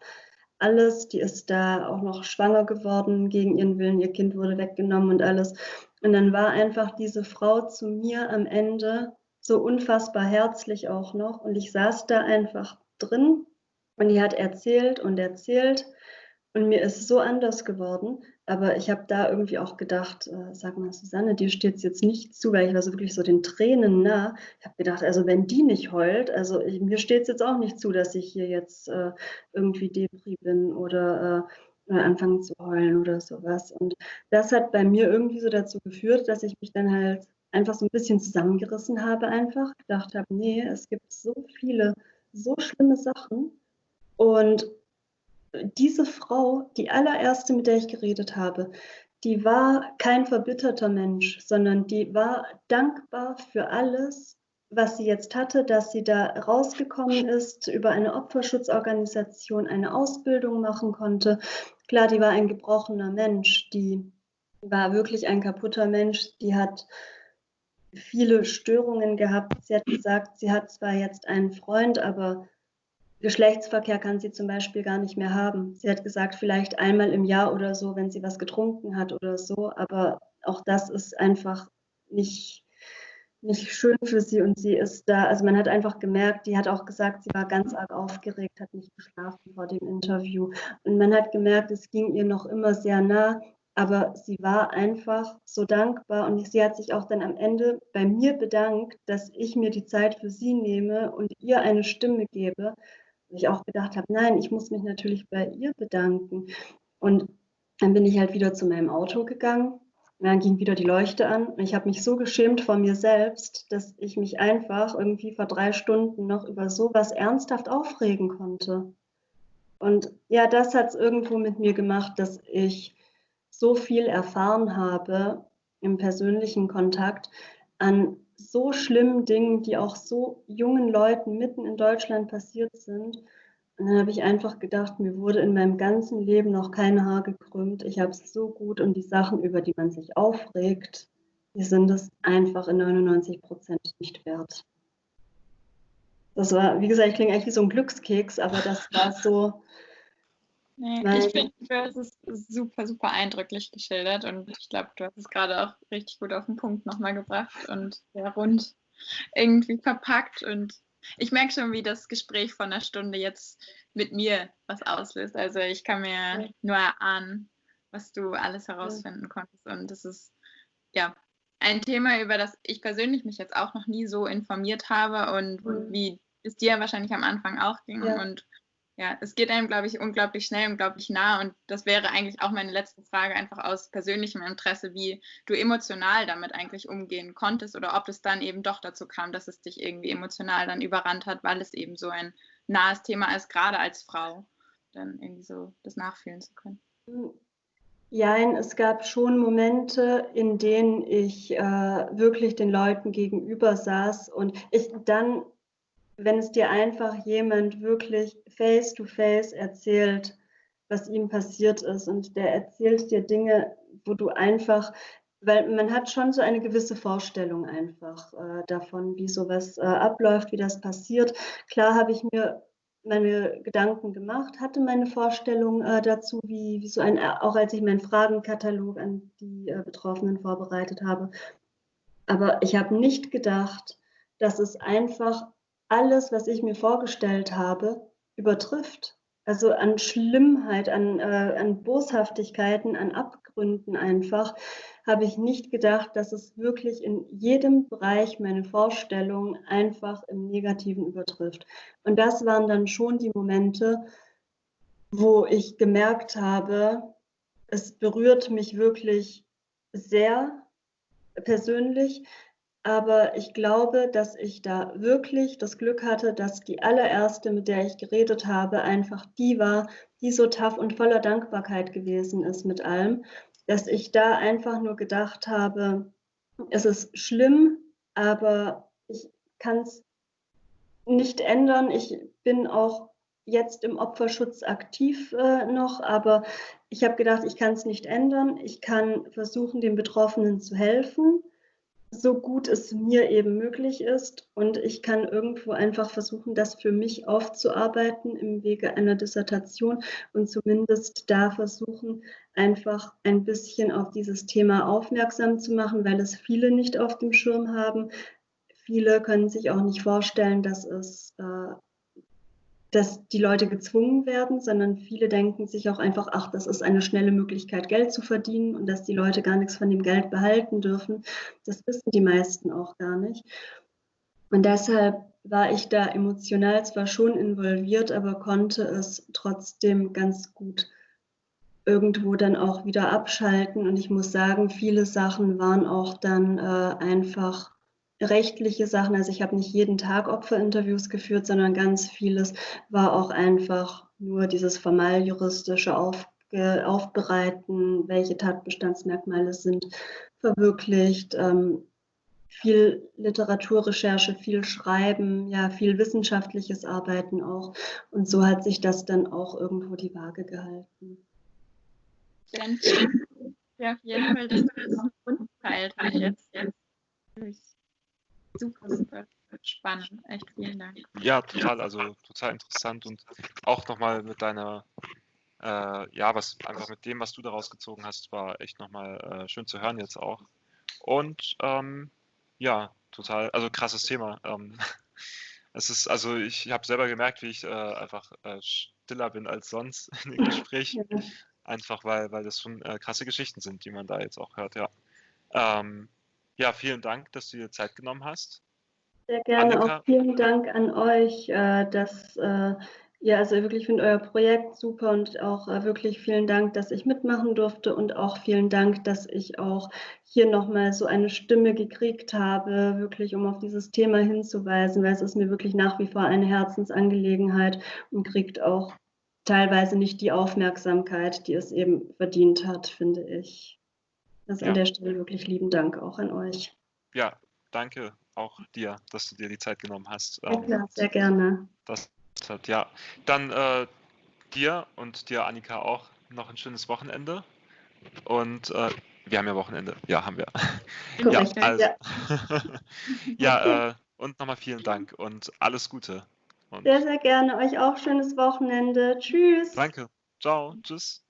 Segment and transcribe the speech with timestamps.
[0.59, 1.09] alles.
[1.09, 4.01] Die ist da auch noch schwanger geworden gegen ihren Willen.
[4.01, 5.55] Ihr Kind wurde weggenommen und alles.
[6.03, 11.41] Und dann war einfach diese Frau zu mir am Ende so unfassbar herzlich auch noch.
[11.41, 13.47] Und ich saß da einfach drin
[13.97, 15.87] und die hat erzählt und erzählt.
[16.55, 18.23] Und mir ist so anders geworden.
[18.47, 22.03] Aber ich habe da irgendwie auch gedacht, äh, sag mal, Susanne, dir steht es jetzt
[22.03, 24.35] nicht zu, weil ich war so wirklich so den Tränen nah.
[24.59, 27.59] Ich habe gedacht, also wenn die nicht heult, also ich, mir steht es jetzt auch
[27.59, 29.13] nicht zu, dass ich hier jetzt äh,
[29.53, 31.47] irgendwie Depri bin oder
[31.89, 33.71] äh, anfange zu heulen oder sowas.
[33.73, 33.95] Und
[34.31, 37.87] das hat bei mir irgendwie so dazu geführt, dass ich mich dann halt einfach so
[37.87, 41.95] ein bisschen zusammengerissen habe, einfach gedacht habe, nee, es gibt so viele,
[42.33, 43.53] so schlimme Sachen.
[44.17, 44.71] Und
[45.77, 48.71] diese Frau, die allererste, mit der ich geredet habe,
[49.25, 54.37] die war kein verbitterter Mensch, sondern die war dankbar für alles,
[54.71, 60.93] was sie jetzt hatte, dass sie da rausgekommen ist, über eine Opferschutzorganisation eine Ausbildung machen
[60.93, 61.39] konnte.
[61.89, 64.11] Klar, die war ein gebrochener Mensch, die
[64.63, 66.87] war wirklich ein kaputter Mensch, die hat
[67.95, 69.63] viele Störungen gehabt.
[69.65, 72.49] Sie hat gesagt, sie hat zwar jetzt einen Freund, aber
[73.23, 75.75] Geschlechtsverkehr kann sie zum Beispiel gar nicht mehr haben.
[75.77, 79.39] Sie hat gesagt, vielleicht einmal im Jahr oder so, wenn sie was getrunken hat oder
[79.39, 81.69] so, aber auch das ist einfach
[82.11, 82.65] nicht,
[83.41, 86.67] nicht schön für sie und sie ist da, also man hat einfach gemerkt, die hat
[86.67, 90.51] auch gesagt, sie war ganz arg aufgeregt, hat nicht geschlafen vor dem Interview
[90.83, 93.41] und man hat gemerkt, es ging ihr noch immer sehr nah,
[93.75, 98.05] aber sie war einfach so dankbar und sie hat sich auch dann am Ende bei
[98.05, 102.75] mir bedankt, dass ich mir die Zeit für sie nehme und ihr eine Stimme gebe,
[103.35, 106.47] ich auch gedacht habe, nein, ich muss mich natürlich bei ihr bedanken.
[106.99, 107.29] Und
[107.81, 109.81] dann bin ich halt wieder zu meinem Auto gegangen.
[110.19, 111.47] Und dann ging wieder die Leuchte an.
[111.47, 115.47] Und ich habe mich so geschämt vor mir selbst, dass ich mich einfach irgendwie vor
[115.47, 118.93] drei Stunden noch über sowas ernsthaft aufregen konnte.
[119.79, 122.95] Und ja, das hat es irgendwo mit mir gemacht, dass ich
[123.51, 125.45] so viel erfahren habe
[125.81, 127.31] im persönlichen Kontakt
[127.79, 128.17] an
[128.51, 133.23] so schlimmen Dingen, die auch so jungen Leuten mitten in Deutschland passiert sind.
[133.79, 137.23] Und dann habe ich einfach gedacht, mir wurde in meinem ganzen Leben noch kein Haar
[137.23, 137.83] gekrümmt.
[137.85, 141.09] Ich habe es so gut und die Sachen, über die man sich aufregt,
[141.55, 144.65] die sind es einfach in 99 Prozent nicht wert.
[146.35, 149.63] Das war, wie gesagt, ich klinge eigentlich wie so ein Glückskeks, aber das war so,
[150.85, 152.19] Nee, ich finde, du hast es
[152.49, 156.47] super, super eindrücklich geschildert und ich glaube, du hast es gerade auch richtig gut auf
[156.47, 158.75] den Punkt nochmal gebracht und sehr rund
[159.33, 160.43] irgendwie verpackt.
[160.43, 160.75] Und
[161.19, 163.65] Ich merke schon, wie das Gespräch von einer Stunde jetzt
[163.95, 165.37] mit mir was auslöst.
[165.37, 167.49] Also ich kann mir nur erahnen,
[167.93, 169.65] was du alles herausfinden konntest.
[169.65, 170.33] Und das ist
[170.95, 171.15] ja
[171.61, 175.65] ein Thema, über das ich persönlich mich jetzt auch noch nie so informiert habe und
[175.65, 175.93] mhm.
[175.93, 178.03] wie es dir wahrscheinlich am Anfang auch ging.
[178.03, 178.21] Ja.
[178.21, 178.45] Und
[179.03, 181.41] ja, es geht einem, glaube ich, unglaublich schnell, unglaublich nah.
[181.41, 186.25] Und das wäre eigentlich auch meine letzte Frage, einfach aus persönlichem Interesse, wie du emotional
[186.25, 189.83] damit eigentlich umgehen konntest oder ob es dann eben doch dazu kam, dass es dich
[189.83, 192.33] irgendwie emotional dann überrannt hat, weil es eben so ein
[192.69, 194.47] nahes Thema ist, gerade als Frau,
[194.93, 196.79] dann irgendwie so das nachfühlen zu können.
[198.11, 204.57] Ja, es gab schon Momente, in denen ich äh, wirklich den Leuten gegenüber saß und
[204.71, 205.43] ich dann
[206.25, 210.37] wenn es dir einfach jemand wirklich face to face erzählt,
[210.89, 214.93] was ihm passiert ist und der erzählt dir Dinge, wo du einfach,
[215.41, 220.53] weil man hat schon so eine gewisse Vorstellung einfach äh, davon, wie sowas äh, abläuft,
[220.53, 221.33] wie das passiert.
[221.71, 222.63] Klar habe ich mir
[223.05, 227.83] meine Gedanken gemacht, hatte meine Vorstellung äh, dazu, wie, wie so ein, auch als ich
[227.83, 231.31] meinen Fragenkatalog an die äh, Betroffenen vorbereitet habe.
[232.27, 233.99] Aber ich habe nicht gedacht,
[234.39, 235.49] dass es einfach
[235.93, 238.01] alles, was ich mir vorgestellt habe,
[238.37, 239.19] übertrifft.
[239.45, 244.55] Also an Schlimmheit, an, äh, an Boshaftigkeiten, an Abgründen einfach,
[245.07, 251.07] habe ich nicht gedacht, dass es wirklich in jedem Bereich meine Vorstellung einfach im Negativen
[251.07, 251.67] übertrifft.
[252.05, 253.99] Und das waren dann schon die Momente,
[255.11, 257.03] wo ich gemerkt habe,
[257.67, 259.45] es berührt mich wirklich
[259.93, 260.63] sehr
[261.45, 262.23] persönlich,
[262.85, 267.87] aber ich glaube, dass ich da wirklich das Glück hatte, dass die allererste, mit der
[267.87, 269.89] ich geredet habe, einfach die war,
[270.21, 273.25] die so tough und voller Dankbarkeit gewesen ist mit allem,
[273.67, 276.13] dass ich da einfach nur gedacht habe,
[276.71, 277.79] es ist schlimm,
[278.15, 279.31] aber ich
[279.61, 280.03] kann es
[281.07, 281.91] nicht ändern.
[281.91, 283.11] Ich bin auch
[283.45, 286.43] jetzt im Opferschutz aktiv äh, noch, aber
[286.89, 288.59] ich habe gedacht, ich kann es nicht ändern.
[288.59, 291.43] Ich kann versuchen, den Betroffenen zu helfen
[292.13, 294.49] so gut es mir eben möglich ist.
[294.55, 300.49] Und ich kann irgendwo einfach versuchen, das für mich aufzuarbeiten im Wege einer Dissertation und
[300.51, 302.23] zumindest da versuchen,
[302.55, 307.33] einfach ein bisschen auf dieses Thema aufmerksam zu machen, weil es viele nicht auf dem
[307.33, 308.11] Schirm haben.
[308.85, 311.75] Viele können sich auch nicht vorstellen, dass es äh,
[312.93, 317.01] dass die Leute gezwungen werden, sondern viele denken sich auch einfach, ach, das ist eine
[317.01, 320.83] schnelle Möglichkeit, Geld zu verdienen und dass die Leute gar nichts von dem Geld behalten
[320.83, 321.25] dürfen.
[321.65, 323.45] Das wissen die meisten auch gar nicht.
[324.51, 330.89] Und deshalb war ich da emotional zwar schon involviert, aber konnte es trotzdem ganz gut
[331.87, 333.89] irgendwo dann auch wieder abschalten.
[333.89, 337.72] Und ich muss sagen, viele Sachen waren auch dann äh, einfach
[338.23, 339.15] rechtliche Sachen.
[339.15, 342.55] Also ich habe nicht jeden Tag Opferinterviews geführt, sondern ganz vieles
[342.89, 349.87] war auch einfach nur dieses formaljuristische Auf, Aufbereiten, welche Tatbestandsmerkmale sind
[350.41, 351.35] verwirklicht.
[351.39, 351.83] Ähm,
[352.49, 357.75] viel Literaturrecherche, viel Schreiben, ja, viel wissenschaftliches Arbeiten auch.
[358.11, 361.17] Und so hat sich das dann auch irgendwo die Waage gehalten.
[363.79, 366.49] Ja, auf jeden Fall, dass du das geteilt hast jetzt.
[366.55, 367.72] jetzt
[368.63, 369.27] super, super
[369.63, 370.11] spannend.
[370.29, 370.99] Echt vielen Dank.
[371.21, 373.25] Ja, total, also total interessant und
[373.65, 374.85] auch nochmal mit deiner,
[375.61, 379.49] äh, ja, was einfach mit dem, was du daraus gezogen hast, war echt nochmal äh,
[379.49, 380.43] schön zu hören jetzt auch.
[381.01, 382.11] Und ähm,
[382.59, 384.41] ja, total, also krasses Thema.
[384.45, 384.79] Ähm,
[385.73, 389.69] es ist, also ich habe selber gemerkt, wie ich äh, einfach äh, stiller bin als
[389.69, 391.05] sonst in den Gesprächen.
[391.11, 391.19] Ja.
[391.65, 394.75] Einfach weil, weil das schon äh, krasse Geschichten sind, die man da jetzt auch hört,
[394.75, 394.89] ja.
[395.51, 396.09] Ähm,
[396.63, 398.63] ja, vielen Dank, dass du dir Zeit genommen hast.
[399.27, 399.75] Sehr gerne.
[399.75, 399.99] Annika.
[399.99, 402.75] Auch vielen Dank an euch, äh, dass äh,
[403.25, 407.07] ja, also wirklich finde euer Projekt super und auch äh, wirklich vielen Dank, dass ich
[407.07, 409.91] mitmachen durfte und auch vielen Dank, dass ich auch
[410.25, 415.23] hier nochmal so eine Stimme gekriegt habe, wirklich um auf dieses Thema hinzuweisen, weil es
[415.23, 417.79] ist mir wirklich nach wie vor eine Herzensangelegenheit
[418.11, 418.95] und kriegt auch
[419.45, 423.79] teilweise nicht die Aufmerksamkeit, die es eben verdient hat, finde ich.
[424.53, 424.71] Also ja.
[424.73, 426.77] an der Stelle wirklich lieben Dank auch an euch.
[427.15, 427.33] Ja,
[427.71, 430.43] danke auch dir, dass du dir die Zeit genommen hast.
[430.43, 431.67] Ja, ähm, klar, sehr gerne.
[431.87, 432.11] Das
[432.47, 432.87] hat, ja.
[433.25, 433.87] Dann äh,
[434.55, 437.45] dir und dir, Annika, auch noch ein schönes Wochenende.
[438.25, 438.91] Und äh,
[439.25, 439.97] wir haben ja Wochenende.
[440.07, 440.47] Ja, haben wir.
[441.23, 441.85] Korrekt, ja, also,
[443.39, 446.27] ja äh, und nochmal vielen Dank und alles Gute.
[446.69, 447.57] Und sehr, sehr gerne.
[447.57, 449.17] Euch auch schönes Wochenende.
[449.19, 449.73] Tschüss.
[449.73, 450.11] Danke.
[450.41, 450.75] Ciao.
[450.83, 451.22] Tschüss.